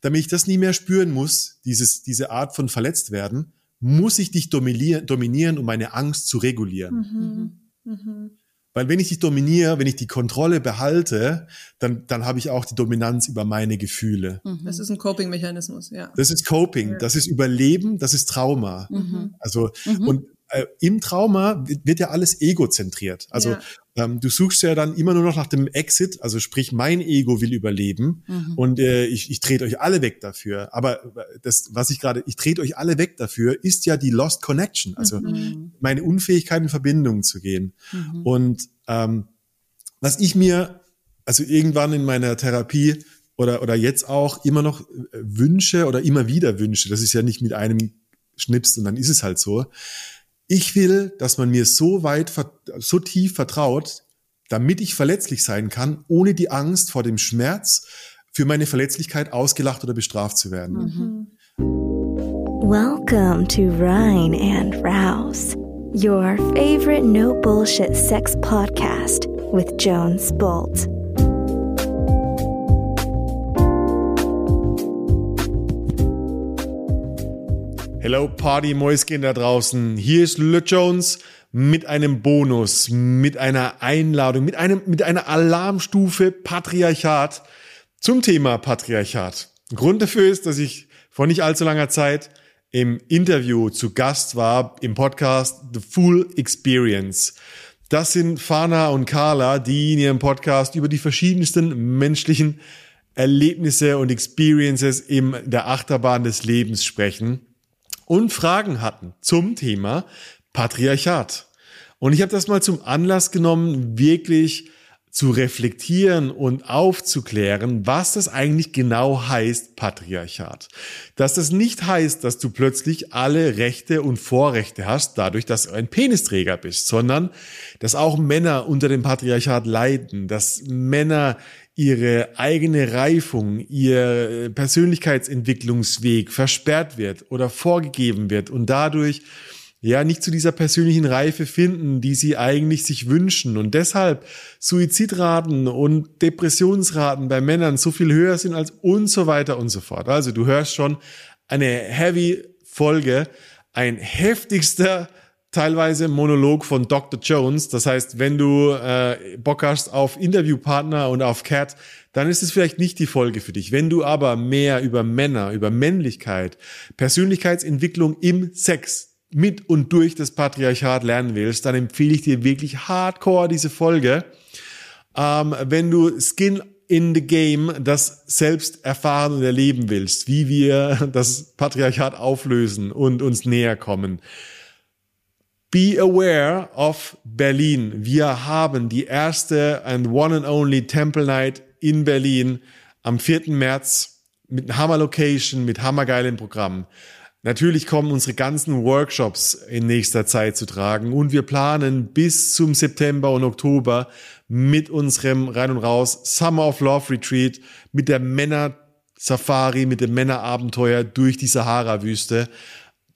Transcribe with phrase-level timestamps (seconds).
[0.00, 4.30] damit ich das nie mehr spüren muss, dieses, diese Art von verletzt werden, muss ich
[4.30, 7.60] dich dominieren, dominieren um meine Angst zu regulieren.
[7.84, 7.92] Mhm.
[7.92, 8.30] Mhm.
[8.72, 11.48] Weil wenn ich dich dominiere, wenn ich die Kontrolle behalte,
[11.80, 14.40] dann, dann habe ich auch die Dominanz über meine Gefühle.
[14.44, 14.60] Mhm.
[14.64, 16.12] Das ist ein Coping-Mechanismus, ja.
[16.16, 18.86] Das ist Coping, das ist Überleben, das ist Trauma.
[18.90, 19.34] Mhm.
[19.40, 20.06] Also, mhm.
[20.06, 23.26] und äh, im Trauma wird, ja alles egozentriert.
[23.30, 23.60] Also ja.
[23.96, 27.40] ähm, du suchst ja dann immer nur noch nach dem Exit, also sprich, mein Ego
[27.40, 28.54] will überleben mhm.
[28.56, 30.74] und äh, ich, ich trete euch alle weg dafür.
[30.74, 31.00] Aber
[31.42, 34.96] das, was ich gerade, ich trete euch alle weg dafür, ist ja die Lost Connection,
[34.96, 35.72] also mhm.
[35.80, 37.74] meine Unfähigkeit in Verbindung zu gehen.
[37.92, 38.22] Mhm.
[38.26, 39.28] Und ähm,
[40.00, 40.80] was ich mir,
[41.24, 43.04] also irgendwann in meiner Therapie
[43.36, 47.22] oder, oder jetzt auch immer noch äh, wünsche oder immer wieder wünsche, das ist ja
[47.22, 47.92] nicht mit einem
[48.36, 49.66] schnipst und dann ist es halt so,
[50.50, 52.32] ich will, dass man mir so weit,
[52.78, 54.02] so tief vertraut,
[54.48, 57.86] damit ich verletzlich sein kann, ohne die Angst vor dem Schmerz
[58.32, 60.76] für meine Verletzlichkeit ausgelacht oder bestraft zu werden.
[60.76, 61.26] Mhm.
[62.68, 65.54] Welcome to Rhine and Rouse,
[65.94, 70.88] your favorite no bullshit sex podcast with Jones Bolt.
[78.02, 79.98] Hello Party-Mäuschen da draußen.
[79.98, 81.18] Hier ist Lülle Jones
[81.52, 87.42] mit einem Bonus, mit einer Einladung, mit einem, mit einer Alarmstufe Patriarchat
[88.00, 89.50] zum Thema Patriarchat.
[89.74, 92.30] Grund dafür ist, dass ich vor nicht allzu langer Zeit
[92.70, 97.34] im Interview zu Gast war im Podcast The Full Experience.
[97.90, 102.60] Das sind Fana und Carla, die in ihrem Podcast über die verschiedensten menschlichen
[103.14, 107.44] Erlebnisse und Experiences in der Achterbahn des Lebens sprechen
[108.10, 110.04] und Fragen hatten zum Thema
[110.52, 111.46] Patriarchat.
[112.00, 114.68] Und ich habe das mal zum Anlass genommen, wirklich
[115.12, 120.66] zu reflektieren und aufzuklären, was das eigentlich genau heißt, Patriarchat.
[121.14, 125.72] Dass das nicht heißt, dass du plötzlich alle Rechte und Vorrechte hast, dadurch, dass du
[125.72, 127.30] ein Penisträger bist, sondern
[127.78, 131.36] dass auch Männer unter dem Patriarchat leiden, dass Männer
[131.80, 139.22] ihre eigene Reifung, ihr Persönlichkeitsentwicklungsweg versperrt wird oder vorgegeben wird und dadurch
[139.80, 144.26] ja nicht zu dieser persönlichen Reife finden, die sie eigentlich sich wünschen und deshalb
[144.58, 149.80] Suizidraten und Depressionsraten bei Männern so viel höher sind als und so weiter und so
[149.80, 150.06] fort.
[150.06, 150.98] Also du hörst schon
[151.48, 153.26] eine heavy Folge,
[153.72, 155.08] ein heftigster
[155.52, 157.20] teilweise Monolog von Dr.
[157.20, 157.68] Jones.
[157.68, 161.76] Das heißt, wenn du äh, Bock hast auf Interviewpartner und auf Cat,
[162.12, 163.72] dann ist es vielleicht nicht die Folge für dich.
[163.72, 166.58] Wenn du aber mehr über Männer, über Männlichkeit,
[166.96, 172.88] Persönlichkeitsentwicklung im Sex mit und durch das Patriarchat lernen willst, dann empfehle ich dir wirklich
[172.88, 174.24] hardcore diese Folge.
[175.16, 181.08] Ähm, wenn du Skin in the Game das selbst erfahren und erleben willst, wie wir
[181.12, 184.20] das Patriarchat auflösen und uns näher kommen,
[185.72, 187.92] Be aware of Berlin.
[188.04, 192.58] Wir haben die erste and one and only Temple Night in Berlin
[193.04, 193.42] am 4.
[193.52, 196.86] März mit einer Hammer Location, mit hammergeilen Programmen.
[197.44, 202.74] Natürlich kommen unsere ganzen Workshops in nächster Zeit zu tragen und wir planen bis zum
[202.74, 204.08] September und Oktober
[204.48, 207.60] mit unserem Rein und Raus Summer of Love Retreat,
[207.92, 208.74] mit der Männer
[209.16, 212.48] Safari, mit dem Männerabenteuer durch die Sahara-Wüste.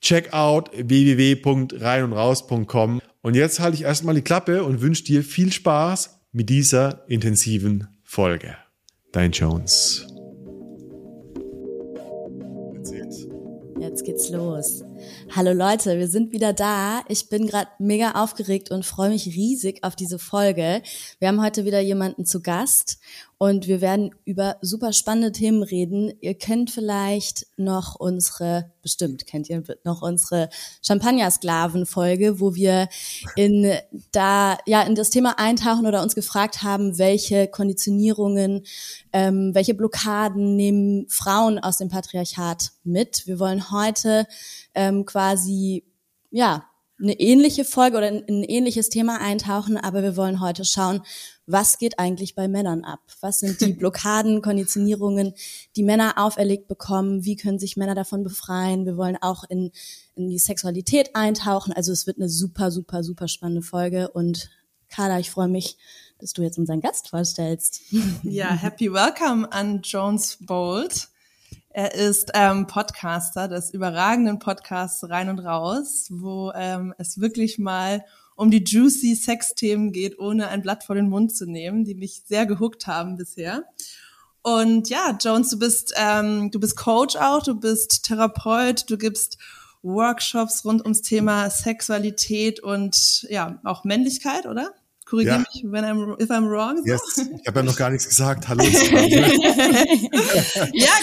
[0.01, 3.01] Check out www.reinundraus.com.
[3.21, 7.87] Und jetzt halte ich erstmal die Klappe und wünsche dir viel Spaß mit dieser intensiven
[8.03, 8.55] Folge.
[9.11, 10.07] Dein Jones.
[13.95, 14.83] Jetzt geht's los.
[15.35, 17.03] Hallo Leute, wir sind wieder da.
[17.07, 20.81] Ich bin gerade mega aufgeregt und freue mich riesig auf diese Folge.
[21.19, 22.99] Wir haben heute wieder jemanden zu Gast
[23.37, 26.13] und wir werden über super spannende Themen reden.
[26.21, 30.49] Ihr kennt vielleicht noch unsere, bestimmt kennt ihr noch unsere
[30.81, 32.87] Champagner-Sklaven-Folge, wo wir
[33.35, 33.73] in
[34.13, 38.63] da ja in das Thema eintauchen oder uns gefragt haben, welche Konditionierungen,
[39.11, 43.27] ähm, welche Blockaden nehmen Frauen aus dem Patriarchat mit.
[43.27, 44.27] Wir wollen heute
[44.73, 45.83] ähm, quasi
[46.31, 46.65] ja
[46.99, 51.01] eine ähnliche Folge oder ein, ein ähnliches Thema eintauchen, aber wir wollen heute schauen,
[51.45, 53.01] was geht eigentlich bei Männern ab?
[53.21, 55.33] Was sind die Blockaden, Konditionierungen,
[55.75, 57.25] die Männer auferlegt bekommen?
[57.25, 58.85] Wie können sich Männer davon befreien?
[58.85, 59.71] Wir wollen auch in,
[60.15, 61.73] in die Sexualität eintauchen.
[61.73, 64.09] Also es wird eine super, super, super spannende Folge.
[64.09, 64.49] Und
[64.89, 65.77] Carla, ich freue mich,
[66.19, 67.81] dass du jetzt unseren Gast vorstellst.
[68.23, 71.09] Ja, happy welcome an Jones Bolt.
[71.77, 78.05] Er ist ähm, Podcaster des überragenden Podcasts Rein und Raus, wo ähm, es wirklich mal
[78.37, 82.23] um die juicy Sex-Themen geht, ohne ein Blatt vor den Mund zu nehmen, die mich
[82.25, 83.65] sehr gehuckt haben bisher.
[84.41, 89.37] Und ja, Jones, du bist, ähm, du bist Coach auch, du bist Therapeut, du gibst
[89.83, 94.71] Workshops rund ums Thema Sexualität und ja, auch Männlichkeit, oder?
[95.05, 95.39] Korrigiere ja.
[95.39, 96.77] mich, wenn I'm, if I'm wrong.
[96.77, 96.85] So.
[96.85, 97.01] Yes.
[97.39, 98.47] Ich habe ja noch gar nichts gesagt.
[98.47, 98.63] Hallo.
[98.63, 98.71] ja,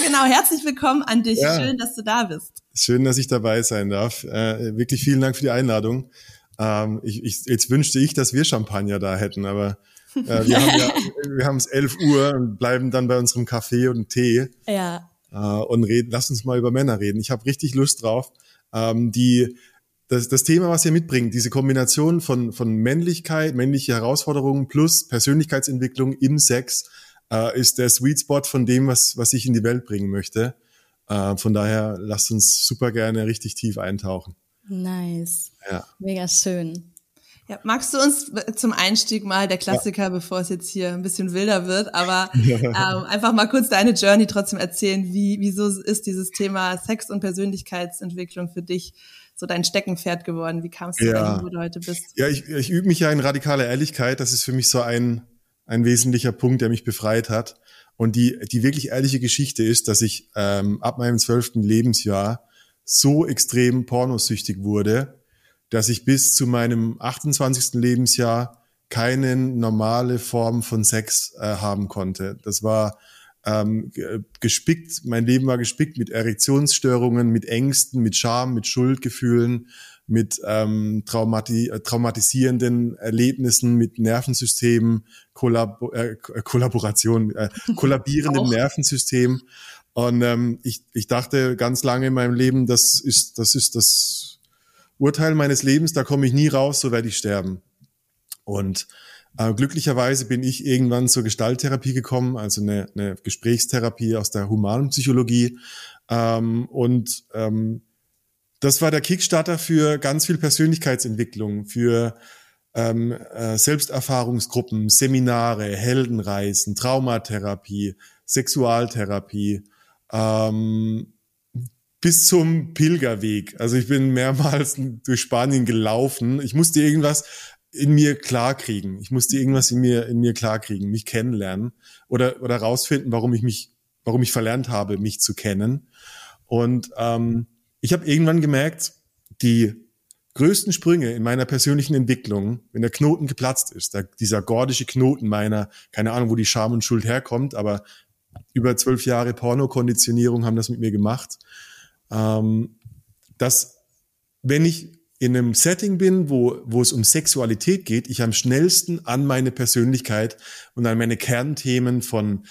[0.05, 0.25] genau.
[0.25, 1.39] Herzlich willkommen an dich.
[1.39, 1.61] Ja.
[1.61, 2.65] Schön, dass du da bist.
[2.75, 4.25] Schön, dass ich dabei sein darf.
[4.25, 6.11] Äh, wirklich vielen Dank für die Einladung.
[6.59, 9.79] Ähm, ich, ich, jetzt wünschte ich, dass wir Champagner da hätten, aber
[10.17, 10.93] äh, wir haben ja,
[11.37, 14.49] wir haben es 11 Uhr und bleiben dann bei unserem Kaffee und Tee.
[14.67, 15.11] Ja.
[15.31, 17.21] Äh, und reden, lass uns mal über Männer reden.
[17.21, 18.33] Ich habe richtig Lust drauf.
[18.75, 19.57] Ähm, die
[20.13, 26.13] das, das Thema, was ihr mitbringt, diese Kombination von, von Männlichkeit, männliche Herausforderungen plus Persönlichkeitsentwicklung
[26.13, 26.91] im Sex,
[27.33, 30.55] äh, ist der Sweet Spot von dem, was, was ich in die Welt bringen möchte.
[31.09, 34.37] Äh, von daher lasst uns super gerne richtig tief eintauchen.
[34.69, 35.53] Nice.
[35.71, 35.87] Ja.
[35.99, 36.93] Mega schön.
[37.49, 40.09] Ja, magst du uns zum Einstieg mal der Klassiker, ja.
[40.11, 44.27] bevor es jetzt hier ein bisschen wilder wird, aber ähm, einfach mal kurz deine Journey
[44.27, 45.05] trotzdem erzählen.
[45.05, 48.93] Wie, wieso ist dieses Thema Sex und Persönlichkeitsentwicklung für dich
[49.35, 50.63] so dein Steckenpferd geworden?
[50.63, 51.13] Wie kamst du ja.
[51.13, 52.17] dahin, wo du heute bist?
[52.17, 54.21] Ja, ich, ich übe mich ja in radikaler Ehrlichkeit.
[54.21, 55.23] Das ist für mich so ein,
[55.67, 57.57] ein wesentlicher Punkt, der mich befreit hat.
[57.97, 62.49] Und die, die wirklich ehrliche Geschichte ist, dass ich ähm, ab meinem zwölften Lebensjahr
[62.85, 65.23] so extrem pornosüchtig wurde,
[65.71, 67.75] dass ich bis zu meinem 28.
[67.81, 72.37] Lebensjahr keine normale Form von Sex äh, haben konnte.
[72.43, 72.99] Das war
[73.45, 73.91] ähm,
[74.41, 79.69] gespickt, mein Leben war gespickt mit Erektionsstörungen, mit Ängsten, mit Scham, mit Schuldgefühlen,
[80.07, 89.41] mit ähm, traumati äh, traumatisierenden Erlebnissen, mit Nervensystemen, Kollab äh, Kollaboration, äh, kollabierendem Nervensystem.
[89.95, 94.39] Und ähm, ich, ich dachte ganz lange in meinem Leben, das ist, das ist das
[94.99, 97.61] Urteil meines Lebens, da komme ich nie raus, so werde ich sterben.
[98.45, 98.87] Und
[99.39, 104.91] äh, glücklicherweise bin ich irgendwann zur Gestalttherapie gekommen, also eine, eine Gesprächstherapie aus der humanen
[104.91, 105.59] Psychologie.
[106.11, 107.83] Ähm, und ähm,
[108.61, 112.17] das war der Kickstarter für ganz viel Persönlichkeitsentwicklung, für
[112.75, 117.97] ähm, äh, Selbsterfahrungsgruppen, Seminare, Heldenreisen, Traumatherapie,
[118.27, 119.65] Sexualtherapie,
[120.13, 121.13] ähm,
[122.01, 123.61] bis zum Pilgerweg.
[123.61, 126.41] Also ich bin mehrmals durch Spanien gelaufen.
[126.43, 127.25] Ich musste irgendwas
[127.73, 129.01] in mir klarkriegen.
[129.01, 131.73] Ich musste irgendwas in mir, in mir klarkriegen, mich kennenlernen
[132.09, 133.73] oder, oder rausfinden, warum ich mich,
[134.05, 135.89] warum ich verlernt habe, mich zu kennen.
[136.47, 137.47] Und ähm,
[137.81, 138.93] ich habe irgendwann gemerkt,
[139.41, 139.75] die
[140.35, 145.29] größten Sprünge in meiner persönlichen Entwicklung, wenn der Knoten geplatzt ist, der, dieser gordische Knoten
[145.29, 147.85] meiner, keine Ahnung, wo die Scham und Schuld herkommt, aber
[148.55, 151.39] über zwölf Jahre Pornokonditionierung haben das mit mir gemacht,
[152.11, 152.79] ähm,
[153.39, 153.79] dass
[154.43, 159.07] wenn ich in einem Setting bin, wo, wo es um Sexualität geht, ich am schnellsten
[159.07, 160.37] an meine Persönlichkeit
[160.75, 162.45] und an meine Kernthemen von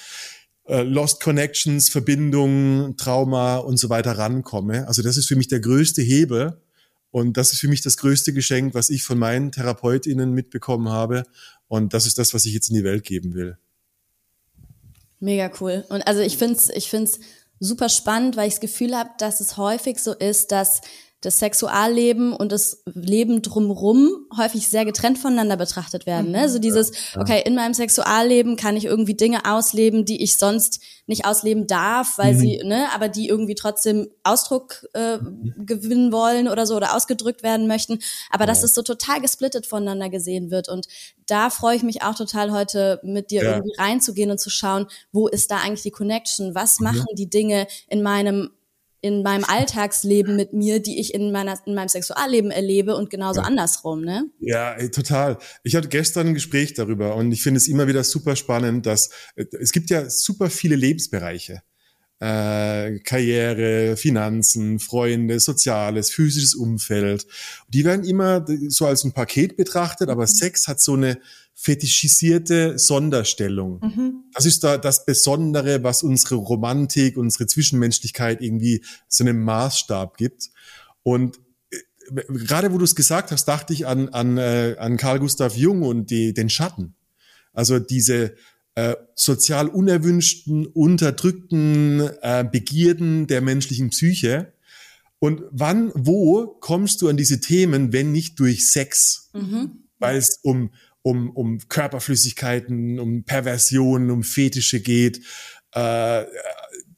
[0.68, 4.88] äh, Lost Connections, Verbindungen, Trauma und so weiter rankomme.
[4.88, 6.62] Also das ist für mich der größte Hebel
[7.10, 11.26] und das ist für mich das größte Geschenk, was ich von meinen TherapeutInnen mitbekommen habe.
[11.68, 13.58] Und das ist das, was ich jetzt in die Welt geben will.
[15.20, 15.84] Mega cool.
[15.90, 17.20] Und also ich finde es ich find's
[17.60, 20.80] super spannend, weil ich das Gefühl habe, dass es häufig so ist, dass
[21.22, 26.32] das Sexualleben und das Leben drumrum häufig sehr getrennt voneinander betrachtet werden.
[26.32, 26.50] Ne?
[26.50, 26.62] So mhm.
[26.64, 31.68] dieses, okay, in meinem Sexualleben kann ich irgendwie Dinge ausleben, die ich sonst nicht ausleben
[31.68, 32.40] darf, weil mhm.
[32.40, 35.20] sie, ne, aber die irgendwie trotzdem Ausdruck äh,
[35.58, 38.00] gewinnen wollen oder so oder ausgedrückt werden möchten.
[38.32, 38.48] Aber ja.
[38.48, 40.70] dass es so total gesplittet voneinander gesehen wird.
[40.70, 40.88] Und
[41.28, 43.52] da freue ich mich auch total heute mit dir ja.
[43.52, 46.56] irgendwie reinzugehen und zu schauen, wo ist da eigentlich die Connection?
[46.56, 47.16] Was machen ja.
[47.16, 48.50] die Dinge in meinem
[49.02, 53.42] in meinem Alltagsleben mit mir, die ich in, meiner, in meinem Sexualleben erlebe und genauso
[53.42, 53.48] ja.
[53.48, 54.26] andersrum, ne?
[54.40, 55.40] Ja, ey, total.
[55.64, 59.10] Ich hatte gestern ein Gespräch darüber und ich finde es immer wieder super spannend, dass
[59.36, 61.64] äh, es gibt ja super viele Lebensbereiche.
[62.20, 67.26] Äh, Karriere, Finanzen, Freunde, Soziales, physisches Umfeld.
[67.70, 70.28] Die werden immer so als ein Paket betrachtet, aber mhm.
[70.28, 71.18] Sex hat so eine
[71.62, 73.80] fetischisierte Sonderstellung.
[73.82, 74.24] Mhm.
[74.34, 80.50] Das ist da das Besondere, was unsere Romantik, unsere Zwischenmenschlichkeit irgendwie so einen Maßstab gibt.
[81.04, 81.40] Und
[81.70, 81.78] äh,
[82.30, 85.84] gerade wo du es gesagt hast, dachte ich an, an, äh, an Carl Gustav Jung
[85.84, 86.96] und die, den Schatten.
[87.54, 88.34] Also diese
[88.74, 94.54] äh, sozial unerwünschten, unterdrückten äh, Begierden der menschlichen Psyche.
[95.20, 99.30] Und wann, wo kommst du an diese Themen, wenn nicht durch Sex?
[99.34, 99.84] Mhm.
[100.00, 105.22] Weil es um, um, um Körperflüssigkeiten, um Perversionen, um Fetische geht.
[105.74, 106.26] Äh,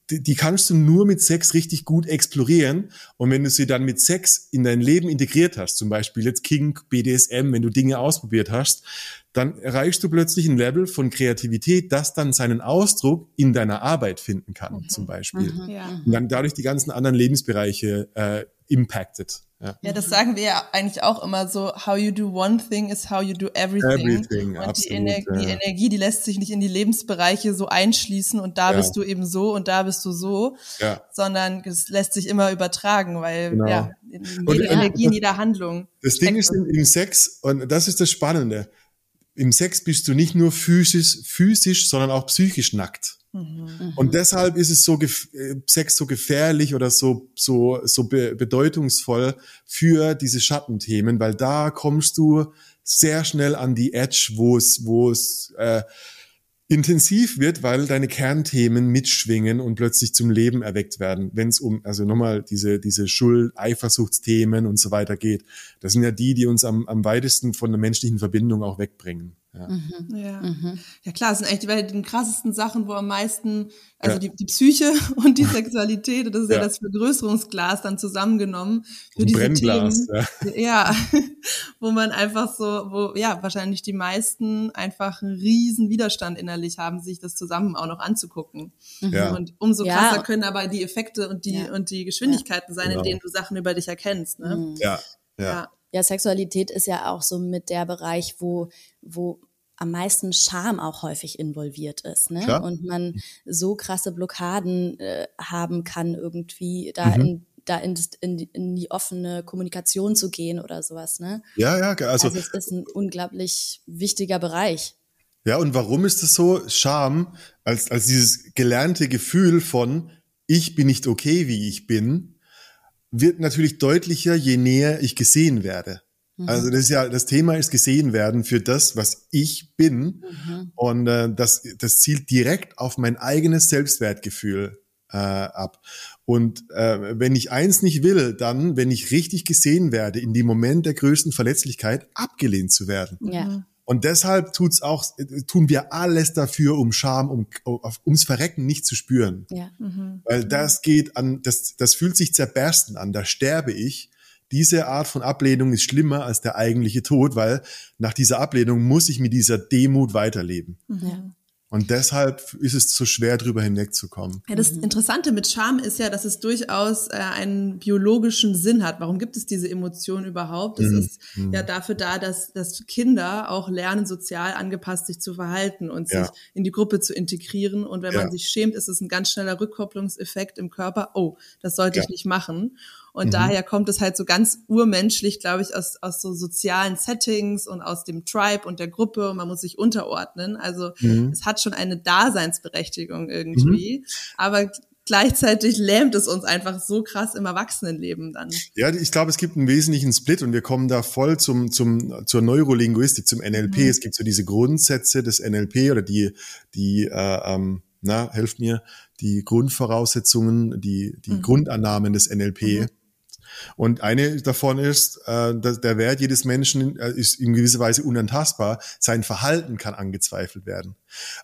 [0.09, 2.91] die, die kannst du nur mit Sex richtig gut explorieren.
[3.17, 6.43] Und wenn du sie dann mit Sex in dein Leben integriert hast, zum Beispiel jetzt
[6.43, 8.83] Kink, BDSM, wenn du Dinge ausprobiert hast,
[9.31, 14.19] dann erreichst du plötzlich ein Level von Kreativität, das dann seinen Ausdruck in deiner Arbeit
[14.19, 14.89] finden kann, mhm.
[14.89, 15.51] zum Beispiel.
[15.51, 15.69] Mhm.
[15.69, 16.01] Ja.
[16.05, 19.41] Und dann dadurch die ganzen anderen Lebensbereiche äh, impacted.
[19.61, 19.77] Ja.
[19.81, 23.09] ja, das sagen wir ja eigentlich auch immer so, how you do one thing is
[23.09, 23.91] how you do everything.
[23.91, 25.39] everything und absolut, die, Ener ja.
[25.39, 28.77] die, Energie, die lässt sich nicht in die Lebensbereiche so einschließen und da ja.
[28.77, 30.57] bist du eben so und da bist du so,
[31.11, 33.67] sondern es lässt sich immer übertragen, weil genau.
[33.67, 35.87] ja, in jede und, Energie, in jeder Handlung.
[36.01, 38.69] Das Ding ist im, im Sex, und das ist das Spannende,
[39.35, 43.17] im Sex bist du nicht nur physisch, physisch, sondern auch psychisch nackt.
[43.33, 43.93] Mhm.
[43.95, 49.35] Und deshalb ist es so äh, Sex so gefährlich oder so so so be bedeutungsvoll
[49.65, 55.09] für diese Schattenthemen, weil da kommst du sehr schnell an die Edge, wo es wo
[55.09, 55.81] es äh,
[56.67, 61.81] intensiv wird, weil deine Kernthemen mitschwingen und plötzlich zum Leben erweckt werden, wenn es um,
[61.83, 65.43] also nochmal diese, diese Schuld, Eifersuchtsthemen und so weiter geht.
[65.81, 69.35] Das sind ja die, die uns am, am weitesten von der menschlichen Verbindung auch wegbringen.
[69.55, 69.67] Ja.
[69.67, 70.15] Mhm.
[70.15, 70.41] Ja.
[70.41, 70.79] Mhm.
[71.03, 73.69] ja klar, das sind eigentlich die, die krassesten Sachen, wo am meisten,
[73.99, 74.19] also ja.
[74.19, 78.83] die, die Psyche und die Sexualität, das ist ja, ja das Vergrößerungsglas dann zusammengenommen
[79.15, 80.55] für diese Brennglas, Themen.
[80.55, 80.89] Ja.
[80.89, 80.95] ja,
[81.79, 86.99] wo man einfach so, wo ja wahrscheinlich die meisten einfach einen riesen Widerstand innerlich haben,
[86.99, 88.73] sich das zusammen auch noch anzugucken.
[89.01, 89.35] Ja.
[89.35, 93.01] Und umso krasser können aber die Effekte und die und die Geschwindigkeiten sein, genau.
[93.01, 94.39] in denen du Sachen über dich erkennst.
[94.39, 94.55] Ne?
[94.55, 94.75] Mhm.
[94.79, 94.99] Ja.
[95.37, 98.69] ja ja, Sexualität ist ja auch so mit der Bereich, wo,
[99.01, 99.39] wo
[99.77, 102.31] am meisten Scham auch häufig involviert ist.
[102.31, 102.41] Ne?
[102.41, 102.63] Klar.
[102.63, 107.21] Und man so krasse Blockaden äh, haben kann, irgendwie da mhm.
[107.21, 111.21] in da in, in, in, die offene Kommunikation zu gehen oder sowas.
[111.21, 111.41] Ne?
[111.55, 114.95] Ja, ja, also, also es ist ein unglaublich wichtiger Bereich.
[115.45, 116.67] Ja, und warum ist es so?
[116.67, 120.11] Scham als, als dieses gelernte Gefühl von,
[120.45, 122.32] ich bin nicht okay, wie ich bin,
[123.13, 126.01] wird natürlich deutlicher, je näher ich gesehen werde.
[126.37, 126.49] Mhm.
[126.49, 130.23] Also das ist ja, das Thema ist gesehen werden für das, was ich bin.
[130.45, 130.71] Mhm.
[130.75, 135.79] Und äh, das, das zielt direkt auf mein eigenes Selbstwertgefühl äh, ab.
[136.25, 140.47] Und äh, wenn ich eins nicht will, dann, wenn ich richtig gesehen werde, in dem
[140.47, 143.19] Moment der größten Verletzlichkeit, abgelehnt zu werden.
[143.21, 143.67] Ja.
[143.85, 145.05] Und deshalb tut's auch,
[145.47, 147.47] tun wir alles dafür, um Scham, um,
[148.05, 149.45] ums Verrecken nicht zu spüren.
[149.49, 149.69] Ja.
[149.77, 150.21] Mhm.
[150.23, 154.09] Weil das geht an, das, das fühlt sich zerbersten an, da sterbe ich.
[154.51, 157.61] Diese Art von Ablehnung ist schlimmer als der eigentliche Tod, weil
[157.97, 160.77] nach dieser Ablehnung muss ich mit dieser Demut weiterleben.
[160.87, 160.99] Mhm.
[161.01, 161.35] Ja.
[161.73, 164.43] Und deshalb ist es so schwer, drüber hinwegzukommen.
[164.47, 168.99] Ja, das Interessante mit Scham ist ja, dass es durchaus äh, einen biologischen Sinn hat.
[168.99, 170.79] Warum gibt es diese Emotion überhaupt?
[170.79, 170.99] Es mhm.
[170.99, 171.51] ist mhm.
[171.51, 176.25] ja dafür da, dass, dass Kinder auch lernen, sozial angepasst sich zu verhalten und ja.
[176.25, 177.87] sich in die Gruppe zu integrieren.
[177.87, 178.21] Und wenn ja.
[178.21, 181.09] man sich schämt, ist es ein ganz schneller Rückkopplungseffekt im Körper.
[181.15, 182.03] Oh, das sollte ja.
[182.03, 182.77] ich nicht machen.
[183.13, 183.31] Und mhm.
[183.31, 187.81] daher kommt es halt so ganz urmenschlich, glaube ich, aus, aus so sozialen Settings und
[187.81, 190.57] aus dem Tribe und der Gruppe und man muss sich unterordnen.
[190.57, 191.29] Also mhm.
[191.31, 193.99] es hat schon eine Daseinsberechtigung irgendwie.
[193.99, 194.05] Mhm.
[194.37, 194.71] Aber
[195.05, 198.49] gleichzeitig lähmt es uns einfach so krass im Erwachsenenleben dann.
[198.73, 202.25] Ja, ich glaube, es gibt einen wesentlichen Split und wir kommen da voll zum, zum,
[202.25, 203.77] zur Neurolinguistik, zum NLP.
[203.77, 203.89] Mhm.
[203.89, 206.31] Es gibt so diese Grundsätze des NLP oder die,
[206.73, 208.81] die, äh, ähm, na, helft mir,
[209.21, 211.41] die Grundvoraussetzungen, die, die mhm.
[211.43, 212.61] Grundannahmen des NLP.
[212.61, 212.87] Mhm.
[213.75, 218.03] Und eine davon ist, äh, dass der Wert jedes Menschen äh, ist in gewisser Weise
[218.03, 218.79] unantastbar.
[218.99, 220.95] Sein Verhalten kann angezweifelt werden.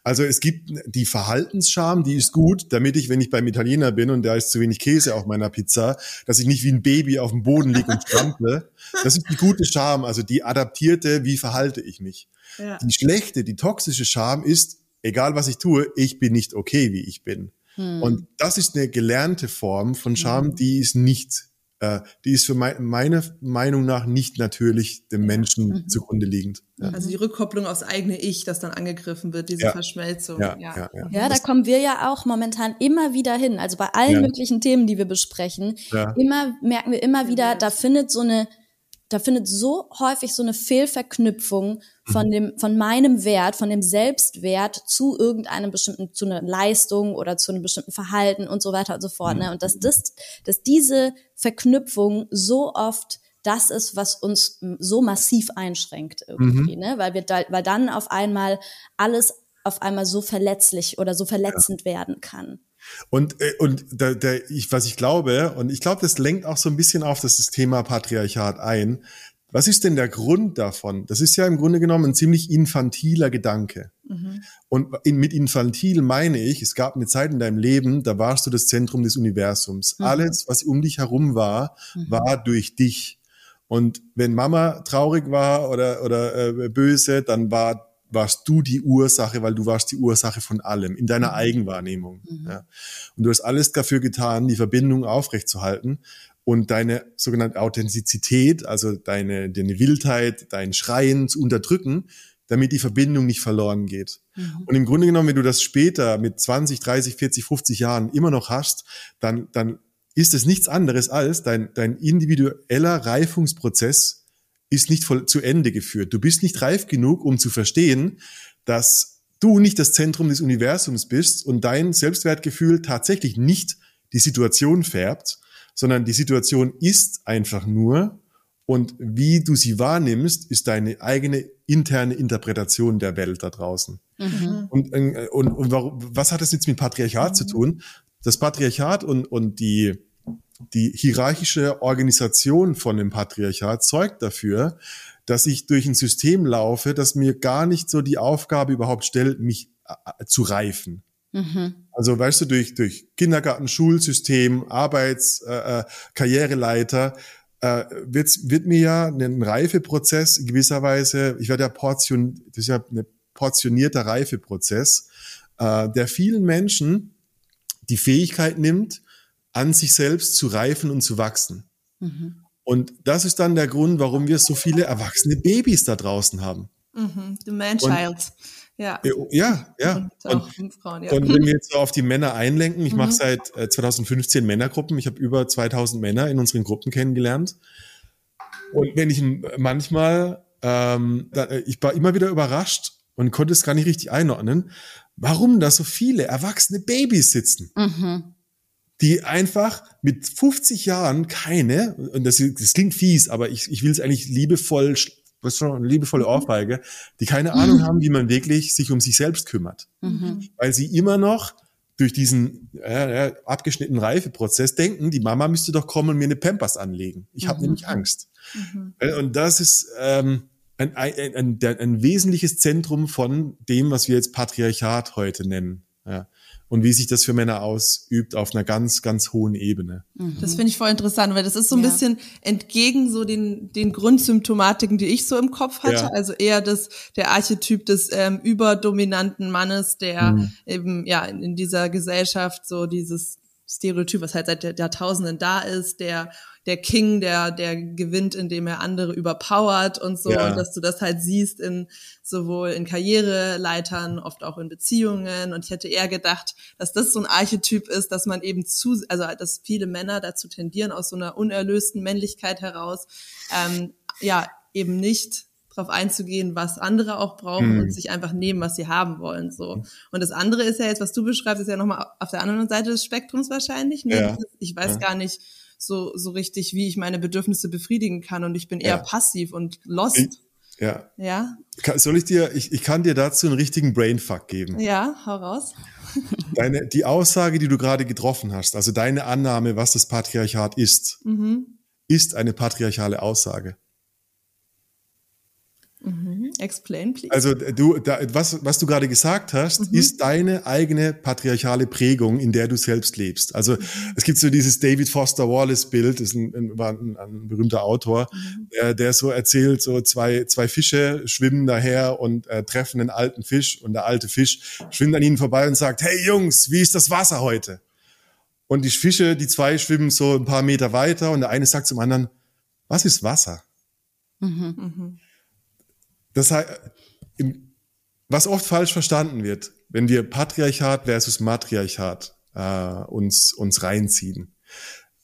[0.03, 4.09] Also es gibt die Verhaltensscham, die ist gut, damit ich, wenn ich beim Italiener bin
[4.09, 7.19] und da ist zu wenig Käse auf meiner Pizza, dass ich nicht wie ein Baby
[7.19, 8.71] auf dem Boden liege und strample.
[9.03, 12.27] Das ist die gute Scham, also die adaptierte, wie verhalte ich mich.
[12.57, 12.77] Ja.
[12.79, 17.01] Die schlechte, die toxische Scham ist, egal was ich tue, ich bin nicht okay, wie
[17.01, 17.51] ich bin.
[17.75, 18.01] Hm.
[18.01, 20.55] Und das ist eine gelernte Form von Scham, hm.
[20.55, 21.48] die ist nicht
[21.79, 25.89] äh, die ist für mein, meine Meinung nach nicht natürlich dem Menschen mhm.
[25.89, 26.61] zugrunde liegend.
[26.77, 26.89] Ja.
[26.89, 29.71] Also die Rückkopplung aufs eigene Ich, das dann angegriffen wird, diese ja.
[29.71, 30.39] Verschmelzung.
[30.39, 30.89] Ja, ja.
[30.93, 31.29] Ja, ja.
[31.29, 33.59] da kommen wir ja auch momentan immer wieder hin.
[33.59, 35.77] Also bei allen möglichen Themen, die wir besprechen,
[36.17, 38.47] immer merken wir immer wieder, da findet so eine
[39.09, 42.31] da findet so häufig so eine Fehlverknüpfung von mhm.
[42.31, 47.51] dem, von meinem Wert, von dem Selbstwert zu irgendeinem bestimmten, zu einer Leistung oder zu
[47.51, 49.37] einem bestimmten Verhalten und so weiter und so fort.
[49.37, 49.51] Ne?
[49.51, 50.13] Und dass das,
[50.45, 56.81] dass diese Verknüpfung so oft das ist, was uns so massiv einschränkt irgendwie, mhm.
[56.81, 56.93] ne?
[56.97, 58.59] Weil wir da, weil dann auf einmal
[58.97, 61.93] alles auf einmal so verletzlich oder so verletzend ja.
[61.93, 62.59] werden kann.
[63.09, 66.57] Und, äh, und da, da, ich, was ich glaube, und ich glaube, das lenkt auch
[66.57, 68.99] so ein bisschen auf das Thema Patriarchat ein.
[69.51, 71.07] Was ist denn der Grund davon?
[71.07, 73.91] Das ist ja im Grunde genommen ein ziemlich infantiler Gedanke.
[74.07, 74.43] Mhm.
[74.67, 78.45] Und in, mit infantil meine ich, es gab eine Zeit in deinem Leben, da warst
[78.45, 79.97] du das Zentrum des Universums.
[79.97, 80.05] Mhm.
[80.05, 82.11] Alles, was um dich herum war, mhm.
[82.11, 83.19] war durch dich.
[83.67, 89.41] Und wenn Mama traurig war oder, oder äh, böse, dann war warst du die Ursache,
[89.41, 91.35] weil du warst die Ursache von allem in deiner mhm.
[91.35, 92.21] Eigenwahrnehmung.
[92.27, 92.47] Mhm.
[92.49, 92.65] Ja.
[93.15, 95.99] Und du hast alles dafür getan, die Verbindung aufrechtzuerhalten
[96.43, 102.07] und deine sogenannte Authentizität, also deine, deine Wildheit, dein Schreien zu unterdrücken,
[102.47, 104.21] damit die Verbindung nicht verloren geht.
[104.35, 104.63] Mhm.
[104.65, 108.31] Und im Grunde genommen, wenn du das später mit 20, 30, 40, 50 Jahren immer
[108.31, 108.85] noch hast,
[109.19, 109.79] dann, dann
[110.15, 114.18] ist es nichts anderes als dein, dein individueller Reifungsprozess
[114.69, 116.13] ist nicht voll zu Ende geführt.
[116.13, 118.19] Du bist nicht reif genug, um zu verstehen,
[118.65, 123.77] dass du nicht das Zentrum des Universums bist und dein Selbstwertgefühl tatsächlich nicht
[124.13, 125.39] die Situation färbt,
[125.73, 128.19] sondern die Situation ist einfach nur
[128.69, 133.99] und wie du sie wahrnimmst, ist deine eigene interne Interpretation der Welt da draußen.
[134.19, 134.67] Mhm.
[134.69, 137.35] Und, äh, und, und was hat das jetzt mit Patriarchat mhm.
[137.35, 137.81] zu tun?
[138.23, 139.97] Das Patriarchat und, und die,
[140.73, 144.77] die hierarchische Organisation von dem Patriarchat zeugt dafür,
[145.25, 149.39] dass ich durch ein System laufe, das mir gar nicht so die Aufgabe überhaupt stellt,
[149.39, 151.03] mich äh, zu reifen.
[151.31, 151.87] Mhm.
[151.91, 157.15] Also weißt du, durch, durch Kindergarten, Schulsystem, Arbeits-, äh, äh, Karriereleiter
[157.61, 162.63] äh, wird, wird mir ja ein Reifeprozess in gewisser Weise, ich werde ja portion, das
[162.63, 165.09] ist ja ein portionierter Reifeprozess,
[165.57, 167.15] äh, der vielen Menschen
[167.89, 169.01] die Fähigkeit nimmt,
[169.59, 171.69] an sich selbst zu reifen und zu wachsen.
[171.99, 172.45] Mhm.
[172.63, 176.69] Und das ist dann der Grund, warum wir so viele erwachsene Babys da draußen haben.
[176.93, 178.31] Mhm, the man-child.
[178.77, 179.01] Ja.
[179.31, 180.09] Ja, ja.
[180.23, 181.11] Und, Frauen, ja.
[181.11, 182.99] und, wenn wir jetzt auf die Männer einlenken, ich mhm.
[182.99, 187.57] mache seit 2015 äh, Männergruppen, ich habe über 2000 Männer in unseren Gruppen kennengelernt.
[188.71, 189.21] Und wenn ich
[189.57, 194.11] manchmal, ähm, da, äh, ich war immer wieder überrascht und konnte es gar nicht richtig
[194.11, 194.71] einordnen,
[195.17, 197.71] warum da so viele erwachsene Babys sitzen.
[197.75, 198.35] Mhm
[199.01, 203.91] die einfach mit 50 Jahren keine, und das, das klingt fies, aber ich, ich will
[203.91, 204.95] es eigentlich liebevoll,
[205.41, 206.29] was schon eine liebevolle mhm.
[206.29, 206.81] Ohrfeige,
[207.19, 207.83] die keine Ahnung mhm.
[207.83, 209.87] haben, wie man wirklich sich um sich selbst kümmert.
[210.01, 210.49] Mhm.
[210.57, 211.53] Weil sie immer noch
[211.95, 216.77] durch diesen äh, abgeschnittenen Reifeprozess denken, die Mama müsste doch kommen und mir eine Pampers
[216.77, 217.27] anlegen.
[217.33, 217.65] Ich habe mhm.
[217.65, 218.29] nämlich Angst.
[218.53, 218.93] Mhm.
[218.99, 220.43] Äh, und das ist ähm,
[220.77, 225.83] ein, ein, ein, ein, ein wesentliches Zentrum von dem, was wir jetzt Patriarchat heute nennen.
[226.05, 226.27] Ja
[226.69, 230.05] und wie sich das für Männer ausübt auf einer ganz, ganz hohen Ebene.
[230.13, 230.37] Mhm.
[230.39, 231.89] Das finde ich voll interessant, weil das ist so ein ja.
[231.89, 235.95] bisschen entgegen so den, den Grundsymptomatiken, die ich so im Kopf hatte.
[235.95, 236.11] Ja.
[236.13, 240.51] Also eher das, der Archetyp des ähm, überdominanten Mannes, der mhm.
[240.65, 245.99] eben ja in, in dieser Gesellschaft so dieses Stereotyp, was halt seit Jahrtausenden da ist,
[245.99, 246.31] der
[246.69, 250.49] der King, der, der gewinnt, indem er andere überpowert und so, ja.
[250.49, 251.87] und dass du das halt siehst in
[252.21, 255.51] sowohl in Karriereleitern, oft auch in Beziehungen.
[255.53, 259.01] Und ich hätte eher gedacht, dass das so ein Archetyp ist, dass man eben zu,
[259.07, 263.07] also dass viele Männer dazu tendieren, aus so einer unerlösten Männlichkeit heraus,
[263.51, 267.79] ähm, ja, eben nicht darauf einzugehen, was andere auch brauchen mhm.
[267.81, 269.51] und sich einfach nehmen, was sie haben wollen.
[269.51, 269.83] So.
[270.11, 272.67] Und das andere ist ja jetzt, was du beschreibst, ist ja nochmal auf der anderen
[272.67, 274.05] Seite des Spektrums wahrscheinlich.
[274.05, 274.19] Ne?
[274.19, 274.37] Ja.
[274.59, 274.97] Ich weiß ja.
[274.97, 275.39] gar nicht,
[275.79, 278.97] so, so richtig, wie ich meine Bedürfnisse befriedigen kann und ich bin eher ja.
[278.97, 280.17] passiv und lost.
[280.17, 280.29] Ich,
[280.77, 281.09] ja.
[281.17, 281.57] Ja.
[281.95, 284.79] Soll ich dir, ich, ich kann dir dazu einen richtigen Brainfuck geben.
[284.79, 285.73] Ja, hau raus.
[286.55, 291.19] Deine, die Aussage, die du gerade getroffen hast, also deine Annahme, was das Patriarchat ist,
[291.23, 291.79] mhm.
[292.07, 293.77] ist eine patriarchale Aussage.
[296.01, 296.53] Mhm.
[296.59, 297.31] Explain, please.
[297.31, 299.97] Also du, da, was, was du gerade gesagt hast, mhm.
[299.97, 303.53] ist deine eigene patriarchale Prägung, in der du selbst lebst.
[303.53, 303.79] Also mhm.
[304.15, 307.83] es gibt so dieses David Foster Wallace Bild, ist ein, ein, war ein, ein berühmter
[307.83, 308.69] Autor, mhm.
[308.73, 313.43] der, der so erzählt, so zwei, zwei Fische schwimmen daher und äh, treffen einen alten
[313.43, 316.95] Fisch und der alte Fisch schwimmt an ihnen vorbei und sagt, hey Jungs, wie ist
[316.95, 317.81] das Wasser heute?
[318.67, 321.87] Und die Fische, die zwei schwimmen so ein paar Meter weiter und der eine sagt
[321.87, 322.29] zum anderen,
[322.87, 323.63] was ist Wasser?
[324.39, 325.19] Mhm.
[326.39, 326.69] Das heißt,
[328.29, 334.55] was oft falsch verstanden wird, wenn wir Patriarchat versus Matriarchat äh, uns, uns reinziehen,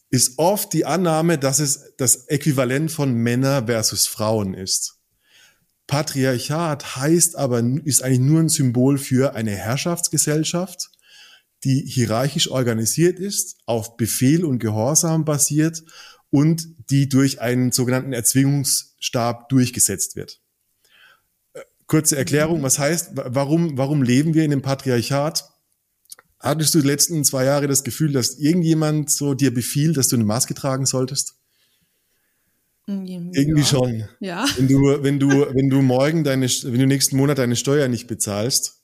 [0.10, 5.00] ist oft die Annahme, dass es das Äquivalent von Männer versus Frauen ist.
[5.88, 10.90] Patriarchat heißt aber, ist eigentlich nur ein Symbol für eine Herrschaftsgesellschaft,
[11.64, 15.82] die hierarchisch organisiert ist, auf Befehl und Gehorsam basiert
[16.30, 20.42] und die durch einen sogenannten Erzwingungsstab durchgesetzt wird.
[21.88, 25.50] Kurze Erklärung, was heißt, warum, warum leben wir in dem Patriarchat?
[26.40, 30.16] Hattest du die letzten zwei Jahre das Gefühl, dass irgendjemand so dir befiehlt, dass du
[30.16, 31.36] eine Maske tragen solltest?
[32.88, 33.66] Mm, Irgendwie ja.
[33.66, 34.04] schon.
[34.20, 34.46] Ja.
[34.58, 38.08] Wenn du, wenn du, wenn du morgen deine, wenn du nächsten Monat deine Steuer nicht
[38.08, 38.82] bezahlst,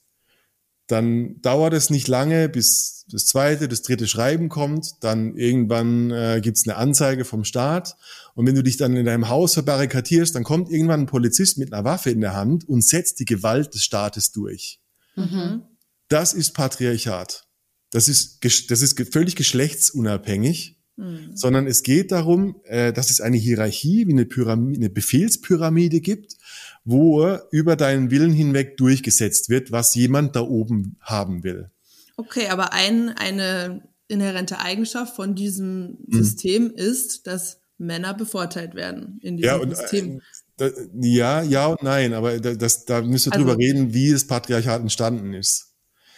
[0.87, 4.87] dann dauert es nicht lange, bis das zweite, das dritte Schreiben kommt.
[5.01, 7.95] Dann irgendwann äh, gibt es eine Anzeige vom Staat.
[8.35, 11.73] Und wenn du dich dann in deinem Haus verbarrikadierst, dann kommt irgendwann ein Polizist mit
[11.73, 14.79] einer Waffe in der Hand und setzt die Gewalt des Staates durch.
[15.15, 15.63] Mhm.
[16.07, 17.47] Das ist Patriarchat.
[17.91, 18.39] Das ist,
[18.69, 21.31] das ist völlig geschlechtsunabhängig, mhm.
[21.35, 26.37] sondern es geht darum, äh, dass es eine Hierarchie, wie eine, Pyramide, eine Befehlspyramide gibt
[26.83, 31.69] wo über deinen Willen hinweg durchgesetzt wird, was jemand da oben haben will.
[32.17, 36.23] Okay, aber ein, eine inhärente Eigenschaft von diesem mhm.
[36.23, 40.21] System ist, dass Männer bevorteilt werden in diesem ja, und, System.
[40.59, 44.27] Äh, ja, ja und nein, aber das, da müsst ihr also, drüber reden, wie das
[44.27, 45.73] Patriarchat entstanden ist.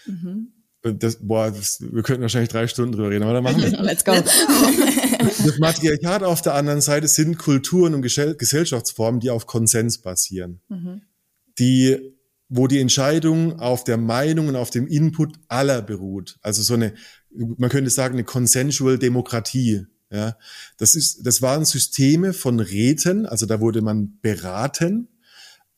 [0.06, 0.50] Mhm.
[0.82, 3.72] Das, boah, das, wir könnten wahrscheinlich drei Stunden drüber reden, aber dann machen wir.
[3.82, 4.12] Let's go.
[5.46, 10.60] das Matriarchat auf der anderen Seite sind Kulturen und Gesellschaftsformen, die auf Konsens basieren.
[10.68, 11.04] Mhm.
[11.58, 12.18] Die,
[12.50, 16.38] wo die Entscheidung auf der Meinung und auf dem Input aller beruht.
[16.42, 16.94] Also so eine,
[17.32, 19.86] man könnte sagen, eine consensual Demokratie.
[20.14, 20.38] Ja,
[20.78, 25.08] das ist, das waren Systeme von Räten, also da wurde man beraten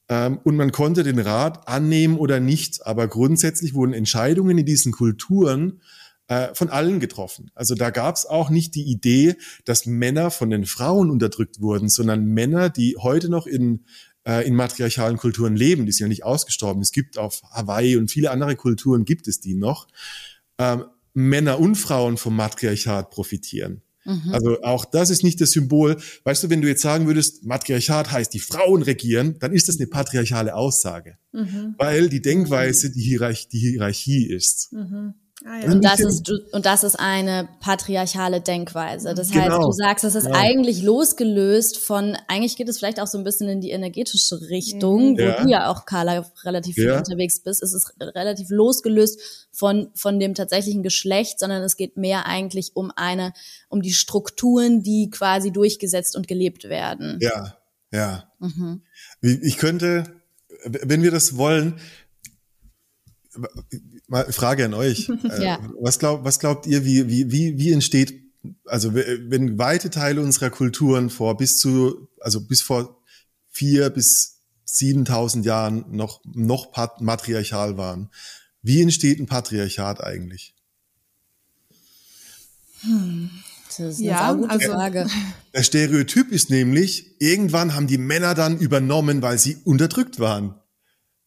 [0.10, 4.92] ähm, und man konnte den Rat annehmen oder nicht, aber grundsätzlich wurden Entscheidungen in diesen
[4.92, 5.80] Kulturen
[6.28, 7.50] äh, von allen getroffen.
[7.56, 11.88] Also da gab es auch nicht die Idee, dass Männer von den Frauen unterdrückt wurden,
[11.88, 13.86] sondern Männer, die heute noch in
[14.28, 16.82] äh, in matriarchalen Kulturen leben, die sind ja nicht ausgestorben.
[16.82, 19.88] Es gibt auf Hawaii und viele andere Kulturen gibt es die noch.
[20.58, 23.82] Ähm, Männer und Frauen vom Matriarchat profitieren.
[24.06, 24.32] Mhm.
[24.32, 25.98] Also auch das ist nicht das Symbol.
[26.24, 29.78] Weißt du, wenn du jetzt sagen würdest, Matriarchat heißt, die Frauen regieren, dann ist das
[29.78, 31.18] eine patriarchale Aussage.
[31.32, 31.76] Mhm.
[31.78, 34.72] Weil die Denkweise die, Hierarch die Hierarchie ist.
[34.72, 35.16] Mhm.
[35.48, 35.72] Ah, ja.
[35.72, 39.14] Und das ist und das ist eine patriarchale Denkweise.
[39.14, 39.44] Das genau.
[39.44, 40.40] heißt, du sagst, das ist genau.
[40.40, 45.12] eigentlich losgelöst von, eigentlich geht es vielleicht auch so ein bisschen in die energetische Richtung,
[45.12, 45.18] mhm.
[45.18, 45.44] wo ja.
[45.44, 46.98] du ja auch Carla relativ viel ja.
[46.98, 47.62] unterwegs bist.
[47.62, 52.92] Es ist relativ losgelöst von von dem tatsächlichen Geschlecht, sondern es geht mehr eigentlich um
[52.96, 53.32] eine
[53.70, 57.20] um die Strukturen, die quasi durchgesetzt und gelebt werden.
[57.22, 57.56] Ja,
[57.92, 58.32] ja.
[58.40, 58.82] Mhm.
[59.22, 60.06] Ich könnte,
[60.66, 61.80] wenn wir das wollen,
[64.08, 65.10] mal Frage an euch.
[65.26, 65.60] Äh, ja.
[65.80, 68.14] Was, glaubt, was glaubt ihr, wie, wie, wie, wie entsteht,
[68.66, 73.02] also wenn weite Teile unserer Kulturen vor bis zu, also bis vor
[73.50, 78.10] vier bis 7000 Jahren noch, noch matriarchal waren,
[78.62, 80.54] wie entsteht ein Patriarchat eigentlich?
[82.82, 83.30] Hm.
[83.68, 85.08] Das ist eine ja, gute also, Frage.
[85.54, 90.56] Der Stereotyp ist nämlich, irgendwann haben die Männer dann übernommen, weil sie unterdrückt waren.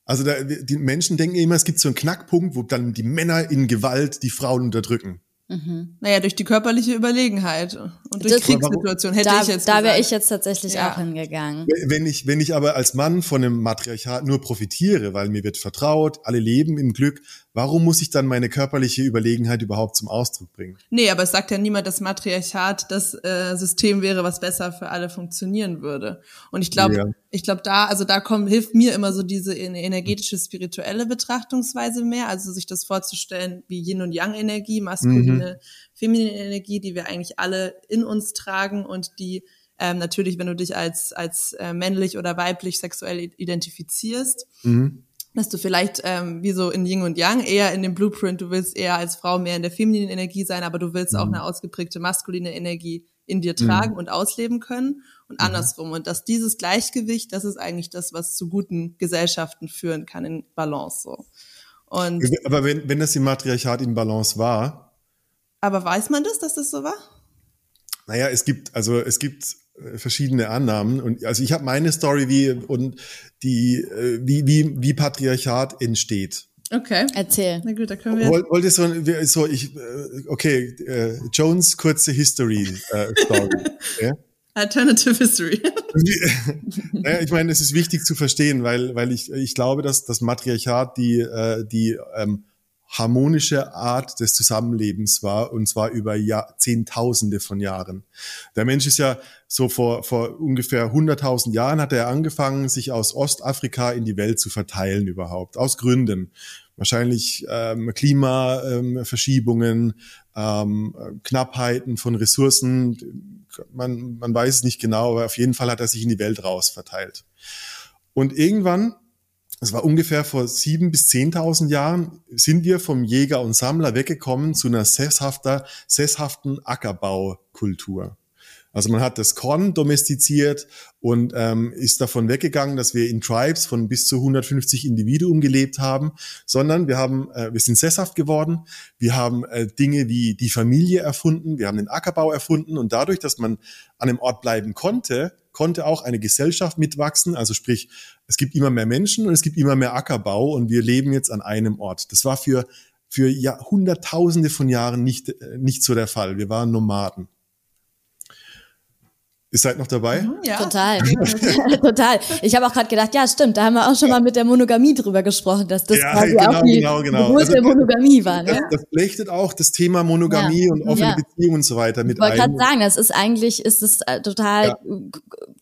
[0.09, 3.51] Also da, die Menschen denken immer, es gibt so einen Knackpunkt, wo dann die Männer
[3.51, 5.21] in Gewalt die Frauen unterdrücken.
[5.49, 5.97] Mhm.
[6.01, 10.01] Naja, durch die körperliche Überlegenheit und durch das, Kriegssituation hätte da, ich jetzt Da wäre
[10.01, 10.93] ich jetzt tatsächlich ja.
[10.93, 11.67] auch hingegangen.
[11.87, 15.59] Wenn ich, wenn ich aber als Mann von einem Matriarchat nur profitiere, weil mir wird
[15.59, 17.21] vertraut, alle leben im Glück,
[17.59, 20.79] warum muss ich dann meine körperliche Überlegenheit überhaupt zum Ausdruck bringen?
[20.91, 24.91] Nee, aber es sagt ja niemand, dass Matriarchat das äh, System wäre, was besser für
[24.91, 26.23] alle funktionieren würde.
[26.53, 27.05] Und ich glaube, ja.
[27.31, 32.29] ich glaube da, also da kommt, hilft mir immer so diese energetische, spirituelle Betrachtungsweise mehr,
[32.29, 35.67] also sich das vorzustellen wie Yin und Yang Energie, maskuline, mhm.
[35.95, 39.43] feminine Energie, die wir eigentlich alle in uns tragen und die
[39.81, 45.08] ähm, natürlich, wenn du dich als als äh, männlich oder weiblich sexuell identifizierst, mhm
[45.39, 48.51] dass du vielleicht ähm, wie so in Yin und Yang eher in dem Blueprint, du
[48.51, 51.21] willst eher als Frau mehr in der femininen Energie sein, aber du willst mhm.
[51.21, 53.99] auch eine ausgeprägte maskuline Energie in dir tragen mhm.
[53.99, 55.47] und ausleben können und mhm.
[55.47, 55.93] andersrum.
[55.93, 60.45] Und dass dieses Gleichgewicht, das ist eigentlich das, was zu guten Gesellschaften führen kann in
[60.55, 61.25] Balance so.
[61.87, 64.99] Und aber wenn, wenn das im Matriarchat in Balance war.
[65.61, 66.95] Aber weiß man das, dass das so war?
[68.09, 69.45] Naja, es gibt, also es gibt
[69.97, 73.01] verschiedene Annahmen und also ich habe meine Story wie und
[73.43, 76.47] die äh, wie wie wie Patriarchat entsteht.
[76.71, 77.07] Okay.
[77.15, 77.63] Erzähl.
[77.65, 78.29] Na gut, da können wir.
[78.29, 78.87] Wollt, wollt ihr so,
[79.25, 79.79] so ich äh,
[80.27, 83.49] okay äh, Jones kurze History äh, Story.
[84.01, 84.13] ja?
[84.55, 85.63] Alternative History.
[86.93, 90.21] naja, ich meine, es ist wichtig zu verstehen, weil weil ich ich glaube, dass das
[90.21, 92.45] Matriarchat die äh, die ähm,
[92.89, 98.05] harmonische Art des Zusammenlebens war, und zwar über Jahr, Zehntausende von Jahren.
[98.57, 103.15] Der Mensch ist ja so vor, vor ungefähr 100.000 Jahren hat er angefangen, sich aus
[103.15, 106.33] Ostafrika in die Welt zu verteilen überhaupt, aus Gründen.
[106.77, 109.95] Wahrscheinlich ähm, Klimaverschiebungen,
[110.37, 113.45] ähm, ähm, Knappheiten von Ressourcen.
[113.73, 116.21] Man, man weiß es nicht genau, aber auf jeden Fall hat er sich in die
[116.21, 117.25] Welt raus verteilt.
[118.15, 118.95] Und irgendwann
[119.61, 124.55] es war ungefähr vor sieben bis zehntausend Jahren, sind wir vom Jäger und Sammler weggekommen
[124.55, 128.17] zu einer sesshafter, sesshaften Ackerbaukultur.
[128.73, 130.69] Also man hat das Korn domestiziert
[131.01, 135.79] und ähm, ist davon weggegangen, dass wir in Tribes von bis zu 150 Individuen gelebt
[135.79, 136.13] haben,
[136.45, 138.67] sondern wir haben, äh, wir sind sesshaft geworden,
[138.99, 143.19] wir haben äh, Dinge wie die Familie erfunden, wir haben den Ackerbau erfunden und dadurch,
[143.19, 143.59] dass man
[143.97, 147.35] an einem Ort bleiben konnte, konnte auch eine Gesellschaft mitwachsen.
[147.35, 147.89] Also sprich,
[148.29, 151.33] es gibt immer mehr Menschen und es gibt immer mehr Ackerbau und wir leben jetzt
[151.33, 152.13] an einem Ort.
[152.13, 152.65] Das war für
[153.09, 156.39] für Jahrhunderttausende von Jahren nicht, äh, nicht so der Fall.
[156.39, 157.27] Wir waren Nomaden.
[159.51, 160.21] Ihr seid noch dabei?
[160.21, 160.59] Mhm, ja.
[160.59, 160.99] Total.
[161.83, 162.21] Total.
[162.43, 164.45] Ich habe auch gerade gedacht, ja, stimmt, da haben wir auch schon mal mit der
[164.45, 167.35] Monogamie drüber gesprochen, dass das ja, quasi genau, auch die genau, genau.
[167.35, 168.43] also, der Monogamie war.
[168.43, 168.61] Ne?
[168.71, 170.73] Das, das flechtet auch das Thema Monogamie ja.
[170.73, 171.17] und offene ja.
[171.17, 172.33] Beziehungen und so weiter mit ich ein.
[172.35, 174.75] Ich wollte gerade sagen, das ist eigentlich, ist es äh, total,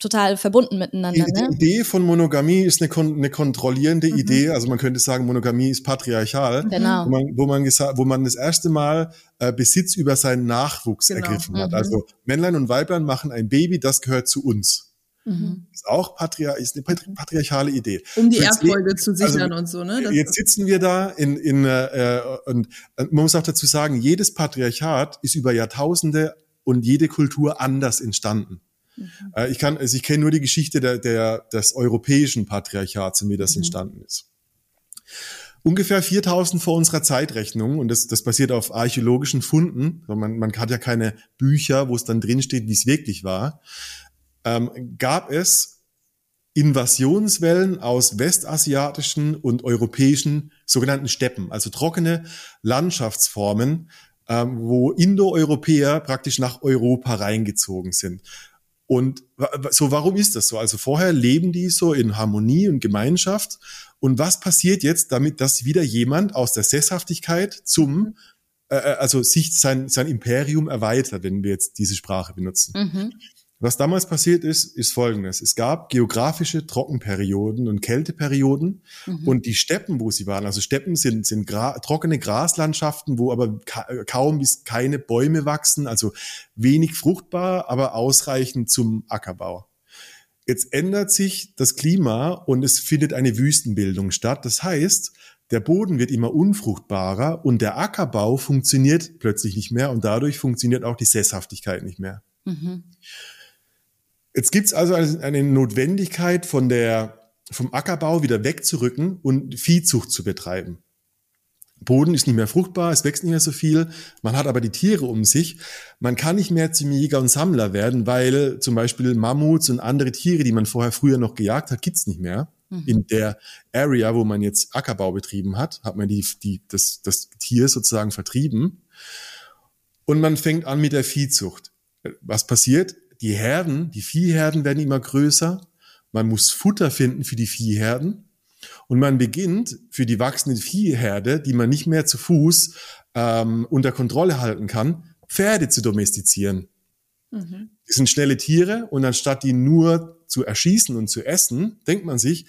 [0.01, 1.25] total verbunden miteinander.
[1.25, 1.49] Die, ne?
[1.53, 4.18] die Idee von Monogamie ist eine, eine kontrollierende mhm.
[4.18, 4.49] Idee.
[4.51, 6.64] Also man könnte sagen, Monogamie ist patriarchal.
[6.68, 7.05] Genau.
[7.05, 11.09] Wo man, wo man, gesagt, wo man das erste Mal äh, Besitz über seinen Nachwuchs
[11.09, 11.20] genau.
[11.20, 11.70] ergriffen hat.
[11.70, 11.77] Mhm.
[11.77, 14.94] Also Männlein und Weiblein machen ein Baby, das gehört zu uns.
[15.25, 15.66] Mhm.
[15.72, 18.03] Ist auch patria ist eine patriarchale Idee.
[18.14, 20.01] Um die Erbfolge zu also sichern also, und so, ne?
[20.03, 24.35] Das jetzt sitzen wir da in, in äh, und man muss auch dazu sagen, jedes
[24.35, 28.61] Patriarchat ist über Jahrtausende und jede Kultur anders entstanden.
[28.96, 29.11] Mhm.
[29.35, 33.29] Äh, ich kann, also ich kenne nur die Geschichte der, der, des europäischen Patriarchats, in
[33.29, 33.61] wie das mhm.
[33.61, 34.31] entstanden ist
[35.67, 40.05] ungefähr 4000 vor unserer Zeitrechnung und das, das basiert auf archäologischen Funden.
[40.07, 43.61] Man, man hat ja keine Bücher, wo es dann drin steht, wie es wirklich war.
[44.45, 45.83] Ähm, gab es
[46.55, 52.27] Invasionswellen aus westasiatischen und europäischen sogenannten Steppen, also trockene
[52.63, 53.91] Landschaftsformen,
[54.29, 58.23] ähm, wo Indoeuropäer praktisch nach Europa reingezogen sind.
[58.87, 59.25] Und
[59.71, 60.59] so, warum ist das so?
[60.59, 63.59] Also vorher leben die so in Harmonie und Gemeinschaft
[64.01, 68.17] und was passiert jetzt damit, dass wieder jemand aus der Sesshaftigkeit zum,
[68.69, 72.73] äh, äh, also sich sein, sein Imperium erweitert, wenn wir jetzt diese Sprache benutzen?
[72.77, 73.13] Mhm.
[73.59, 75.41] Was damals passiert ist, ist Folgendes.
[75.41, 79.27] Es gab geografische Trockenperioden und Kälteperioden mhm.
[79.27, 83.59] und die Steppen, wo sie waren, also Steppen sind, sind gra trockene Graslandschaften, wo aber
[83.61, 86.13] ka kaum bis keine Bäume wachsen, also
[86.55, 89.67] wenig fruchtbar, aber ausreichend zum Ackerbau.
[90.47, 94.45] Jetzt ändert sich das Klima und es findet eine Wüstenbildung statt.
[94.45, 95.13] Das heißt,
[95.51, 100.85] der Boden wird immer unfruchtbarer und der Ackerbau funktioniert plötzlich nicht mehr und dadurch funktioniert
[100.85, 102.23] auch die Sesshaftigkeit nicht mehr.
[102.45, 102.85] Mhm.
[104.35, 110.25] Jetzt gibt es also eine Notwendigkeit von der, vom Ackerbau wieder wegzurücken und Viehzucht zu
[110.25, 110.79] betreiben.
[111.81, 113.89] Boden ist nicht mehr fruchtbar, es wächst nicht mehr so viel,
[114.23, 115.59] man hat aber die Tiere um sich.
[116.01, 120.12] Man kann nicht mehr zum Jäger und Sammler werden, weil zum Beispiel Mammuts und andere
[120.12, 122.53] Tiere, die man vorher früher noch gejagt hat, gibt's nicht mehr.
[122.71, 122.83] Mhm.
[122.87, 123.39] In der
[123.73, 128.11] Area, wo man jetzt Ackerbau betrieben hat, hat man die, die, das, das Tier sozusagen
[128.11, 128.83] vertrieben.
[130.05, 131.73] Und man fängt an mit der Viehzucht.
[132.21, 132.97] Was passiert?
[133.21, 135.61] Die Herden, die Viehherden werden immer größer.
[136.12, 138.26] Man muss Futter finden für die Viehherden.
[138.88, 142.75] Und man beginnt für die wachsende Viehherde, die man nicht mehr zu Fuß
[143.14, 146.68] ähm, unter Kontrolle halten kann, Pferde zu domestizieren.
[147.31, 147.70] Mhm.
[147.88, 152.18] Die sind schnelle Tiere und anstatt die nur zu erschießen und zu essen, denkt man
[152.18, 152.46] sich,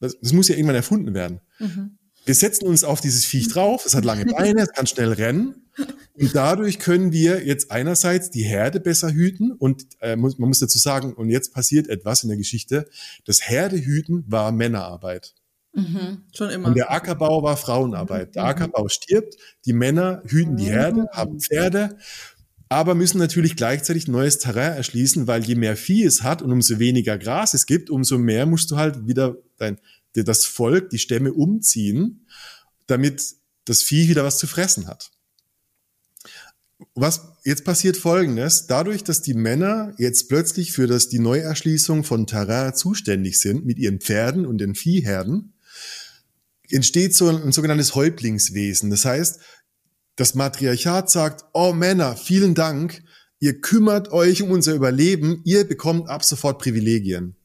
[0.00, 1.40] das, das muss ja irgendwann erfunden werden.
[1.58, 1.98] Mhm.
[2.24, 5.68] Wir setzen uns auf dieses Viech drauf, es hat lange Beine, es kann schnell rennen.
[6.14, 10.58] Und dadurch können wir jetzt einerseits die Herde besser hüten und äh, muss, man muss
[10.58, 12.88] dazu sagen, und jetzt passiert etwas in der Geschichte,
[13.26, 15.34] das Herdehüten war Männerarbeit.
[15.76, 16.68] Mhm, schon immer.
[16.68, 18.34] Und der Ackerbau war Frauenarbeit.
[18.34, 18.48] Der mhm.
[18.48, 19.36] Ackerbau stirbt,
[19.66, 21.08] die Männer hüten die Herde, mhm.
[21.12, 21.98] haben Pferde,
[22.70, 26.78] aber müssen natürlich gleichzeitig neues Terrain erschließen, weil je mehr Vieh es hat und umso
[26.78, 29.78] weniger Gras es gibt, umso mehr musst du halt wieder dein,
[30.14, 32.26] das Volk, die Stämme umziehen,
[32.86, 33.34] damit
[33.66, 35.10] das Vieh wieder was zu fressen hat.
[36.94, 42.26] Was jetzt passiert Folgendes: Dadurch, dass die Männer jetzt plötzlich für das die Neuerschließung von
[42.26, 45.52] Terrain zuständig sind mit ihren Pferden und den Viehherden,
[46.70, 48.90] entsteht so ein, ein sogenanntes Häuptlingswesen.
[48.90, 49.40] Das heißt,
[50.16, 53.02] das Matriarchat sagt, oh Männer, vielen Dank,
[53.38, 57.36] ihr kümmert euch um unser Überleben, ihr bekommt ab sofort Privilegien.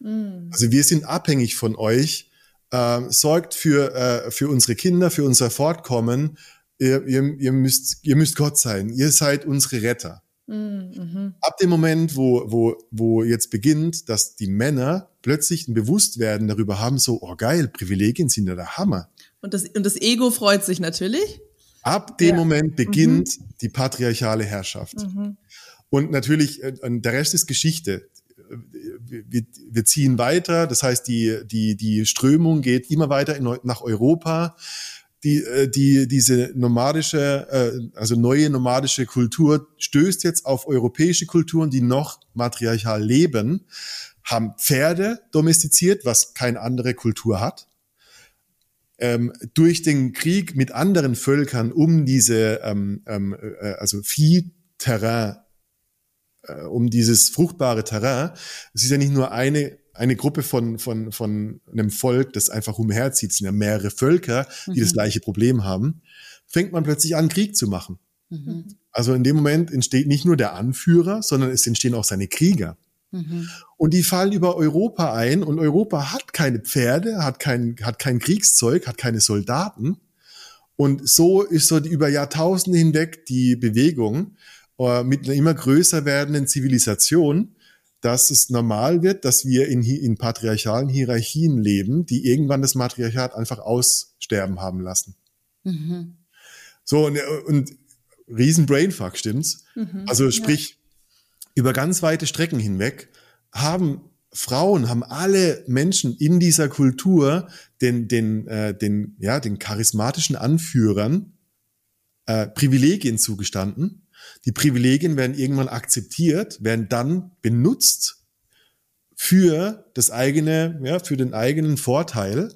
[0.00, 0.48] Mhm.
[0.52, 2.30] Also wir sind abhängig von euch,
[2.70, 6.38] äh, sorgt für, äh, für unsere Kinder, für unser Fortkommen,
[6.78, 10.21] ihr, ihr, ihr, müsst, ihr müsst Gott sein, ihr seid unsere Retter.
[10.46, 11.34] Mhm.
[11.40, 16.80] Ab dem Moment, wo, wo, wo jetzt beginnt, dass die Männer plötzlich ein Bewusstwerden darüber
[16.80, 19.08] haben, so, oh geil, Privilegien sind ja der Hammer.
[19.40, 21.40] Und das, und das Ego freut sich natürlich.
[21.82, 22.36] Ab dem ja.
[22.36, 23.44] Moment beginnt mhm.
[23.60, 24.96] die patriarchale Herrschaft.
[24.96, 25.36] Mhm.
[25.90, 28.08] Und natürlich, äh, der Rest ist Geschichte.
[29.06, 33.80] Wir, wir, ziehen weiter, das heißt, die, die, die Strömung geht immer weiter in, nach
[33.80, 34.56] Europa.
[35.24, 41.70] Die, äh, die, diese nomadische, äh, also neue nomadische Kultur stößt jetzt auf europäische Kulturen,
[41.70, 43.66] die noch matriarchal leben,
[44.24, 47.68] haben Pferde domestiziert, was keine andere Kultur hat.
[48.98, 55.36] Ähm, durch den Krieg mit anderen Völkern um diese, ähm, ähm, äh, also Viehterrain,
[56.42, 58.30] äh, um dieses fruchtbare Terrain.
[58.74, 62.78] Es ist ja nicht nur eine eine Gruppe von, von, von einem Volk, das einfach
[62.78, 64.80] umherzieht, es sind ja mehrere Völker, die mhm.
[64.80, 66.02] das gleiche Problem haben,
[66.46, 67.98] fängt man plötzlich an, Krieg zu machen.
[68.30, 68.76] Mhm.
[68.90, 72.76] Also in dem Moment entsteht nicht nur der Anführer, sondern es entstehen auch seine Krieger.
[73.10, 73.48] Mhm.
[73.76, 78.18] Und die fallen über Europa ein und Europa hat keine Pferde, hat kein, hat kein
[78.18, 79.98] Kriegszeug, hat keine Soldaten.
[80.76, 84.36] Und so ist so die, über Jahrtausende hinweg die Bewegung
[84.78, 87.54] äh, mit einer immer größer werdenden Zivilisation,
[88.02, 93.34] dass es normal wird, dass wir in, in patriarchalen Hierarchien leben, die irgendwann das Matriarchat
[93.34, 95.16] einfach aussterben haben lassen.
[95.64, 96.18] Mhm.
[96.84, 97.70] So, und, und
[98.28, 99.64] riesen Brainfuck, stimmt's?
[99.74, 100.04] Mhm.
[100.06, 100.76] Also sprich, ja
[101.54, 103.08] über ganz weite Strecken hinweg
[103.52, 107.48] haben Frauen, haben alle Menschen in dieser Kultur
[107.82, 111.34] den, den, äh, den, ja, den charismatischen Anführern
[112.26, 114.01] äh, Privilegien zugestanden.
[114.44, 118.22] Die Privilegien werden irgendwann akzeptiert, werden dann benutzt
[119.14, 122.52] für das eigene, ja, für den eigenen Vorteil.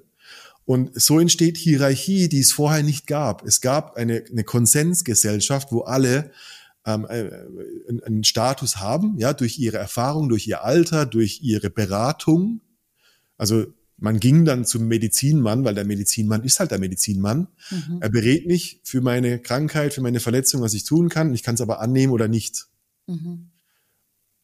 [0.64, 3.44] Und so entsteht Hierarchie, die es vorher nicht gab.
[3.44, 6.32] Es gab eine, eine Konsensgesellschaft, wo alle
[6.84, 7.30] ähm, äh,
[8.04, 12.62] einen Status haben, ja, durch ihre Erfahrung, durch ihr Alter, durch ihre Beratung.
[13.38, 13.66] Also
[13.98, 17.48] man ging dann zum Medizinmann, weil der Medizinmann ist halt der Medizinmann.
[17.70, 17.98] Mhm.
[18.00, 21.32] Er berät mich für meine Krankheit, für meine Verletzung, was ich tun kann.
[21.34, 22.66] Ich kann es aber annehmen oder nicht.
[23.06, 23.50] Mhm.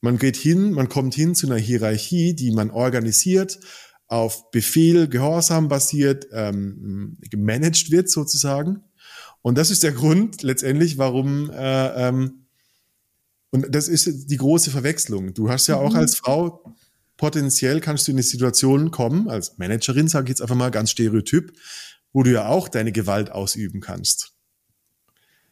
[0.01, 3.61] Man geht hin, man kommt hin zu einer Hierarchie, die man organisiert,
[4.09, 8.83] auf Befehl, Gehorsam basiert, ähm, gemanagt wird sozusagen.
[9.43, 12.47] Und das ist der Grund letztendlich, warum äh, ähm,
[13.51, 15.35] und das ist die große Verwechslung.
[15.35, 15.99] Du hast ja auch mhm.
[15.99, 16.75] als Frau
[17.23, 20.91] potenziell kannst du in eine Situation kommen, als Managerin, sage ich jetzt einfach mal ganz
[20.91, 21.57] stereotyp,
[22.13, 24.33] wo du ja auch deine Gewalt ausüben kannst.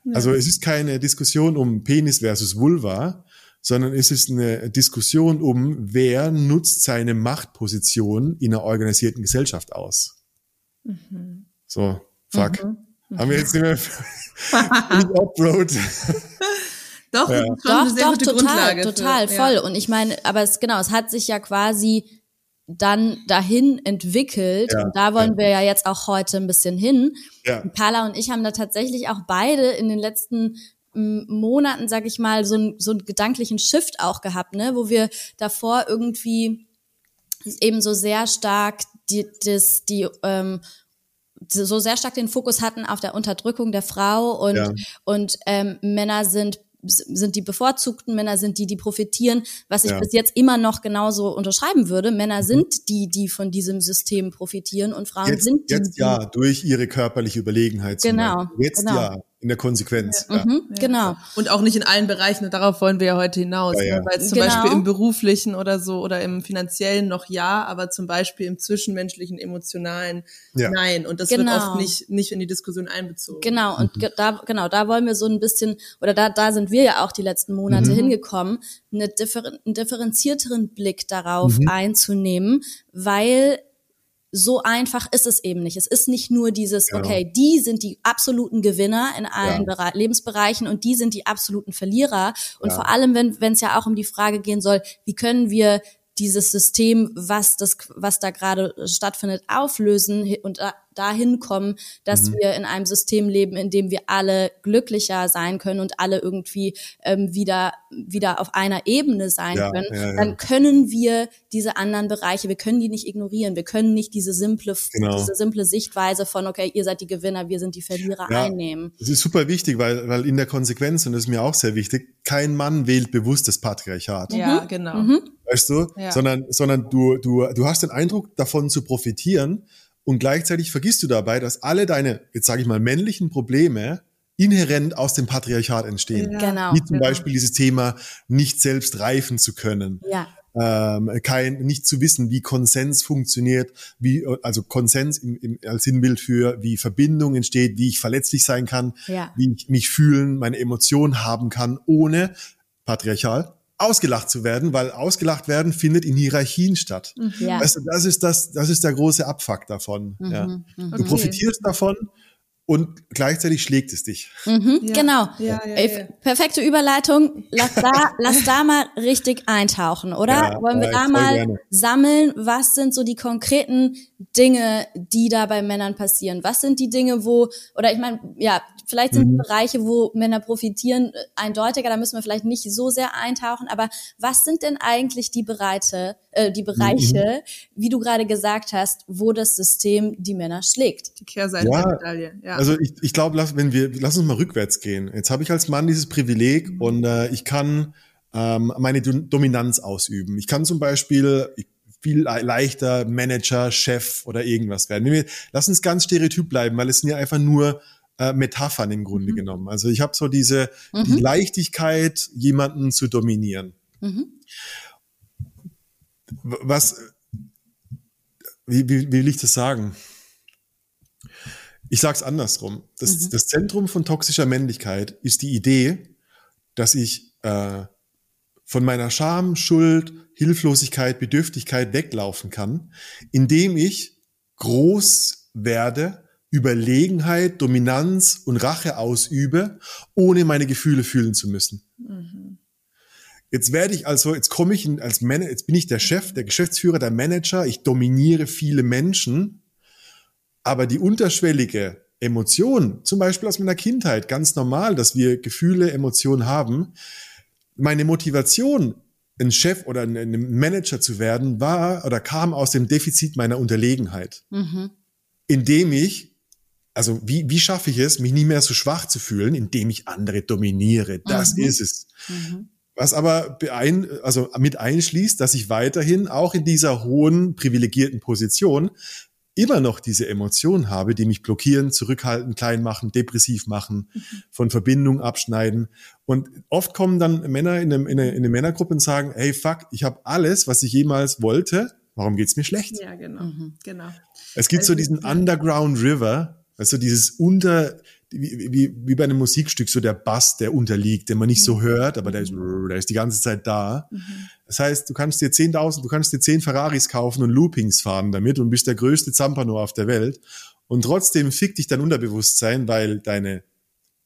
[0.02, 0.14] Ja.
[0.16, 3.24] Also es ist keine Diskussion um Penis versus Vulva,
[3.62, 10.24] sondern es ist eine Diskussion um, wer nutzt seine Machtposition in einer organisierten Gesellschaft aus.
[10.83, 11.46] Mhm.
[11.68, 12.64] So, fuck.
[12.64, 13.16] Mhm.
[13.16, 13.78] Haben wir jetzt nicht mehr
[15.14, 15.70] Offroad.
[17.12, 17.44] Doch, ja.
[17.44, 19.54] schon doch, eine sehr doch, gute total, Grundlage total, für, voll.
[19.54, 19.60] Ja.
[19.62, 22.04] Und ich meine, aber es genau, es hat sich ja quasi
[22.66, 25.38] dann dahin entwickelt ja, und da wollen ja.
[25.38, 27.12] wir ja jetzt auch heute ein bisschen hin.
[27.44, 27.62] Ja.
[27.76, 30.56] Carla und ich haben da tatsächlich auch beide in den letzten
[30.92, 35.08] Monaten, sag ich mal, so, ein, so einen gedanklichen Shift auch gehabt, ne, wo wir
[35.36, 36.66] davor irgendwie
[37.60, 40.60] eben so sehr stark die, das, die ähm,
[41.48, 44.72] so sehr stark den Fokus hatten auf der Unterdrückung der Frau und, ja.
[45.04, 49.98] und ähm, Männer sind sind die bevorzugten, Männer sind die, die profitieren, was ich ja.
[49.98, 52.10] bis jetzt immer noch genauso unterschreiben würde.
[52.10, 52.46] Männer mhm.
[52.46, 55.74] sind die, die von diesem System profitieren und Frauen jetzt, sind die.
[55.74, 58.02] Jetzt ja, durch ihre körperliche Überlegenheit.
[58.02, 58.46] Genau.
[58.58, 58.94] Jetzt genau.
[58.94, 60.26] ja in der Konsequenz.
[60.29, 60.44] Ja.
[60.44, 61.16] Mhm, genau.
[61.35, 63.76] Und auch nicht in allen Bereichen, und darauf wollen wir ja heute hinaus.
[63.79, 64.00] Ja, ja.
[64.00, 64.05] Ne?
[64.05, 64.46] Weil zum genau.
[64.46, 69.38] Beispiel im beruflichen oder so oder im finanziellen noch ja, aber zum Beispiel im zwischenmenschlichen,
[69.38, 71.07] emotionalen nein.
[71.07, 71.53] Und das genau.
[71.53, 73.40] wird oft nicht, nicht in die Diskussion einbezogen.
[73.40, 74.09] Genau, und mhm.
[74.14, 77.12] da, genau, da wollen wir so ein bisschen, oder da, da sind wir ja auch
[77.12, 77.94] die letzten Monate mhm.
[77.94, 78.59] hingekommen,
[78.92, 81.68] eine differen, einen differenzierteren Blick darauf mhm.
[81.68, 82.61] einzunehmen,
[82.92, 83.59] weil
[84.32, 85.76] so einfach ist es eben nicht.
[85.76, 87.04] Es ist nicht nur dieses, genau.
[87.04, 89.90] okay, die sind die absoluten Gewinner in allen ja.
[89.94, 92.34] Lebensbereichen und die sind die absoluten Verlierer.
[92.60, 92.74] Und ja.
[92.76, 95.82] vor allem, wenn es ja auch um die Frage gehen soll, wie können wir
[96.18, 100.60] dieses System, was das, was da gerade stattfindet, auflösen und
[100.94, 102.35] dahin kommen, dass mhm.
[102.40, 106.76] wir in einem System leben, in dem wir alle glücklicher sein können und alle irgendwie
[107.05, 110.16] ähm, wieder wieder auf einer Ebene sein ja, können, ja, ja.
[110.16, 114.33] dann können wir diese anderen Bereiche, wir können die nicht ignorieren, wir können nicht diese
[114.33, 115.18] simple genau.
[115.18, 118.92] diese simple Sichtweise von okay, ihr seid die Gewinner, wir sind die Verlierer einnehmen.
[118.98, 121.74] Das ist super wichtig, weil weil in der Konsequenz und das ist mir auch sehr
[121.74, 124.33] wichtig, kein Mann wählt bewusst das Patriarchat.
[124.33, 124.68] Ja, mhm.
[124.68, 124.94] genau.
[124.94, 125.20] Mhm.
[125.50, 129.64] Weißt du, sondern sondern du du du hast den Eindruck davon zu profitieren
[130.04, 134.02] und gleichzeitig vergisst du dabei, dass alle deine, jetzt sage ich mal, männlichen Probleme
[134.36, 136.32] inhärent aus dem Patriarchat entstehen.
[136.32, 136.38] Ja.
[136.38, 136.74] Genau.
[136.74, 137.08] Wie zum genau.
[137.08, 140.00] Beispiel dieses Thema, nicht selbst reifen zu können.
[140.10, 140.28] Ja.
[140.58, 146.18] Ähm, kein, nicht zu wissen, wie Konsens funktioniert, wie, also Konsens im, im, als Sinnbild
[146.18, 149.32] für, wie Verbindung entsteht, wie ich verletzlich sein kann, ja.
[149.36, 152.34] wie ich mich fühlen, meine Emotionen haben kann, ohne
[152.84, 157.14] patriarchal ausgelacht zu werden, weil ausgelacht werden findet in Hierarchien statt.
[157.16, 157.33] Mhm.
[157.41, 157.61] Ja.
[157.61, 160.16] Weißt du, das ist das, das ist der große Abfuck davon.
[160.18, 160.33] Mhm.
[160.33, 160.47] Ja.
[160.47, 160.64] Mhm.
[160.76, 161.97] Du profitierst davon
[162.70, 164.30] und gleichzeitig schlägt es dich.
[164.46, 164.94] Mhm, Ja.
[164.94, 165.28] Genau.
[165.40, 166.04] Ja, ja.
[166.20, 167.42] Perfekte Überleitung.
[167.50, 170.34] Lass da, lass da mal richtig eintauchen, oder?
[170.34, 171.58] Ja, Wollen wir ja, da mal gerne.
[171.68, 172.32] sammeln?
[172.36, 173.96] Was sind so die konkreten
[174.36, 176.44] Dinge, die da bei Männern passieren?
[176.44, 180.38] Was sind die Dinge, wo, oder ich meine, ja, vielleicht sind die Bereiche, wo Männer
[180.38, 184.76] profitieren, äh, eindeutiger, da müssen wir vielleicht nicht so sehr eintauchen, aber was sind denn
[184.78, 187.42] eigentlich die Bereiche, äh, die Bereiche,
[187.74, 191.18] wie du gerade gesagt hast, wo das System die Männer schlägt?
[191.20, 192.40] Die Kehrseite Ja, der Medaille.
[192.42, 192.59] Ja.
[192.61, 195.11] Also ich, ich glaube, lass, wenn wir, lass uns mal rückwärts gehen.
[195.14, 197.94] Jetzt habe ich als Mann dieses Privileg und äh, ich kann
[198.34, 200.36] ähm, meine Do Dominanz ausüben.
[200.36, 201.48] Ich kann zum Beispiel
[202.02, 205.11] viel le- leichter Manager, Chef oder irgendwas werden.
[205.11, 207.80] Wir, lass uns ganz stereotyp bleiben, weil es sind ja einfach nur
[208.18, 209.70] äh, Metaphern im Grunde genommen.
[209.70, 213.72] Also ich habe so diese die Leichtigkeit, jemanden zu dominieren.
[214.02, 214.26] Mhm.
[216.42, 216.96] Was,
[218.66, 219.96] wie, wie, wie will ich das sagen?
[221.91, 222.84] Ich sag's andersrum.
[222.99, 226.14] Das, das Zentrum von toxischer Männlichkeit ist die Idee,
[226.76, 227.82] dass ich äh,
[228.64, 232.93] von meiner Scham, Schuld, Hilflosigkeit, Bedürftigkeit weglaufen kann,
[233.32, 234.16] indem ich
[234.57, 239.80] groß werde, Überlegenheit, Dominanz und Rache ausübe,
[240.14, 241.82] ohne meine Gefühle fühlen zu müssen.
[243.51, 246.45] Jetzt werde ich also, jetzt komme ich als Manager, jetzt bin ich der Chef, der
[246.45, 249.59] Geschäftsführer, der Manager, ich dominiere viele Menschen,
[250.62, 256.46] aber die unterschwellige Emotion, zum Beispiel aus meiner Kindheit, ganz normal, dass wir Gefühle, Emotionen
[256.46, 256.92] haben.
[257.76, 258.94] Meine Motivation,
[259.40, 264.44] ein Chef oder ein Manager zu werden, war oder kam aus dem Defizit meiner Unterlegenheit,
[264.50, 264.90] Mhm.
[265.46, 266.30] indem ich
[266.92, 270.08] also wie, wie schaffe ich es, mich nicht mehr so schwach zu fühlen, indem ich
[270.08, 271.20] andere dominiere?
[271.20, 271.64] Das Mhm.
[271.64, 272.06] ist es.
[272.28, 272.68] Mhm.
[272.96, 278.90] Was aber beein, also mit einschließt, dass ich weiterhin auch in dieser hohen, privilegierten Position
[279.55, 284.11] immer noch diese Emotionen habe, die mich blockieren, zurückhalten, klein machen, depressiv machen,
[284.51, 285.88] von Verbindung abschneiden.
[286.24, 289.53] Und oft kommen dann Männer in, einem, in, eine, in eine Männergruppe und sagen, hey,
[289.53, 293.01] fuck, ich habe alles, was ich jemals wollte, warum geht's mir schlecht?
[293.01, 293.44] ja, genau.
[293.44, 293.74] Mhm.
[293.84, 294.11] Genau.
[294.55, 295.30] Es gibt so Also, diesen ja.
[295.30, 297.96] Underground River, also dieses unter,
[298.31, 301.81] wie, wie, wie bei einem Musikstück, so der Bass, der unterliegt, den man nicht so
[301.81, 304.09] hört, aber der ist, der ist die ganze Zeit da.
[304.66, 308.31] Das heißt, du kannst dir 10.000, du kannst dir 10 Ferraris kaufen und Loopings fahren
[308.31, 310.41] damit und bist der größte Zampano auf der Welt.
[310.87, 313.64] Und trotzdem fickt dich dein Unterbewusstsein, weil deine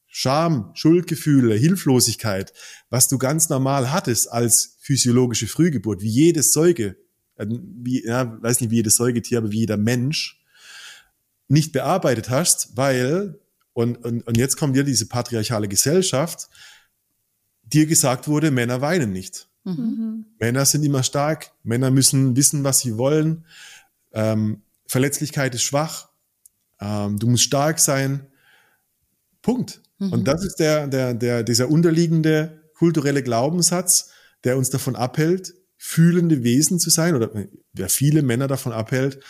[0.07, 2.53] Scham, Schuldgefühle, Hilflosigkeit,
[2.89, 6.97] was du ganz normal hattest als physiologische Frühgeburt, wie jedes Säuge,
[7.37, 10.41] äh, wie, ja, weiß nicht wie jedes Säugetier, aber wie jeder Mensch,
[11.49, 13.41] nicht bearbeitet hast, weil,
[13.75, 16.49] und, und, und jetzt kommt dir diese patriarchale Gesellschaft,
[17.63, 19.49] dir gesagt wurde, Männer weinen nicht.
[19.65, 20.27] Mhm.
[20.39, 23.45] Männer sind immer stark, Männer müssen wissen, was sie wollen.
[24.13, 26.09] Ähm, Verletzlichkeit ist schwach,
[26.81, 28.27] ähm, du musst stark sein.
[29.43, 29.83] Punkt.
[29.99, 34.11] Und das ist der, der, der, dieser unterliegende kulturelle Glaubenssatz,
[34.43, 37.31] der uns davon abhält, fühlende Wesen zu sein oder
[37.73, 39.21] der viele Männer davon abhält,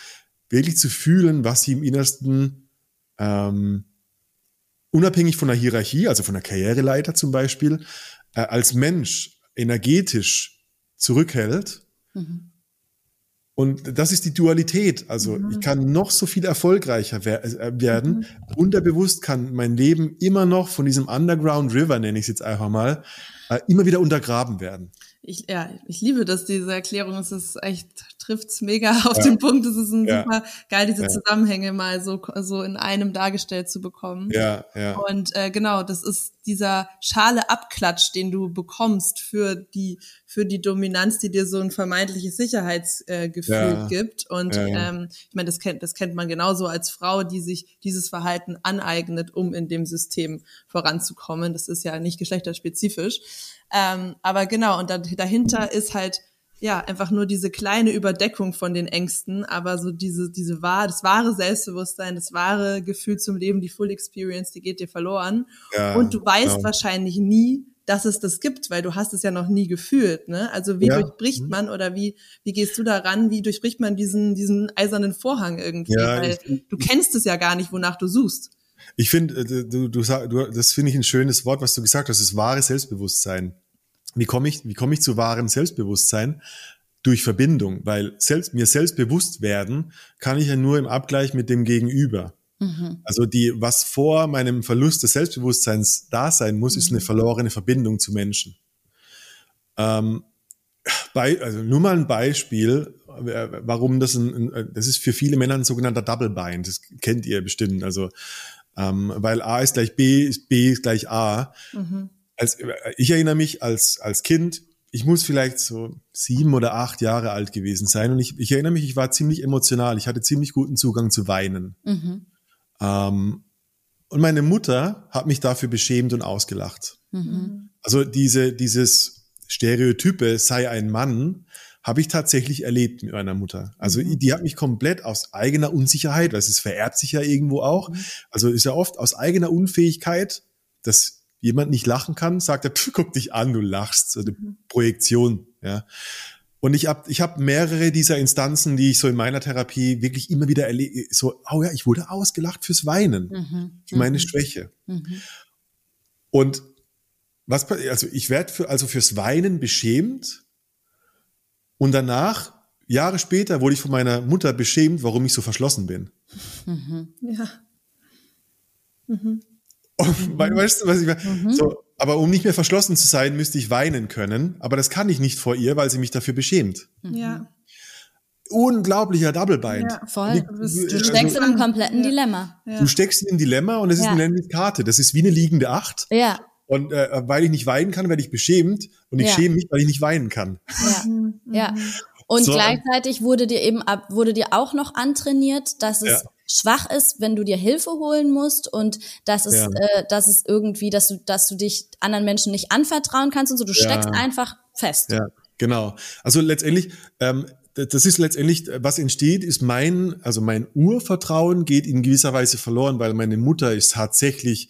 [0.49, 2.69] wirklich zu fühlen, was sie im Innersten
[3.17, 3.85] ähm,
[4.91, 7.85] unabhängig von der Hierarchie, also von der Karriereleiter zum Beispiel,
[8.35, 10.65] äh, als Mensch energetisch
[10.97, 11.81] zurückhält.
[12.13, 12.51] Mhm.
[13.57, 15.09] Und das ist die Dualität.
[15.09, 18.25] Also ich kann noch so viel erfolgreicher wer äh, werden.
[18.57, 22.67] Unterbewusst kann mein Leben immer noch von diesem Underground River, nenne ich es jetzt einfach
[22.67, 23.03] mal,
[23.49, 24.91] äh, immer wieder untergraben werden.
[25.21, 27.15] Ich, ja, ich liebe das, diese Erklärung.
[27.15, 29.65] Es ist echt, trifft's mega auf den Punkt.
[29.65, 30.23] Es ist ein Ja.
[30.23, 31.09] super geil, diese Ja.
[31.09, 34.29] Zusammenhänge mal so, so in einem dargestellt zu bekommen.
[34.31, 34.97] Ja, ja.
[34.97, 40.61] Und äh, genau, das ist dieser schale Abklatsch, den du bekommst für die für die
[40.61, 43.87] Dominanz, die dir so ein vermeintliches Sicherheitsgefühl äh, Ja.
[43.87, 44.29] gibt.
[44.29, 44.89] Und Ja, ja.
[44.89, 48.57] ähm, ich meine, das kennt das kennt man genauso als Frau, die sich dieses Verhalten
[48.63, 51.53] aneignet, um in dem System voranzukommen.
[51.53, 53.19] Das ist ja nicht geschlechterspezifisch.
[53.73, 56.21] Ähm, aber genau, und da, dahinter ist halt
[56.59, 61.03] ja einfach nur diese kleine Überdeckung von den Ängsten, aber so diese diese wahr, das
[61.03, 65.45] wahre Selbstbewusstsein, das wahre Gefühl zum Leben, die Full Experience, die geht dir verloren.
[65.75, 66.63] Ja, und du weißt genau.
[66.63, 70.51] wahrscheinlich nie, dass es das gibt, weil du hast es ja noch nie gefühlt, ne?
[70.53, 70.99] Also wie Ja.
[71.01, 73.29] durchbricht man oder wie wie gehst du daran?
[73.29, 75.93] Wie durchbricht man diesen diesen eisernen Vorhang irgendwie?
[75.97, 78.49] Ja, weil ich- du kennst es ja gar nicht, wonach du suchst.
[78.97, 82.09] Ich finde, äh, du, du, du, das finde ich ein schönes Wort, was du gesagt
[82.09, 83.53] hast, das wahre Selbstbewusstsein.
[84.15, 86.41] Wie komme ich, wie komme ich zu wahrem Selbstbewusstsein?
[87.03, 91.63] Durch Verbindung, weil selbst, mir selbstbewusst werden kann ich ja nur im Abgleich mit dem
[91.63, 92.33] Gegenüber.
[92.59, 93.01] Mhm.
[93.03, 97.99] Also die, was vor meinem Verlust des Selbstbewusstseins da sein muss, ist eine verlorene Verbindung
[97.99, 98.55] zu Menschen.
[99.77, 100.23] Ähm,
[101.13, 102.95] bei, also nur mal ein Beispiel,
[103.25, 106.67] äh, warum das ein, ein, das ist für viele Männer ein sogenannter Double Bind.
[106.67, 107.83] Das kennt ihr bestimmt.
[107.83, 108.09] Also
[108.77, 111.53] Ähm, weil A ist gleich B, ist B ist gleich A.
[111.71, 112.09] Mhm.
[112.37, 112.57] Als,
[112.97, 114.61] ich erinnere mich als, als Kind,
[114.91, 118.71] ich muss vielleicht so sieben oder acht Jahre alt gewesen sein und ich, ich erinnere
[118.71, 119.97] mich, ich war ziemlich emotional.
[119.97, 121.75] Ich hatte ziemlich guten Zugang zu Weinen.
[121.83, 122.27] Mhm.
[122.79, 123.43] Ähm,
[124.07, 126.99] und meine Mutter hat mich dafür beschämt und ausgelacht.
[127.11, 127.71] Mhm.
[127.81, 131.45] Also diese, dieses Stereotype sei ein Mann,
[131.83, 133.75] habe ich tatsächlich erlebt mit meiner Mutter.
[133.77, 134.17] Also mhm.
[134.17, 137.97] die hat mich komplett aus eigener Unsicherheit, weil es vererbt sich ja irgendwo auch, mhm.
[138.31, 140.43] also ist ja oft aus eigener Unfähigkeit,
[140.83, 144.57] dass jemand nicht lachen kann, sagt er, guck dich an, du lachst, so eine mhm.
[144.67, 145.85] Projektion, ja.
[146.59, 150.31] Und ich habe ich hab mehrere dieser Instanzen, die ich so in meiner Therapie wirklich
[150.31, 153.81] immer wieder erlebe, so, oh ja, ich wurde ausgelacht fürs Weinen, mhm.
[153.85, 154.21] für meine mhm.
[154.21, 154.71] Schwäche.
[154.87, 155.21] Mhm.
[156.31, 156.63] Und
[157.45, 160.45] was, also ich werde für, also fürs Weinen beschämt
[161.77, 162.55] und danach,
[162.87, 166.09] Jahre später, wurde ich von meiner Mutter beschämt, warum ich so verschlossen bin.
[166.65, 167.13] Mhm.
[167.21, 167.47] Ja.
[169.99, 170.37] Mhm.
[170.37, 171.21] Weißt du, was ich meine?
[171.21, 171.53] Mhm.
[171.53, 174.55] So, aber um nicht mehr verschlossen zu sein, müsste ich weinen können.
[174.59, 176.87] Aber das kann ich nicht vor ihr, weil sie mich dafür beschämt.
[177.01, 177.13] Mhm.
[177.13, 177.47] Ja.
[178.49, 179.91] Unglaublicher Double Bind.
[179.91, 180.41] Ja, voll.
[180.41, 182.09] Du, bist, du steckst also, in einem kompletten ja.
[182.09, 182.61] Dilemma.
[182.65, 182.79] Ja.
[182.79, 184.11] Du steckst in einem Dilemma und es ist ja.
[184.11, 184.83] eine Karte.
[184.83, 186.05] Das ist wie eine liegende Acht.
[186.11, 186.39] Ja.
[186.67, 188.89] Und äh, weil ich nicht weinen kann, werde ich beschämt.
[189.09, 190.59] Und ich schäme mich, weil ich nicht weinen kann.
[190.67, 191.05] Ja.
[191.73, 191.75] ja.
[192.27, 192.53] Und so.
[192.53, 197.35] gleichzeitig wurde dir eben ab, wurde dir auch noch antrainiert, dass es schwach ist, wenn
[197.35, 199.69] du dir Hilfe holen musst und dass es, ja.
[199.69, 203.57] äh, dass es irgendwie, dass du, dass du dich anderen Menschen nicht anvertrauen kannst und
[203.57, 203.65] so.
[203.65, 203.83] Du ja.
[203.83, 205.11] steckst einfach fest.
[205.11, 205.27] Ja,
[205.57, 205.95] genau.
[206.23, 212.03] Also letztendlich, ähm, das ist letztendlich, was entsteht, ist mein, also mein Urvertrauen geht in
[212.03, 214.69] gewisser Weise verloren, weil meine Mutter ist tatsächlich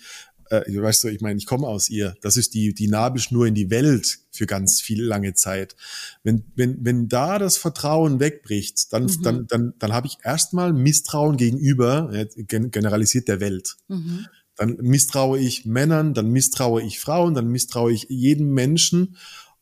[0.50, 2.16] äh, weißt du, ich meine, ich komme aus ihr.
[2.22, 5.76] Das ist die, die Nabelschnur in die Welt für ganz viel lange Zeit.
[6.24, 9.22] Wenn, wenn, wenn da das Vertrauen wegbricht, dann, mhm.
[9.24, 13.76] dann, dann, dann habe ich erstmal Misstrauen gegenüber, generalisiert der Welt.
[13.88, 14.28] Mhm.
[14.56, 19.18] Dann misstraue ich Männern, dann misstraue ich Frauen, dann misstraue ich jedem Menschen.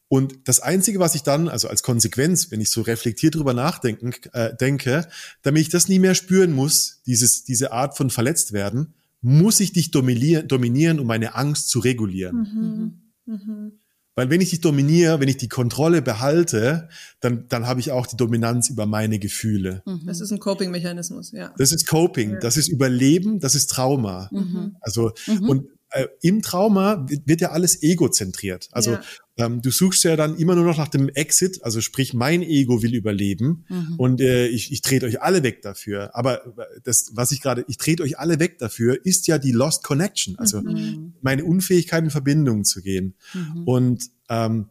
[0.08, 4.14] Und das Einzige, was ich dann, also als Konsequenz, wenn ich so reflektiert drüber nachdenken,
[4.34, 5.08] äh, denke,
[5.42, 8.94] damit ich das nie mehr spüren muss, dieses, diese Art von verletzt werden,
[9.24, 13.02] muss ich dich dominieren, dominieren um meine Angst zu regulieren.
[13.26, 13.34] Mhm.
[13.34, 13.72] Mhm.
[14.16, 18.06] Weil wenn ich dich dominiere, wenn ich die Kontrolle behalte, dann, dann habe ich auch
[18.06, 19.82] die Dominanz über meine Gefühle.
[19.88, 20.06] Mhm.
[20.06, 21.52] Das ist ein Coping-Mechanismus, ja.
[21.58, 24.30] Das ist Coping, das ist Überleben, das ist Trauma.
[24.32, 24.76] Mhm.
[24.82, 25.50] Also, mhm.
[25.50, 28.68] und äh, im Trauma wird ja alles egozentriert.
[28.72, 29.02] Also ja.
[29.38, 32.84] Ähm, du suchst ja dann immer nur noch nach dem Exit, also sprich, mein Ego
[32.84, 33.96] will überleben mhm.
[33.98, 36.16] und äh, ich, ich trete euch alle weg dafür.
[36.16, 39.52] Aber äh, das, was ich gerade, ich trete euch alle weg dafür, ist ja die
[39.52, 41.14] Lost Connection, also mhm.
[41.22, 43.16] meine Unfähigkeit in Verbindung zu gehen.
[43.34, 43.64] Mhm.
[43.64, 44.68] Und ähm,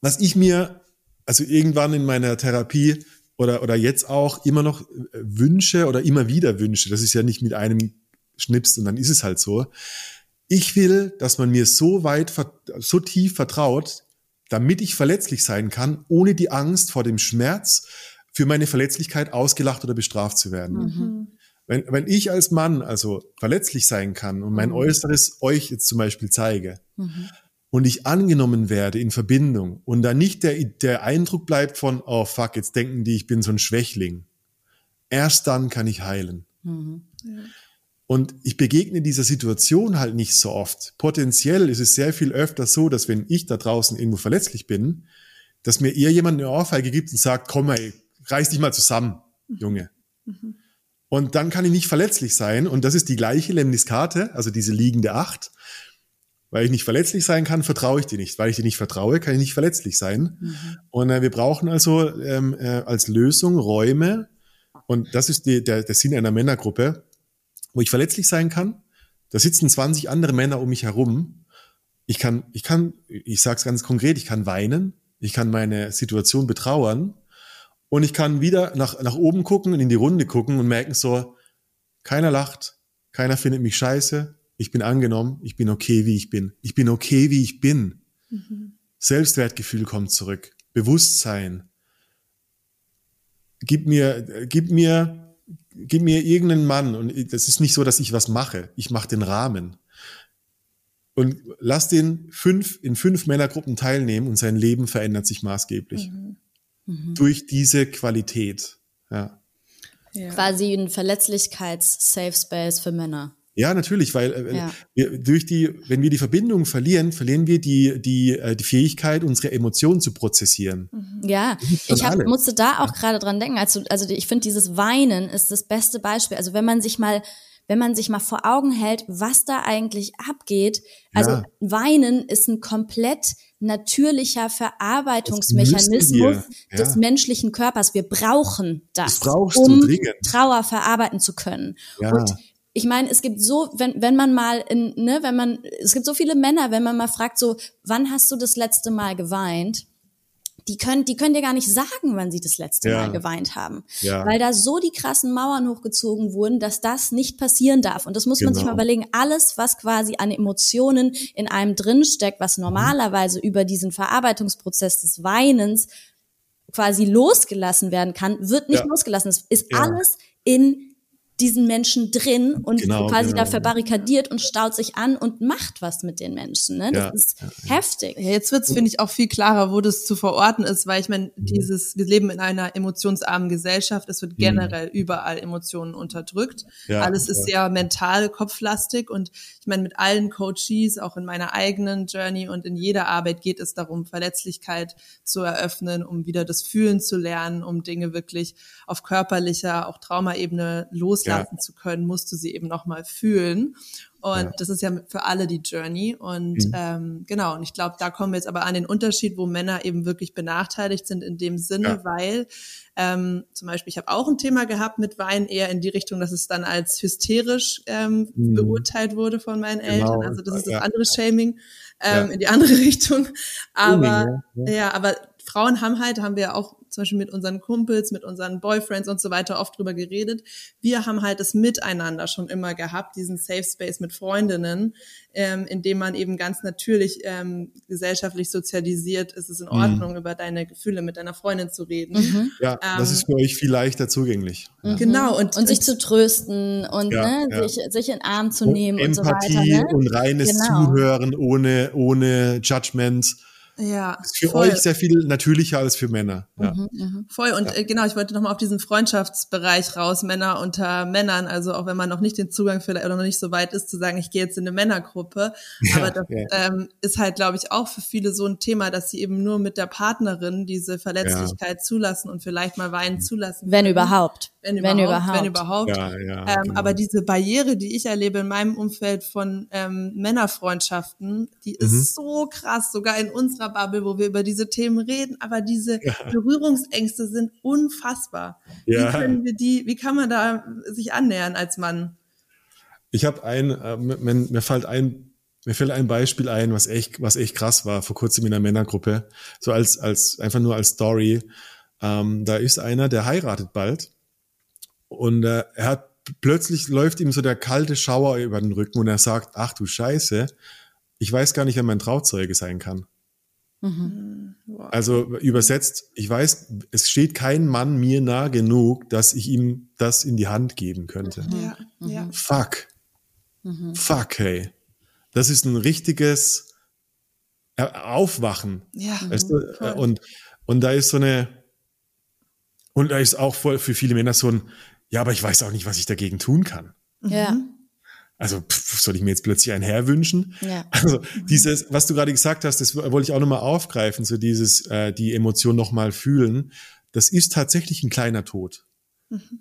[0.00, 0.80] was ich mir,
[1.26, 3.04] also irgendwann in meiner Therapie
[3.36, 7.22] oder, oder jetzt auch immer noch äh, wünsche oder immer wieder wünsche, das ist ja
[7.22, 7.92] nicht mit einem
[8.38, 9.66] schnipst und dann ist es halt so,
[10.52, 12.30] ich will, dass man mir so weit,
[12.78, 14.04] so tief vertraut,
[14.50, 17.86] damit ich verletzlich sein kann, ohne die Angst vor dem Schmerz
[18.34, 20.76] für meine Verletzlichkeit ausgelacht oder bestraft zu werden.
[20.76, 21.28] Mhm.
[21.66, 24.74] Wenn, wenn ich als Mann also verletzlich sein kann und mein mhm.
[24.74, 27.30] Äußeres euch jetzt zum Beispiel zeige mhm.
[27.70, 32.26] und ich angenommen werde in Verbindung und da nicht der, der Eindruck bleibt von, oh
[32.26, 34.26] fuck, jetzt denken die, ich bin so ein Schwächling.
[35.08, 36.44] Erst dann kann ich heilen.
[36.62, 37.06] Mhm.
[37.24, 37.42] Ja.
[38.06, 40.94] Und ich begegne dieser Situation halt nicht so oft.
[40.98, 45.06] Potenziell ist es sehr viel öfter so, dass wenn ich da draußen irgendwo verletzlich bin,
[45.62, 47.92] dass mir eher jemand eine Ohrfeige gibt und sagt, komm mal,
[48.26, 49.90] reiß dich mal zusammen, Junge.
[50.24, 50.56] Mhm.
[51.08, 52.66] Und dann kann ich nicht verletzlich sein.
[52.66, 55.50] Und das ist die gleiche Lemniskate, also diese liegende Acht.
[56.50, 58.38] Weil ich nicht verletzlich sein kann, vertraue ich dir nicht.
[58.38, 60.38] Weil ich dir nicht vertraue, kann ich nicht verletzlich sein.
[60.40, 60.56] Mhm.
[60.90, 64.28] Und äh, wir brauchen also ähm, äh, als Lösung Räume.
[64.86, 67.04] Und das ist die, der, der Sinn einer Männergruppe
[67.72, 68.82] wo ich verletzlich sein kann.
[69.30, 71.46] Da sitzen 20 andere Männer um mich herum.
[72.06, 76.46] Ich kann, ich kann, ich sag's ganz konkret, ich kann weinen, ich kann meine Situation
[76.46, 77.14] betrauern
[77.88, 80.94] und ich kann wieder nach, nach oben gucken und in die Runde gucken und merken
[80.94, 81.36] so,
[82.02, 82.78] keiner lacht,
[83.12, 86.52] keiner findet mich scheiße, ich bin angenommen, ich bin okay, wie ich bin.
[86.60, 88.02] Ich bin okay, wie ich bin.
[88.30, 88.78] Mhm.
[88.98, 91.68] Selbstwertgefühl kommt zurück, Bewusstsein.
[93.60, 95.21] Gib mir, gib mir
[95.74, 98.70] gib mir irgendeinen Mann und das ist nicht so, dass ich was mache.
[98.76, 99.76] Ich mache den Rahmen.
[101.14, 106.10] Und lass den fünf, in fünf Männergruppen teilnehmen und sein Leben verändert sich maßgeblich.
[106.10, 106.36] Mhm.
[106.86, 107.14] Mhm.
[107.14, 108.78] Durch diese Qualität.
[109.10, 109.42] Ja.
[110.12, 110.30] ja.
[110.30, 113.36] Quasi ein Verletzlichkeits-Safe Space für Männer.
[113.54, 114.70] Ja, natürlich, weil äh, ja.
[114.94, 119.24] Wir, durch die, wenn wir die Verbindung verlieren, verlieren wir die die äh, die Fähigkeit,
[119.24, 120.88] unsere Emotionen zu prozessieren.
[120.90, 121.28] Mhm.
[121.28, 123.58] Ja, ich hab, musste da auch gerade dran denken.
[123.58, 126.38] Also also ich finde dieses Weinen ist das beste Beispiel.
[126.38, 127.22] Also wenn man sich mal
[127.68, 130.82] wenn man sich mal vor Augen hält, was da eigentlich abgeht.
[131.14, 131.44] Also Ja.
[131.60, 136.44] Weinen ist ein komplett natürlicher Verarbeitungsmechanismus wir,
[136.76, 136.96] des ja.
[136.96, 137.94] menschlichen Körpers.
[137.94, 140.16] Wir brauchen das, Das brauchst du um dringend.
[140.26, 141.76] Trauer verarbeiten zu können.
[142.00, 142.12] Ja.
[142.12, 142.34] Und
[142.74, 146.06] ich meine, es gibt so, wenn, wenn man mal in, ne, wenn man, es gibt
[146.06, 149.86] so viele Männer, wenn man mal fragt, so, wann hast du das letzte Mal geweint?
[150.68, 152.98] Die können, die können dir gar nicht sagen, wann sie das letzte Ja.
[152.98, 153.84] Mal geweint haben.
[154.00, 154.24] Ja.
[154.24, 158.06] Weil da so die krassen Mauern hochgezogen wurden, dass das nicht passieren darf.
[158.06, 158.70] Und das muss man sich Genau.
[158.76, 159.06] mal überlegen.
[159.10, 162.62] Alles, was quasi an Emotionen in einem drinsteckt, was Mhm.
[162.64, 165.88] normalerweise über diesen Verarbeitungsprozess des Weinens
[166.72, 168.86] quasi losgelassen werden kann, wird nicht Ja.
[168.86, 169.30] losgelassen.
[169.30, 170.91] Es ist alles in
[171.42, 173.42] diesen Menschen drin und Genau, quasi genau.
[173.44, 176.78] da verbarrikadiert und staut sich an und macht was mit den Menschen.
[176.78, 176.90] Ne?
[176.92, 177.36] Das Ja, ist
[177.68, 178.16] heftig.
[178.16, 181.08] Ja, jetzt wird's finde ich, auch viel klarer, wo das zu verorten ist, weil ich
[181.08, 181.44] meine, Mhm.
[181.46, 186.64] dieses, wir leben in einer emotionsarmen Gesellschaft, es wird generell überall Emotionen unterdrückt.
[186.86, 189.30] Ja, Alles ist sehr mental, kopflastig und
[189.60, 193.58] ich meine, mit allen Coaches, auch in meiner eigenen Journey und in jeder Arbeit geht
[193.58, 198.54] es darum, Verletzlichkeit zu eröffnen, um wieder das Fühlen zu lernen, um Dinge wirklich
[198.86, 203.76] auf körperlicher, auch Traumaebene loslassen zu können, musst du sie eben nochmal fühlen.
[204.20, 204.52] Und Ja.
[204.56, 206.14] das ist ja für alle die Journey.
[206.16, 206.72] Und Mhm.
[206.74, 209.84] ähm, genau, und ich glaube, da kommen wir jetzt aber an den Unterschied, wo Männer
[209.84, 212.04] eben wirklich benachteiligt sind in dem Sinne, Ja.
[212.04, 212.46] weil
[212.94, 216.20] ähm, zum Beispiel, ich habe auch ein Thema gehabt mit Wein, eher in die Richtung,
[216.20, 218.54] dass es dann als hysterisch ähm, Mhm.
[218.54, 220.22] beurteilt wurde von meinen Genau, Eltern.
[220.28, 220.78] Also das ist das ja.
[220.80, 221.58] andere Shaming
[222.00, 222.32] ähm, Ja.
[222.32, 223.28] in die andere Richtung.
[223.74, 228.12] Aber Grooming, ja, aber Frauen haben halt, haben wir auch zum Beispiel mit unseren Kumpels,
[228.12, 230.42] mit unseren Boyfriends und so weiter oft drüber geredet.
[230.80, 234.94] Wir haben halt das Miteinander schon immer gehabt, diesen Safe Space mit Freundinnen,
[235.34, 240.34] ähm, in dem man eben ganz natürlich ähm, gesellschaftlich sozialisiert ist es in Ordnung, über
[240.34, 242.50] deine Gefühle mit deiner Freundin zu reden.
[242.60, 244.68] Ja, das Ähm, ist für euch viel leichter zugänglich.
[244.82, 244.94] Ja.
[244.96, 247.68] Genau, und, Und sich zu trösten und Ja, ne, ja.
[247.68, 249.84] Sich, sich in den Arm zu nehmen und so Empathie weiter.
[249.84, 249.94] Ne?
[249.94, 250.86] und reines Genau.
[250.86, 253.36] Zuhören ohne, ohne Judgment.
[253.78, 254.68] Ja, Ist für voll.
[254.68, 256.48] euch sehr viel natürlicher als für Männer.
[256.58, 256.72] Ja.
[256.74, 257.26] Mhm.
[257.30, 261.72] Voll und äh, genau, ich wollte nochmal auf diesen Freundschaftsbereich raus, Männer unter Männern, also
[261.74, 263.98] auch wenn man noch nicht den Zugang vielleicht oder noch nicht so weit ist, zu
[263.98, 265.52] sagen, ich gehe jetzt in eine Männergruppe.
[265.82, 266.46] Ja, Aber das ja.
[266.68, 269.58] ähm, ist halt, glaube ich, auch für viele so ein Thema, dass sie eben nur
[269.58, 273.70] mit der Partnerin diese Verletzlichkeit zulassen und vielleicht mal weinen zulassen.
[273.70, 273.92] Wenn können.
[273.92, 274.52] überhaupt.
[274.62, 275.08] Wenn Wenn überhaupt.
[275.08, 275.38] überhaupt.
[275.38, 275.96] Wenn überhaupt.
[275.96, 276.78] Ja, ja, Ähm, genau.
[276.78, 281.86] Aber diese Barriere, die ich erlebe in meinem Umfeld von ähm, Männerfreundschaften, die Mhm.
[281.86, 285.36] ist so krass, sogar in unserer Bubble, wo wir über diese Themen reden.
[285.40, 286.00] Aber diese
[286.30, 288.60] Berührungsängste sind unfassbar.
[288.86, 289.08] Ja.
[289.08, 292.16] Wie können wir die, wie kann man da sich annähern als Mann?
[293.10, 295.32] Ich habe ein, äh, mir, mir fällt ein,
[295.64, 298.60] mir fällt ein Beispiel ein, was echt, was echt krass war, vor kurzem in einer
[298.60, 299.28] Männergruppe.
[299.60, 301.40] So als, als, einfach nur als Story.
[302.00, 304.10] Ähm, da ist einer, der heiratet bald.
[305.08, 309.08] Und äh, er hat plötzlich läuft ihm so der kalte Schauer über den Rücken und
[309.08, 310.46] er sagt, ach du Scheiße,
[311.18, 313.06] ich weiß gar nicht, wer mein Trauzeuge sein kann.
[313.82, 314.88] Wow.
[314.92, 320.22] Also übersetzt, ich weiß, es steht kein Mann mir nah genug, dass ich ihm das
[320.24, 321.44] in die Hand geben könnte.
[321.52, 321.76] Ja,
[322.06, 322.28] ja.
[322.32, 322.86] Fuck.
[323.94, 324.70] Fuck, hey.
[325.32, 326.74] Das ist ein richtiges
[327.76, 328.82] äh, Aufwachen.
[328.92, 329.58] Ja, Weißt du?
[329.78, 329.88] voll.
[329.88, 330.20] Äh, Und,
[330.66, 331.48] und da ist so eine,
[332.92, 334.62] und da ist auch voll für viele Männer so ein,
[335.10, 336.92] ja, aber ich weiß auch nicht, was ich dagegen tun kann.
[337.24, 337.56] Ja.
[338.42, 340.54] Also pff, soll ich mir jetzt plötzlich ein Herr wünschen?
[340.60, 340.84] Ja.
[340.90, 344.86] Also dieses, was du gerade gesagt hast, das wollte ich auch nochmal aufgreifen, so dieses,
[344.86, 346.72] äh, die Emotion nochmal fühlen.
[347.12, 348.84] Das ist tatsächlich ein kleiner Tod.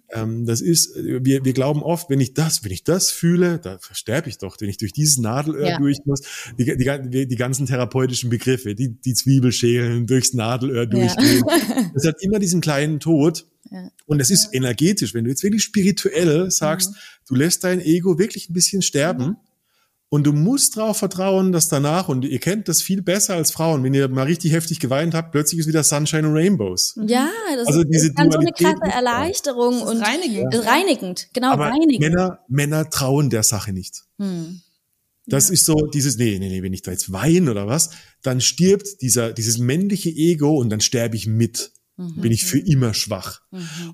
[0.10, 3.60] Ähm, das ist, äh, wir, wir glauben oft, wenn ich das, wenn ich das fühle,
[3.60, 5.78] da sterbe ich doch, wenn ich durch dieses Nadelöhr Ja.
[5.78, 6.22] durch muss.
[6.58, 11.44] Die, die, die, ganzen therapeutischen Begriffe, die, die Zwiebel schälen, durchs Nadelöhr durchgehen.
[11.94, 13.48] Das hat immer diesen kleinen Tod.
[13.70, 13.90] Ja.
[14.06, 16.94] Und es ist energetisch, wenn du jetzt wirklich spirituell sagst,
[17.28, 19.38] du lässt dein Ego wirklich ein bisschen sterben
[20.10, 23.82] und du musst darauf vertrauen, dass danach, und ihr kennt das viel besser als Frauen,
[23.84, 27.00] wenn ihr mal richtig heftig geweint habt, plötzlich ist wieder Sunshine and Rainbows.
[27.08, 28.94] Ja, das Also diese ist dann so eine krasse ist.
[28.94, 30.54] Erleichterung ist und reinigend.
[30.54, 32.00] ist reinigend, genau, Aber reinigend.
[32.02, 34.04] Männer, Männer trauen der Sache nicht.
[34.18, 34.62] Hm.
[35.28, 37.92] Das ist so dieses, nee, nee, nee, wenn ich da jetzt weine oder was,
[38.22, 41.72] dann stirbt dieser, dieses männliche Ego und dann sterbe ich mit.
[41.98, 43.42] Bin ich für immer schwach.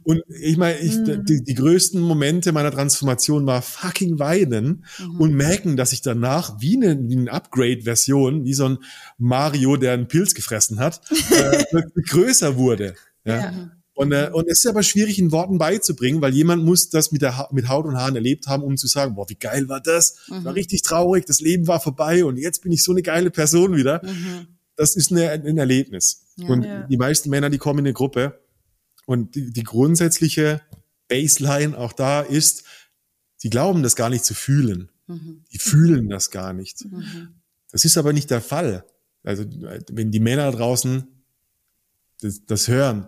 [0.03, 4.85] Und ich meine, ich, die, die größten Momente meiner Transformation war fucking weinen
[5.19, 8.77] und merken, dass ich danach wie eine, wie eine Upgrade-Version, wie so ein
[9.17, 12.93] Mario, der einen Pilz gefressen hat, äh, größer wurde.
[13.25, 13.71] Ja.
[13.93, 17.23] Und, äh, und es ist aber schwierig in Worten beizubringen, weil jemand muss das mit,
[17.23, 19.81] der ha mit Haut und Haaren erlebt haben, um zu sagen, boah, wie geil war
[19.81, 20.17] das?
[20.27, 23.31] Ich war richtig traurig, das Leben war vorbei und jetzt bin ich so eine geile
[23.31, 24.01] Person wieder.
[24.77, 26.23] Das ist eine, ein Erlebnis.
[26.37, 26.83] Und Ja.
[26.83, 28.39] die meisten Männer, die kommen in eine Gruppe
[29.05, 30.61] und die, die grundsätzliche
[31.09, 32.63] Baseline auch da ist,
[33.37, 34.89] sie glauben das gar nicht zu fühlen.
[35.07, 35.43] Mhm.
[35.51, 36.85] Die fühlen das gar nicht.
[36.85, 37.41] Mhm.
[37.71, 38.85] Das ist aber nicht der Fall.
[39.23, 39.43] Also
[39.91, 41.07] wenn die Männer draußen
[42.21, 43.07] das, das hören,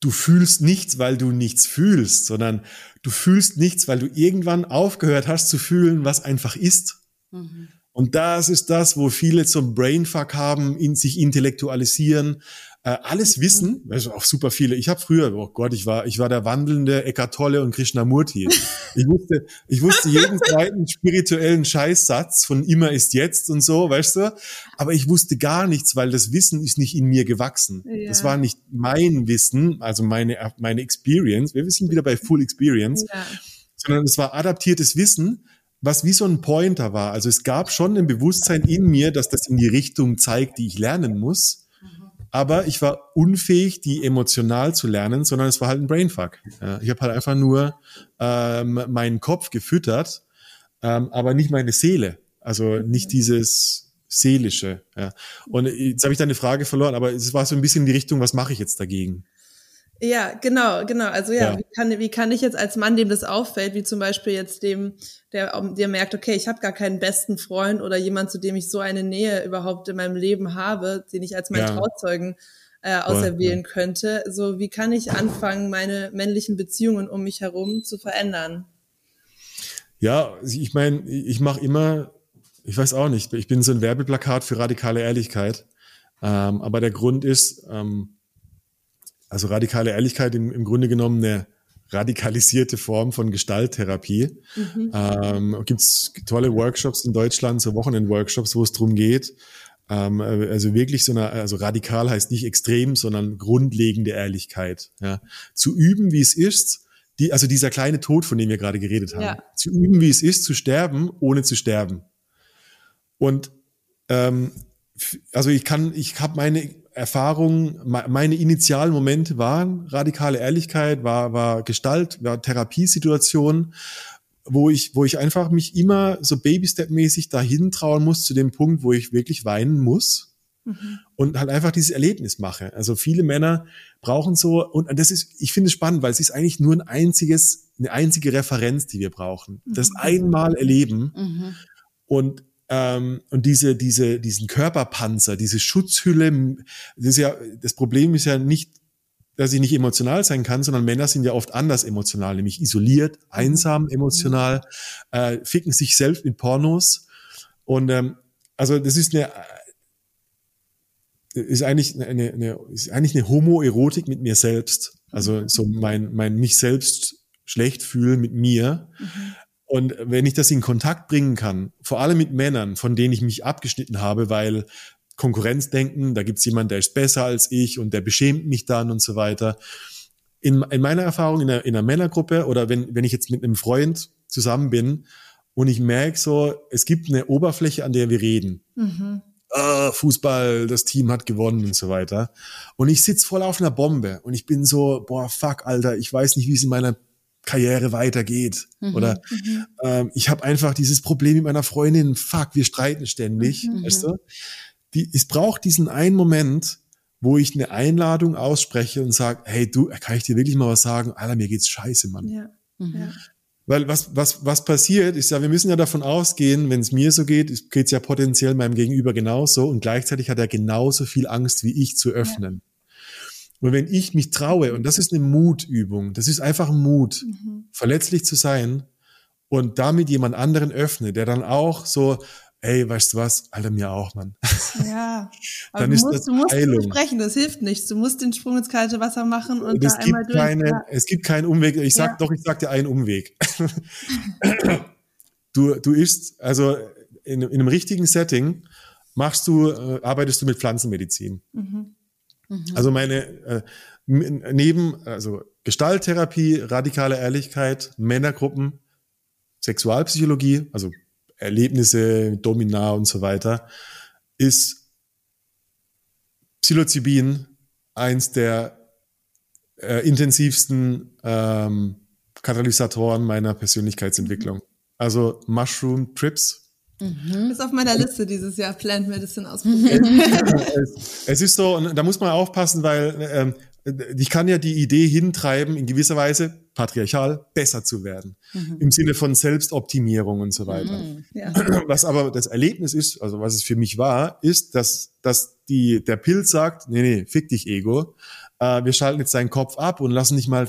[0.00, 2.64] du fühlst nichts, weil du nichts fühlst, sondern
[3.02, 7.00] du fühlst nichts, weil du irgendwann aufgehört hast zu fühlen, was einfach ist.
[7.30, 7.68] Mhm.
[7.92, 12.42] Und das ist das, wo viele zum Brainfuck haben, in sich intellektualisieren,
[12.82, 14.74] äh, alles wissen, also auch super viele.
[14.74, 18.48] Ich habe früher, oh Gott, ich war, ich war der wandelnde Eckart Tolle und Krishnamurti.
[18.96, 24.16] Ich wusste, ich wusste jeden zweiten spirituellen Scheißsatz von immer ist jetzt und so, weißt
[24.16, 24.34] du.
[24.78, 27.84] Aber ich wusste gar nichts, weil das Wissen ist nicht in mir gewachsen.
[27.86, 28.08] Ja.
[28.08, 31.54] Das war nicht mein Wissen, also meine, meine Experience.
[31.54, 33.04] Wir sind wieder bei Full Experience.
[33.12, 33.26] Ja.
[33.76, 35.44] Sondern es war adaptiertes Wissen,
[35.80, 37.12] was wie so ein Pointer war.
[37.12, 40.66] Also es gab schon ein Bewusstsein in mir, dass das in die Richtung zeigt, die
[40.66, 41.68] ich lernen muss.
[42.32, 46.38] Aber ich war unfähig, die emotional zu lernen, sondern es war halt ein Brainfuck.
[46.80, 47.74] Ich habe halt einfach nur
[48.20, 50.22] ähm, meinen Kopf gefüttert,
[50.82, 52.18] ähm, aber nicht meine Seele.
[52.40, 54.82] Also nicht dieses seelische.
[54.96, 55.12] Ja.
[55.48, 57.92] Und jetzt habe ich deine Frage verloren, aber es war so ein bisschen in die
[57.92, 59.24] Richtung, was mache ich jetzt dagegen?
[60.02, 61.06] Ja, genau, genau.
[61.06, 63.82] Also ja, ja, Wie, kann, wie kann ich jetzt als Mann, dem das auffällt, wie
[63.82, 64.94] zum Beispiel jetzt dem,
[65.32, 68.70] der, der merkt, okay, ich habe gar keinen besten Freund oder jemand, zu dem ich
[68.70, 71.76] so eine Nähe überhaupt in meinem Leben habe, den ich als meinen ja.
[71.76, 72.36] Trauzeugen
[72.80, 73.70] äh, auserwählen ja.
[73.70, 74.24] könnte.
[74.26, 78.64] So, wie kann ich anfangen, meine männlichen Beziehungen um mich herum zu verändern?
[79.98, 82.14] Ja, ich meine, ich mache immer,
[82.64, 85.66] ich weiß auch nicht, ich bin so ein Werbeplakat für radikale Ehrlichkeit.
[86.22, 88.16] Ähm, aber der Grund ist, ähm,
[89.30, 91.46] also radikale Ehrlichkeit im, im Grunde genommen eine
[91.88, 94.36] radikalisierte Form von Gestalttherapie.
[94.54, 94.90] Mhm.
[94.92, 99.34] Ähm, Gibt es tolle Workshops in Deutschland, so Wochenend-Workshops, wo es darum geht,
[99.90, 104.90] ähm, also wirklich so eine, also radikal heißt nicht extrem, sondern grundlegende Ehrlichkeit.
[105.00, 105.20] Ja.
[105.54, 106.86] Zu üben, wie es ist,
[107.18, 109.42] die, also dieser kleine Tod, von dem wir gerade geredet haben, ja.
[109.56, 112.02] zu üben, wie es ist, zu sterben, ohne zu sterben.
[113.18, 113.50] Und
[114.08, 114.52] ähm,
[115.32, 121.62] also ich kann, ich habe meine Erfahrungen, meine initialen Momente waren radikale Ehrlichkeit, war, war
[121.62, 123.74] Gestalt, war Therapiesituation,
[124.44, 128.82] wo ich, wo ich einfach mich immer so Baby-Step-mäßig dahin trauen muss zu dem Punkt,
[128.82, 130.98] wo ich wirklich weinen muss mhm.
[131.16, 132.74] und halt einfach dieses Erlebnis mache.
[132.74, 133.66] Also viele Männer
[134.00, 136.82] brauchen so, und das ist, ich finde es spannend, weil es ist eigentlich nur ein
[136.82, 139.62] einziges, eine einzige Referenz, die wir brauchen.
[139.64, 139.96] Das mhm.
[139.98, 141.12] einmal erleben.
[141.14, 141.54] Mhm.
[142.06, 146.56] Und ähm, und diese, diese, diesen Körperpanzer, diese Schutzhülle,
[146.96, 148.74] das ist ja, das Problem ist ja nicht,
[149.34, 153.18] dass ich nicht emotional sein kann, sondern Männer sind ja oft anders emotional, nämlich isoliert,
[153.28, 154.60] einsam emotional,
[155.10, 157.08] äh, ficken sich selbst mit Pornos.
[157.64, 158.16] Und ähm,
[158.56, 159.32] also das ist eine
[161.32, 164.98] ist eigentlich eine, eine ist eigentlich eine Homoerotik mit mir selbst.
[165.10, 168.88] Also so mein mein mich selbst schlecht fühlen mit mir.
[168.98, 169.06] Mhm.
[169.70, 173.22] Und wenn ich das in Kontakt bringen kann, vor allem mit Männern, von denen ich
[173.22, 174.66] mich abgeschnitten habe, weil
[175.14, 179.00] Konkurrenzdenken, da gibt's jemanden, der ist besser als ich und der beschämt mich dann und
[179.00, 179.56] so weiter.
[180.40, 183.44] In, in meiner Erfahrung in einer, in einer Männergruppe oder wenn, wenn ich jetzt mit
[183.44, 185.06] einem Freund zusammen bin
[185.54, 188.64] und ich merke so, es gibt eine Oberfläche, an der wir reden.
[188.74, 189.22] Mhm.
[189.50, 192.32] Ah, Fußball, das Team hat gewonnen und so weiter.
[192.74, 196.12] Und ich sitz voll auf einer Bombe und ich bin so, boah, fuck, Alter, ich
[196.12, 196.96] weiß nicht, wie es in meiner
[197.42, 198.68] Karriere weitergeht.
[198.80, 199.66] Mhm, Oder mhm.
[199.82, 203.84] ähm, ich habe einfach dieses Problem mit meiner Freundin, fuck, wir streiten ständig, mhm.
[203.84, 204.16] weißt du?
[204.94, 206.78] Die, es braucht diesen einen Moment,
[207.20, 210.82] wo ich eine Einladung ausspreche und sage, hey du, kann ich dir wirklich mal was
[210.82, 211.12] sagen?
[211.12, 212.28] Alter, mir geht's scheiße, Mann.
[212.28, 212.50] Ja.
[212.78, 212.94] Mhm.
[212.96, 213.12] Ja.
[213.66, 217.12] Weil was, was, was passiert, ist ja, wir müssen ja davon ausgehen, wenn es mir
[217.12, 221.62] so geht, geht's ja potenziell meinem Gegenüber genauso und gleichzeitig hat er genauso viel Angst
[221.62, 222.62] wie ich zu öffnen.
[223.60, 227.68] Und wenn ich mich traue, und das ist eine Mutübung, das ist einfach Mut, mhm.
[227.72, 228.84] verletzlich zu sein
[229.48, 232.18] und damit jemand anderen öffne, der dann auch so,
[232.62, 234.34] ey, weißt du was, Alter, mir auch, Mann.
[234.86, 235.30] Ja,
[235.72, 236.82] aber dann du, ist musst, das du musst Heilung.
[236.82, 237.88] sprechen, das hilft nichts.
[237.88, 240.38] Du musst den Sprung ins kalte Wasser machen und, und da einmal durch.
[240.38, 240.84] Keine, ja.
[240.88, 241.76] Es gibt keinen Umweg.
[241.76, 242.16] Ich sag ja.
[242.18, 243.36] doch, ich sag dir einen Umweg.
[245.52, 246.76] du, du isst, also
[247.24, 248.62] in, in einem richtigen Setting
[249.14, 251.42] machst du, äh, arbeitest du mit Pflanzenmedizin.
[251.52, 251.96] Mhm.
[252.50, 252.64] Mhm.
[252.74, 253.14] Also meine
[253.46, 253.62] äh,
[254.06, 258.80] neben also Gestalttherapie, radikale Ehrlichkeit, Männergruppen,
[259.60, 260.90] Sexualpsychologie, also
[261.36, 263.68] Erlebnisse, Dominar und so weiter,
[264.36, 264.90] ist
[266.60, 267.46] Psilocybin
[267.94, 268.90] eins der
[269.76, 271.96] äh, intensivsten ähm,
[272.42, 274.58] Katalysatoren meiner Persönlichkeitsentwicklung.
[274.58, 274.62] Mhm.
[274.98, 276.59] Also Mushroom Trips
[277.00, 277.50] Mhm.
[277.50, 280.20] Ist auf meiner Liste dieses Jahr Plant Medicine ausprobieren.
[280.20, 283.54] es, es ist so, und da muss man aufpassen, weil ähm,
[284.16, 288.36] ich kann ja die Idee hintreiben, in gewisser Weise patriarchal besser zu werden.
[288.52, 288.76] Mhm.
[288.80, 290.98] Im Sinne von Selbstoptimierung und so weiter.
[290.98, 291.24] Mhm.
[291.34, 291.52] Ja.
[291.86, 296.04] Was aber das Erlebnis ist, also was es für mich war, ist, dass, dass die,
[296.04, 298.14] der Pilz sagt, nee, nee, fick dich Ego.
[298.58, 300.68] Äh, wir schalten jetzt deinen Kopf ab und lassen dich mal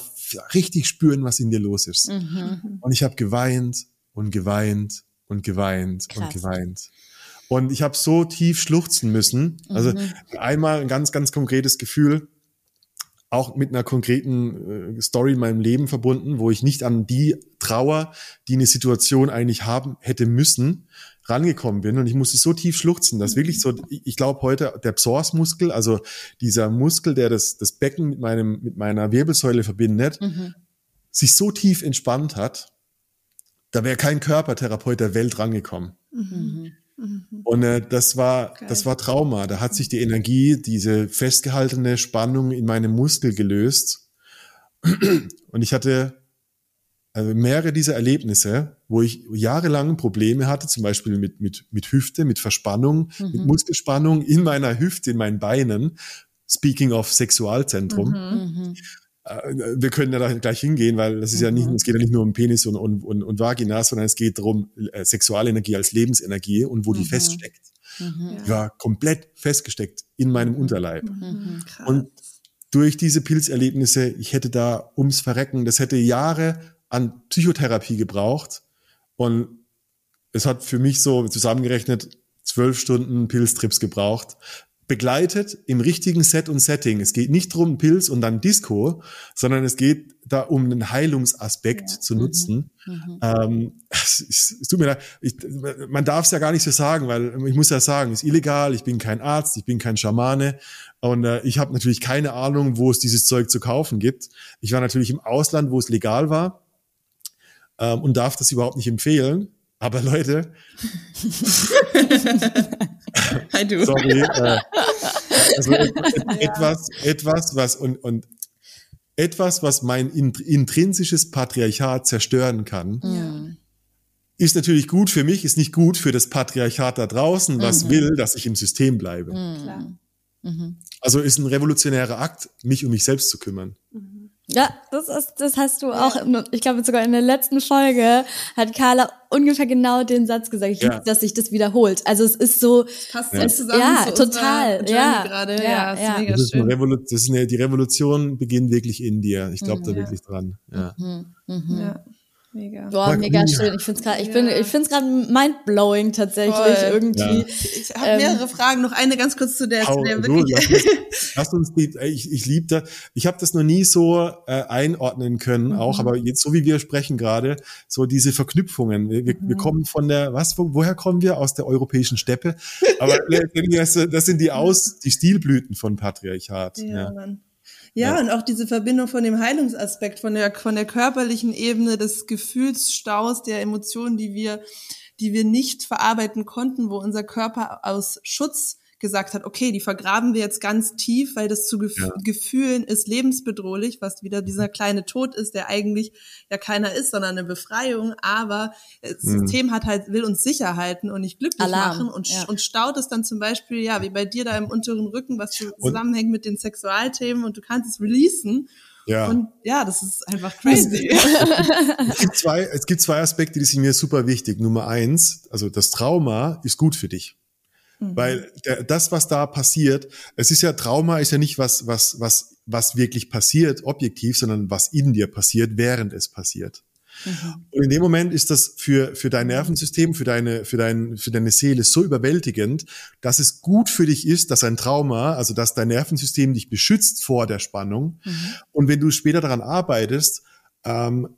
[0.53, 2.09] richtig spüren, was in dir los ist.
[2.09, 2.79] Mhm.
[2.81, 6.23] Und ich habe geweint und geweint und geweint Krass.
[6.23, 6.89] und geweint.
[7.47, 9.57] Und ich habe so tief schluchzen müssen.
[9.69, 10.11] Also mhm.
[10.37, 12.27] einmal ein ganz, ganz konkretes Gefühl,
[13.29, 17.37] auch mit einer konkreten äh, Story in meinem Leben verbunden, wo ich nicht an die
[17.59, 18.13] Trauer,
[18.49, 20.89] die eine Situation eigentlich haben hätte müssen,
[21.23, 21.97] rangekommen bin.
[21.97, 26.01] Und ich musste so tief schluchzen, dass wirklich so, ich glaube heute der Psoasmuskel, also
[26.41, 30.55] dieser Muskel, der das, das Becken mit meinem, mit meiner Wirbelsäule verbindet, mhm.
[31.09, 32.73] sich so tief entspannt hat,
[33.71, 35.93] da wäre kein Körpertherapeut der Welt rangekommen.
[36.11, 36.73] Mhm.
[36.97, 37.25] Mhm.
[37.43, 38.69] Und äh, das war, Geil.
[38.69, 39.47] das war Trauma.
[39.47, 44.09] Da hat sich die Energie, diese festgehaltene Spannung in meinem Muskel gelöst.
[44.83, 46.21] Und ich hatte
[47.13, 52.23] also mehrere dieser Erlebnisse, wo ich jahrelang Probleme hatte, zum Beispiel mit, mit, mit Hüfte,
[52.23, 53.31] mit Verspannung, mhm.
[53.31, 55.97] mit Muskelspannung in meiner Hüfte, in meinen Beinen.
[56.49, 58.09] Speaking of Sexualzentrum.
[58.11, 58.75] Mhm.
[59.23, 61.75] Äh, wir können ja da gleich hingehen, weil das ist ja nicht, mhm.
[61.75, 64.37] es geht ja nicht nur um Penis und, und, und, und Vagina, sondern es geht
[64.37, 67.05] darum, äh, Sexualenergie als Lebensenergie und wo die mhm.
[67.05, 67.61] feststeckt.
[67.99, 68.37] Mhm.
[68.45, 70.61] Die war komplett festgesteckt in meinem mhm.
[70.61, 71.03] Unterleib.
[71.03, 71.63] Mhm.
[71.85, 72.09] Und
[72.71, 76.59] durch diese Pilzerlebnisse, ich hätte da ums Verrecken, das hätte Jahre
[76.89, 78.63] an Psychotherapie gebraucht.
[79.17, 79.59] Und
[80.31, 84.37] es hat für mich so zusammengerechnet zwölf Stunden Pilztrips gebraucht,
[84.91, 86.99] begleitet im richtigen Set und Setting.
[86.99, 89.01] Es geht nicht darum, Pilz und dann Disco,
[89.35, 91.99] sondern es geht da um einen Heilungsaspekt ja.
[92.01, 92.71] zu nutzen.
[92.85, 92.93] Mhm.
[92.93, 93.19] mhm.
[93.21, 94.25] Ähm, es,
[94.59, 95.37] es, tut mir leid, ich,
[95.87, 98.27] man darf es ja gar nicht so sagen, weil ich muss ja sagen, es ist
[98.27, 100.59] illegal, ich bin kein Arzt, ich bin kein Schamane
[100.99, 104.27] und äh, ich habe natürlich keine Ahnung, wo es dieses Zeug zu kaufen gibt.
[104.59, 106.65] Ich war natürlich im Ausland, wo es legal war
[107.79, 109.47] ähm, und darf das überhaupt nicht empfehlen.
[109.81, 110.53] Aber Leute,
[113.51, 113.83] Hi du.
[113.83, 114.21] Sorry.
[114.21, 114.59] Äh,
[115.57, 115.85] also ja.
[116.39, 118.27] etwas, etwas, was und, und
[119.15, 123.47] etwas, was mein intrinsisches Patriarchat zerstören kann, ja.
[124.37, 127.89] ist natürlich gut für mich, ist nicht gut für das Patriarchat da draußen, was mhm.
[127.89, 129.33] will, dass ich im System bleibe.
[129.33, 129.97] Mhm.
[130.43, 130.77] Mhm.
[131.01, 133.75] Also ist ein revolutionärer Akt, mich um mich selbst zu kümmern.
[134.51, 134.57] Mhm.
[134.57, 136.15] Ja, das ist, das hast du auch,
[136.51, 138.25] ich glaube sogar in der letzten Folge
[138.55, 140.91] hat Carla ungefähr genau den Satz gesagt, ich ja.
[140.91, 142.01] liebe, dass sich das wiederholt.
[142.05, 143.47] Also es ist so, das passt ja.
[143.47, 146.61] zusammen ja, total, ja, gerade, ja, ja, ist mega das ist schön.
[146.63, 149.51] Revolution, das ist eine, die Revolution beginnt wirklich in dir.
[149.53, 150.57] Ich glaube mhm, da wirklich dran.
[150.71, 150.93] Ja.
[150.97, 151.79] Mhm, mhm.
[151.79, 152.03] ja.
[152.53, 152.89] Mega.
[152.89, 153.75] Boah, mega schön.
[153.75, 156.91] Ich finde es gerade, ich bin, ich finde es gerade mindblowing tatsächlich Voll.
[156.91, 157.39] irgendwie.
[157.39, 157.45] Ja.
[157.47, 158.81] Ich habe ähm, mehrere Fragen.
[158.81, 160.69] Noch eine ganz kurz zu der, zu der wirklich.
[160.69, 162.89] lass, lass uns, die, ich, ich liebe das.
[163.13, 165.79] Ich habe das noch nie so äh, einordnen können, mhm.
[165.79, 167.55] auch, aber jetzt so wie wir sprechen gerade,
[167.87, 169.09] so diese Verknüpfungen.
[169.09, 169.47] Wir, mhm.
[169.47, 171.37] wir kommen von der, was, wo, woher kommen wir?
[171.37, 172.57] Aus der europäischen Steppe.
[172.99, 176.79] Aber das sind die Aus, die Stilblüten von Patriarchat.
[176.79, 177.11] Ja, ja.
[177.11, 177.39] Mann.
[177.93, 181.97] Ja, ja, und auch diese Verbindung von dem Heilungsaspekt, von der, von der körperlichen Ebene
[181.97, 184.63] des Gefühlsstaus, der Emotionen, die wir,
[185.19, 190.33] die wir nicht verarbeiten konnten, wo unser Körper aus Schutz gesagt hat, okay, die vergraben
[190.33, 192.09] wir jetzt ganz tief, weil das zu Gef ja.
[192.23, 196.13] Gefühlen ist lebensbedrohlich, was wieder dieser kleine Tod ist, der eigentlich
[196.49, 198.71] ja keiner ist, sondern eine Befreiung, aber
[199.01, 199.41] das mhm.
[199.41, 201.97] System hat halt, will uns sicher halten und nicht glücklich Alarm.
[201.97, 202.45] machen und, ja.
[202.45, 205.51] und staut es dann zum Beispiel, ja, wie bei dir da im unteren Rücken, was
[205.51, 208.69] zusammenhängt mit den Sexualthemen und du kannst es releasen.
[209.07, 209.27] Ja.
[209.27, 211.09] Und ja, das ist einfach crazy.
[211.11, 214.59] es, gibt zwei, es gibt zwei Aspekte, die sind mir super wichtig.
[214.59, 217.35] Nummer eins, also das Trauma ist gut für dich.
[218.01, 218.15] Mhm.
[218.15, 222.19] Weil der, das, was da passiert, es ist ja Trauma, ist ja nicht was, was,
[222.19, 226.83] was, was wirklich passiert, objektiv, sondern was in dir passiert, während es passiert.
[227.25, 227.65] Mhm.
[227.69, 231.29] Und in dem Moment ist das für, für dein Nervensystem, für deine, für, dein, für
[231.29, 232.85] deine Seele so überwältigend,
[233.21, 237.23] dass es gut für dich ist, dass ein Trauma, also dass dein Nervensystem dich beschützt
[237.23, 238.19] vor der Spannung.
[238.25, 238.53] Mhm.
[238.71, 240.41] Und wenn du später daran arbeitest,
[240.85, 241.29] ähm,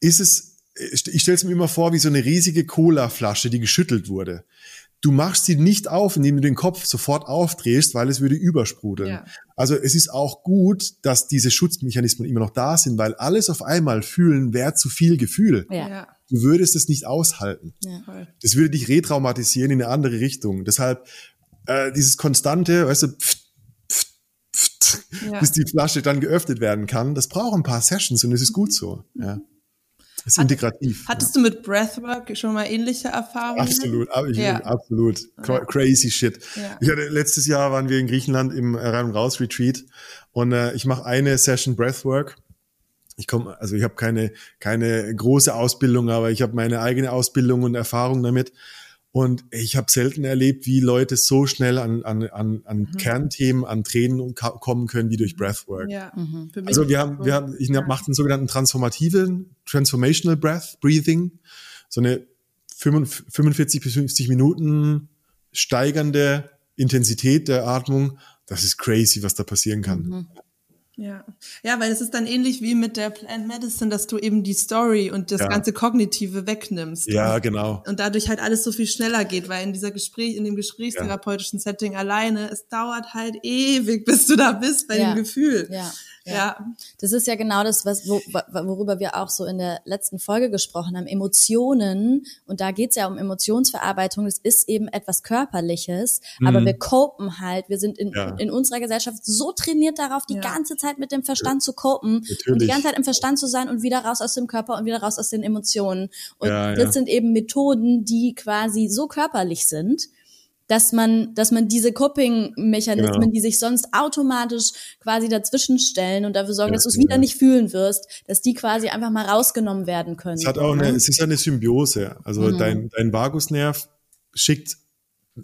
[0.00, 4.08] ist es, ich stelle es mir immer vor wie so eine riesige Cola-Flasche, die geschüttelt
[4.08, 4.44] wurde
[5.04, 9.10] du machst sie nicht auf, indem du den Kopf sofort aufdrehst, weil es würde übersprudeln.
[9.10, 9.24] Ja.
[9.54, 13.62] Also es ist auch gut, dass diese Schutzmechanismen immer noch da sind, weil alles auf
[13.62, 15.66] einmal fühlen wäre zu viel Gefühl.
[15.70, 16.08] Ja.
[16.30, 17.74] Du würdest es nicht aushalten.
[17.84, 18.26] Ja.
[18.40, 20.64] Das würde dich retraumatisieren in eine andere Richtung.
[20.64, 21.06] Deshalb
[21.66, 23.38] äh, dieses konstante, weißt du, pft,
[23.92, 24.08] pft,
[24.56, 24.98] pft,
[25.30, 25.38] ja.
[25.38, 28.54] bis die Flasche dann geöffnet werden kann, das braucht ein paar Sessions und es ist
[28.54, 29.04] gut so.
[29.14, 29.38] Ja.
[30.24, 31.04] Das ist integrativ.
[31.06, 31.42] Hattest ja.
[31.42, 33.60] du mit Breathwork schon mal ähnliche Erfahrungen?
[33.60, 34.56] Absolut, ich, ja.
[34.62, 35.20] absolut.
[35.42, 36.38] Crazy shit.
[36.56, 36.78] Ja.
[36.80, 39.84] Ich hatte, letztes Jahr waren wir in Griechenland im Rein- und Raus-Retreat
[40.32, 42.36] und äh, ich mache eine Session Breathwork
[43.16, 47.62] ich komme, also ich habe keine, keine große Ausbildung, aber ich habe meine eigene Ausbildung
[47.62, 48.52] und Erfahrung damit.
[49.14, 52.96] Und ich habe selten erlebt, wie Leute so schnell an, an, an, an mhm.
[52.96, 55.88] Kernthemen, an Tränen kommen können wie durch Breathwork.
[55.88, 56.10] Ja.
[56.16, 56.50] Mhm.
[56.64, 57.80] Also wir haben, wir haben, ich ja.
[57.82, 61.30] mache den sogenannten transformativen, transformational Breath, Breathing,
[61.88, 62.26] so eine
[62.76, 65.08] 45 bis 50 Minuten
[65.52, 68.18] steigernde Intensität der Atmung.
[68.46, 70.02] Das ist crazy, was da passieren kann.
[70.02, 70.26] Mhm.
[70.96, 71.24] Ja.
[71.64, 74.52] ja, weil es ist dann ähnlich wie mit der Plant Medicine, dass du eben die
[74.52, 75.48] Story und das ja.
[75.48, 77.08] ganze Kognitive wegnimmst.
[77.08, 77.82] Ja, genau.
[77.86, 81.58] Und dadurch halt alles so viel schneller geht, weil in dieser Gespräch, in dem gesprächstherapeutischen
[81.58, 81.64] ja.
[81.64, 85.12] Setting alleine, es dauert halt ewig, bis du da bist bei ja.
[85.12, 85.68] dem Gefühl.
[85.70, 85.92] Ja.
[86.24, 86.34] Ja.
[86.34, 86.66] ja.
[87.00, 88.20] Das ist ja genau das, was, wo,
[88.66, 91.06] worüber wir auch so in der letzten Folge gesprochen haben.
[91.06, 96.46] Emotionen, und da geht's ja um Emotionsverarbeitung, es ist eben etwas Körperliches, mhm.
[96.46, 98.34] aber wir copen halt, wir sind in, ja.
[98.36, 100.40] in unserer Gesellschaft so trainiert darauf, die ja.
[100.40, 102.46] ganze Zeit mit dem Verstand zu copen Natürlich.
[102.48, 104.86] und die ganze Zeit im Verstand zu sein und wieder raus aus dem Körper und
[104.86, 106.10] wieder raus aus den Emotionen.
[106.38, 110.08] Und das sind eben Methoden, die quasi so körperlich sind,
[110.66, 113.30] dass man, dass man diese Coping-Mechanismen, genau.
[113.30, 117.18] die sich sonst automatisch quasi dazwischen stellen und dafür sorgen, ja, dass du es wieder
[117.18, 120.36] nicht fühlen wirst, dass die quasi einfach mal rausgenommen werden können.
[120.36, 122.16] Es hat auch eine, es ist eine Symbiose.
[122.24, 122.58] Also mhm.
[122.58, 123.88] dein, dein Vagusnerv
[124.32, 124.78] schickt,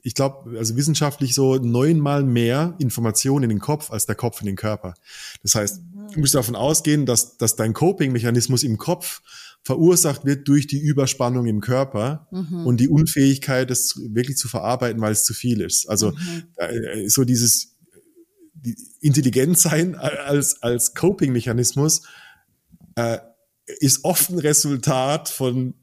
[0.03, 4.47] ich glaube, also wissenschaftlich so neunmal mehr Informationen in den Kopf als der Kopf in
[4.47, 4.95] den Körper.
[5.43, 5.81] Das heißt,
[6.15, 9.23] du musst davon ausgehen, dass, dass dein Coping-Mechanismus im Kopf
[9.63, 12.67] verursacht wird durch die Überspannung im Körper mhm.
[12.67, 15.89] und die Unfähigkeit, das wirklich zu verarbeiten, weil es zu viel ist.
[15.89, 16.45] Also mhm.
[16.57, 17.77] äh, so dieses
[18.55, 22.03] die Intelligenz sein als, als Coping-Mechanismus
[22.95, 23.19] äh,
[23.79, 25.75] ist oft ein Resultat von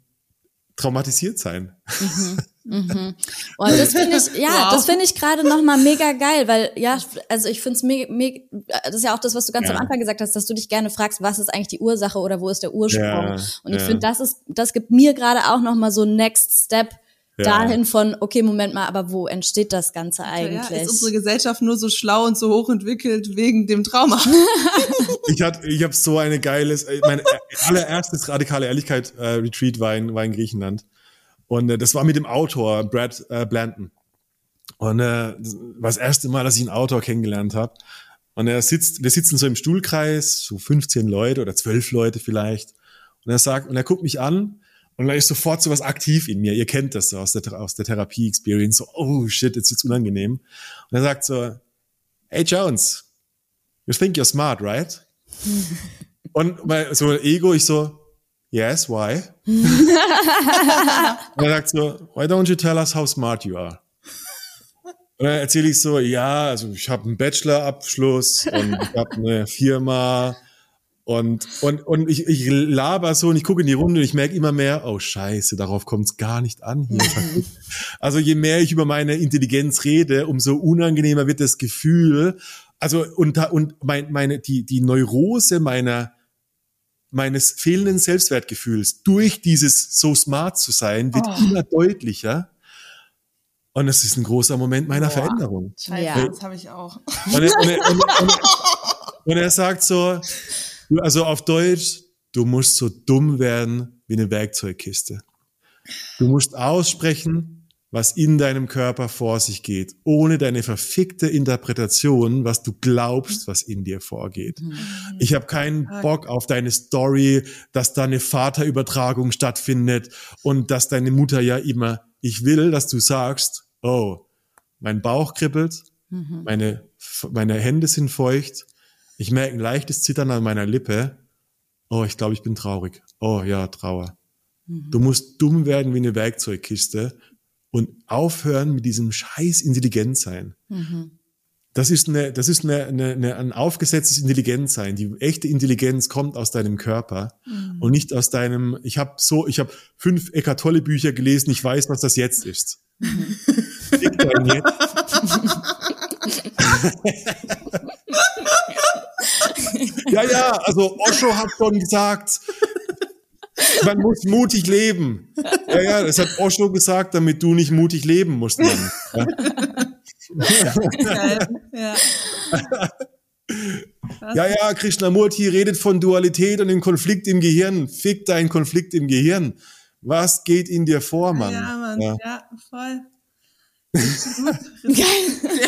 [0.76, 1.76] traumatisiert sein.
[1.99, 2.38] Mhm.
[2.68, 3.15] Mhm.
[3.57, 4.74] Und das finde ich, ja, wow.
[4.74, 6.97] das finde ich gerade nochmal mega geil, weil ja,
[7.30, 8.41] also ich finde es mega, mega,
[8.84, 9.76] das ist ja auch das, was du ganz ja.
[9.76, 12.41] am Anfang gesagt hast, dass du dich gerne fragst, was ist eigentlich die Ursache oder
[12.41, 13.03] wo ist der Ursprung?
[13.03, 13.86] Ja, und ich ja.
[13.86, 16.89] finde, das ist, das gibt mir gerade auch nochmal so Next Step
[17.38, 20.70] dahin von, okay, Moment mal, aber wo entsteht das Ganze eigentlich?
[20.70, 24.20] Ja, ist unsere Gesellschaft nur so schlau und so hochentwickelt wegen dem Trauma?
[25.28, 27.22] ich hatte, ich habe so eine geiles, äh, mein
[27.65, 30.84] allererstes radikale Ehrlichkeit äh, Retreat war in, war in Griechenland.
[31.48, 33.91] Und äh, das war mit dem Autor Brad äh, Blanton.
[34.78, 37.74] Und äh, das war das erste Mal, dass ich einen Autor kennengelernt habe.
[38.36, 42.76] Und er sitzt, wir sitzen so im Stuhlkreis, so 15 Leute oder 12 Leute vielleicht.
[43.26, 44.62] Und er sagt, und er guckt mich an
[44.95, 46.54] und da ist sofort so was aktiv in mir.
[46.54, 48.78] Ihr kennt das so aus der, aus der Therapie-Experience.
[48.78, 50.34] So, oh shit, jetzt wird's unangenehm.
[50.34, 51.56] Und er sagt so,
[52.28, 53.06] hey Jones,
[53.86, 55.06] you think you're smart, right?
[56.34, 58.00] und bei so Ego, ich so,
[58.50, 59.22] Yes, why?
[59.45, 63.80] und er sagt so, why don't you tell us how smart you are?
[65.20, 69.48] Und dann erzähle ich so, ja, also ich habe einen Bachelorabschluss und ich habe eine
[69.48, 70.38] Firma
[71.04, 74.14] und, und, und ich, ich laber so und ich gucke in die Runde und ich
[74.14, 77.00] merke immer mehr, oh scheiße, darauf kommt es gar nicht an hier.
[78.00, 82.38] also je mehr ich über meine Intelligenz rede, umso unangenehmer wird das Gefühl.
[82.80, 86.12] Also und, und mein, meine, die, die Neurose meiner
[87.18, 91.36] meines fehlenden Selbstwertgefühls durch dieses so smart zu sein, wird oh.
[91.43, 92.51] immer deutlicher.
[93.74, 95.13] Und es ist ein großer Moment meiner Boah.
[95.13, 95.74] Veränderung.
[95.80, 96.28] Scheiße, ja.
[96.28, 96.97] das habe ich auch.
[97.26, 98.39] Und er, und, er, und, er,
[99.26, 100.22] und er sagt so,
[100.99, 102.03] also auf Deutsch,
[102.34, 105.20] du musst so dumm werden wie eine Werkzeugkiste.
[106.20, 107.57] Du musst aussprechen,
[107.98, 113.64] was in deinem Körper vor sich geht, ohne deine verfickte Interpretation, was du glaubst, was
[113.64, 114.62] in dir vorgeht.
[114.62, 114.78] Mhm.
[115.18, 117.41] Ich habe keinen Bock auf deine Story,
[117.72, 120.10] dass da eine Vaterübertragung stattfindet
[120.43, 124.28] und dass deine Mutter ja immer, ich will, dass du sagst, oh,
[124.80, 126.43] mein Bauch kribbelt, mhm.
[126.45, 126.88] meine,
[127.32, 128.68] meine Hände sind feucht,
[129.18, 131.18] ich merke ein leichtes Zittern an meiner Lippe,
[131.89, 133.02] oh, ich glaube, ich bin traurig.
[133.20, 134.16] Oh ja, Trauer.
[134.68, 134.91] Mhm.
[134.91, 137.18] Du musst dumm werden wie eine Werkzeugkiste
[137.72, 140.55] und aufhören mit diesem scheiß Intelligenzsein.
[140.70, 141.20] Mhm.
[141.74, 144.95] Das ist, eine, das ist eine, eine, eine, ein aufgesetztes Intelligenzsein.
[144.95, 147.78] Die echte Intelligenz kommt aus deinem Körper mhm.
[147.80, 148.80] und nicht aus deinem.
[148.82, 151.51] Ich habe so, ich habe fünf Eckart Tolle Bücher gelesen.
[151.51, 152.80] Ich weiß, was das jetzt ist.
[152.97, 153.36] Mhm.
[160.09, 160.51] ja, ja.
[160.63, 162.39] Also Osho hat schon gesagt,
[163.86, 165.34] man muss mutig leben.
[165.68, 168.91] Ja, ja, das hat Osho gesagt, damit du nicht mutig leben musst, Mann.
[169.14, 169.26] Ja.
[171.74, 171.95] ja.
[174.36, 177.88] Ja, ja, Krishnamurti redet von Dualität und dem Konflikt im Gehirn.
[177.88, 179.53] Fick deinen Konflikt im Gehirn.
[180.01, 181.53] Was geht in dir vor, Mann?
[181.53, 183.01] Ja, Mann, ja, ja voll.
[184.84, 185.53] Geil.
[185.62, 185.68] Ja.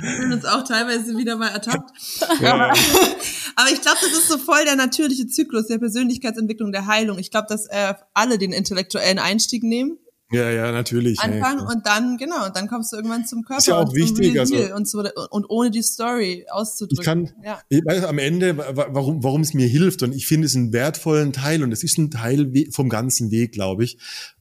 [0.00, 1.90] Wir sind uns auch teilweise wieder mal ertappt.
[2.40, 2.54] Ja.
[2.54, 2.72] Aber,
[3.56, 7.18] aber, ich glaube, das ist so voll der natürliche Zyklus der Persönlichkeitsentwicklung, der Heilung.
[7.18, 9.98] Ich glaube, dass äh, alle den intellektuellen Einstieg nehmen.
[10.32, 11.18] Ja, ja, natürlich.
[11.18, 13.58] Anfangen ja, und dann, genau, und dann kommst du irgendwann zum Körper.
[13.58, 14.54] Ist ja auch wichtig, also.
[14.74, 17.00] Und, so, und ohne die Story auszudrücken.
[17.00, 17.60] Ich kann, ja.
[17.68, 21.32] ich weiß am Ende, warum, warum es mir hilft und ich finde es einen wertvollen
[21.32, 23.98] Teil und es ist ein Teil vom ganzen Weg, glaube ich.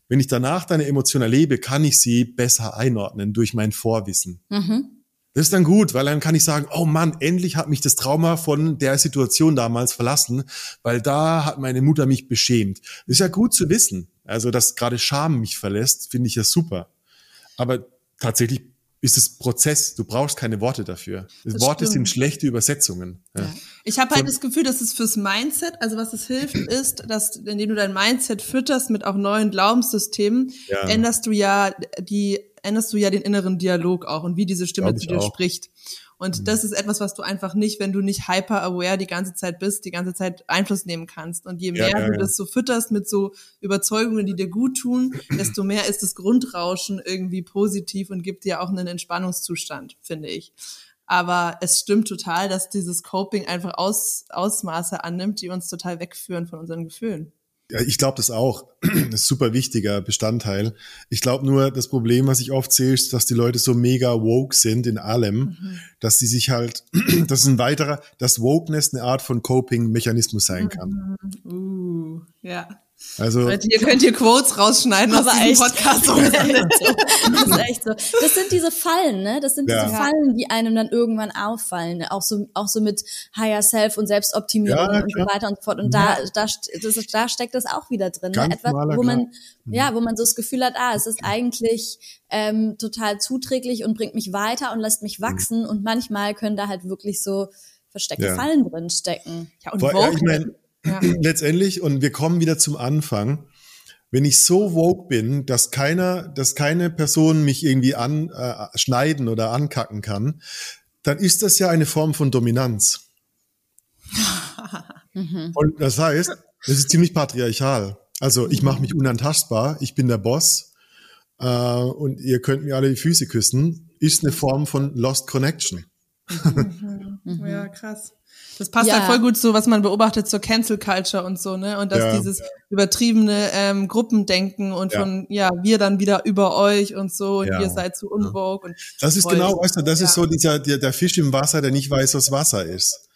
[0.09, 4.41] Wenn ich danach deine Emotion erlebe, kann ich sie besser einordnen durch mein Vorwissen.
[4.49, 5.03] Mhm.
[5.33, 7.95] Das ist dann gut, weil dann kann ich sagen, oh Mann, endlich hat mich das
[7.95, 10.43] Trauma von der Situation damals verlassen,
[10.81, 12.79] weil da hat meine Mutter mich beschämt.
[12.79, 14.09] Das ist ja gut zu wissen.
[14.25, 16.89] Also, dass gerade Scham mich verlässt, finde ich ja super.
[17.57, 17.85] Aber
[18.19, 18.61] tatsächlich
[19.01, 19.95] ist es Prozess.
[19.95, 21.27] Du brauchst keine Worte dafür.
[21.45, 21.93] Das Worte stimmt.
[21.93, 23.23] sind schlechte Übersetzungen.
[23.35, 23.43] Ja.
[23.43, 23.53] Ja.
[23.85, 27.37] Ich habe halt das Gefühl, dass es fürs Mindset, also was es hilft, ist, dass
[27.37, 30.87] indem du dein Mindset fütterst mit auch neuen Glaubenssystemen, ja.
[30.87, 34.93] änderst du ja die änderst du ja den inneren Dialog auch und wie diese Stimme
[34.95, 35.27] zu dir auch.
[35.27, 35.69] spricht.
[36.19, 36.43] Und mhm.
[36.43, 39.57] das ist etwas, was du einfach nicht, wenn du nicht hyper aware die ganze Zeit
[39.57, 41.45] bist, die ganze Zeit Einfluss nehmen kannst.
[41.45, 44.77] Und je mehr ja, ja, du das so fütterst mit so Überzeugungen, die dir gut
[44.77, 50.27] tun, desto mehr ist das Grundrauschen irgendwie positiv und gibt dir auch einen Entspannungszustand, finde
[50.27, 50.53] ich.
[51.05, 56.47] Aber es stimmt total, dass dieses Coping einfach Aus, Ausmaße annimmt, die uns total wegführen
[56.47, 57.31] von unseren Gefühlen.
[57.71, 58.67] Ja, ich glaube das auch.
[59.11, 60.73] Das ist super wichtiger Bestandteil.
[61.09, 64.13] Ich glaube nur, das Problem, was ich oft sehe, ist, dass die Leute so mega
[64.21, 65.79] woke sind in allem, mhm.
[65.99, 66.85] dass sie sich halt,
[67.27, 71.17] das ist ein weiterer, dass Wokeness eine Art von Coping-Mechanismus sein kann.
[71.43, 71.51] Mhm.
[71.51, 72.69] Uh, ja.
[73.17, 75.61] Also Leute, ihr könnt hier Quotes rausschneiden aus diesem echt.
[75.61, 76.07] Podcast.
[76.07, 77.91] das ist echt so.
[77.93, 79.39] Das sind diese Fallen, ne?
[79.41, 79.85] Das sind ja.
[79.85, 82.03] diese Fallen, die einem dann irgendwann auffallen.
[82.03, 83.03] Auch so, auch so mit
[83.37, 85.79] Higher Self und Selbstoptimierung ja, und so weiter und so fort.
[85.79, 88.33] Und da, da, das da steckt das auch wieder drin.
[88.33, 88.49] Ne?
[88.51, 89.31] Etwas, wo man,
[89.63, 89.73] mhm.
[89.73, 93.97] ja, wo man so das Gefühl hat, ah, es ist eigentlich ähm, total zuträglich und
[93.97, 95.63] bringt mich weiter und lässt mich wachsen.
[95.63, 95.69] Mhm.
[95.69, 97.47] Und manchmal können da halt wirklich so
[97.91, 98.35] versteckte ja.
[98.35, 99.51] Fallen drin stecken.
[99.63, 100.55] Ja, und Vor, ja, ich mein,
[100.85, 100.99] ja.
[101.21, 103.47] Letztendlich, und wir kommen wieder zum Anfang,
[104.11, 109.51] wenn ich so woke bin, dass keiner, dass keine Person mich irgendwie anschneiden äh, oder
[109.51, 110.41] ankacken kann,
[111.03, 113.11] dann ist das ja eine Form von Dominanz.
[115.11, 115.53] Mhm.
[115.55, 116.29] und das heißt,
[116.67, 117.97] es ist ziemlich patriarchal.
[118.19, 120.73] Also ich mache mich unantastbar, ich bin der Boss
[121.39, 125.85] äh, und ihr könnt mir alle die Füße küssen, ist eine Form von Lost Connection.
[126.29, 127.15] Mhm.
[127.45, 128.13] Ja, krass.
[128.59, 128.99] Das passt ja.
[128.99, 131.79] halt voll gut so, was man beobachtet zur Cancel Culture und so, ne?
[131.79, 132.17] Und dass ja.
[132.17, 134.99] dieses übertriebene ähm, Gruppendenken und ja.
[134.99, 138.67] von, ja, wir dann wieder über euch und so und ihr seid zu unvogue.
[138.67, 141.61] Und das ist genau, weißt du, das ist so dieser, der, der Fisch im Wasser,
[141.61, 143.07] der nicht weiß, was Wasser ist.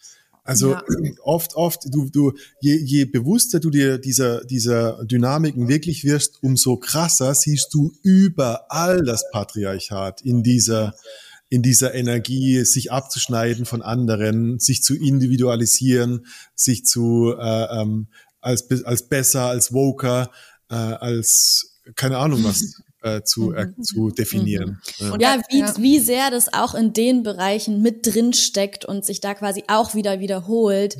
[0.44, 0.82] Also ja.
[1.22, 6.76] oft, oft, du, du, je, je bewusster du dir dieser, dieser Dynamiken wirklich wirst, umso
[6.78, 10.94] krasser siehst du überall das Patriarchat in dieser,
[11.54, 16.26] in dieser Energie, sich abzuschneiden von anderen, sich zu individualisieren,
[16.56, 18.08] sich zu äh, ähm,
[18.40, 20.32] als, als besser, als woker,
[20.68, 24.80] äh, als keine Ahnung was äh, zu, äh, zu definieren.
[24.98, 25.12] Mhm.
[25.12, 29.20] Und ja, wie, wie sehr das auch in den Bereichen mit drin steckt und sich
[29.20, 30.96] da quasi auch wieder wiederholt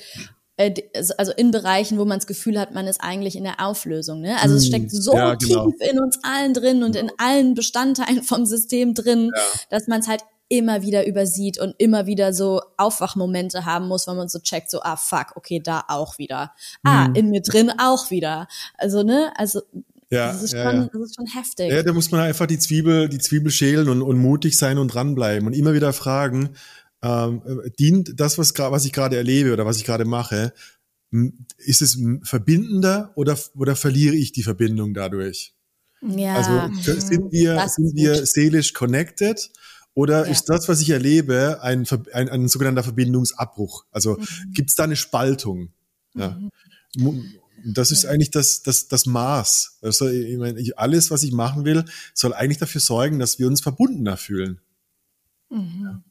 [0.56, 0.72] äh,
[1.18, 4.20] also in Bereichen, wo man das Gefühl hat, man ist eigentlich in der Auflösung.
[4.20, 4.36] Ne?
[4.40, 4.68] Also es mhm.
[4.68, 5.68] steckt so ja, genau.
[5.68, 9.42] tief in uns allen drin und in allen Bestandteilen vom System drin, ja.
[9.70, 10.22] dass man es halt
[10.58, 14.82] immer wieder übersieht und immer wieder so Aufwachmomente haben muss, wenn man so checkt, so,
[14.82, 16.52] ah, fuck, okay, da auch wieder.
[16.82, 17.14] Ah, mhm.
[17.14, 18.46] in mir drin auch wieder.
[18.78, 19.62] Also, ne, also,
[20.10, 20.88] ja, das ist, ja, schon, ja.
[20.92, 21.72] das ist schon heftig.
[21.72, 24.88] Ja, da muss man einfach die Zwiebel, die Zwiebel schälen und, und mutig sein und
[24.88, 26.50] dranbleiben und immer wieder fragen,
[27.02, 27.42] ähm,
[27.78, 30.52] dient das, was, was ich gerade erlebe oder was ich gerade mache,
[31.58, 35.54] ist es verbindender oder, oder verliere ich die Verbindung dadurch?
[36.02, 36.34] Ja.
[36.34, 39.50] Also sind wir, sind wir seelisch connected
[39.94, 40.30] oder ja.
[40.30, 43.84] ist das, was ich erlebe, ein, ein, ein sogenannter Verbindungsabbruch?
[43.92, 44.52] Also mhm.
[44.52, 45.70] gibt es da eine Spaltung?
[46.14, 46.38] Ja.
[46.96, 47.34] Mhm.
[47.64, 48.10] Das ist ja.
[48.10, 49.78] eigentlich das, das, das Maß.
[49.80, 53.62] Also, ich meine, alles, was ich machen will, soll eigentlich dafür sorgen, dass wir uns
[53.62, 54.60] verbundener fühlen.
[55.48, 56.02] Mhm.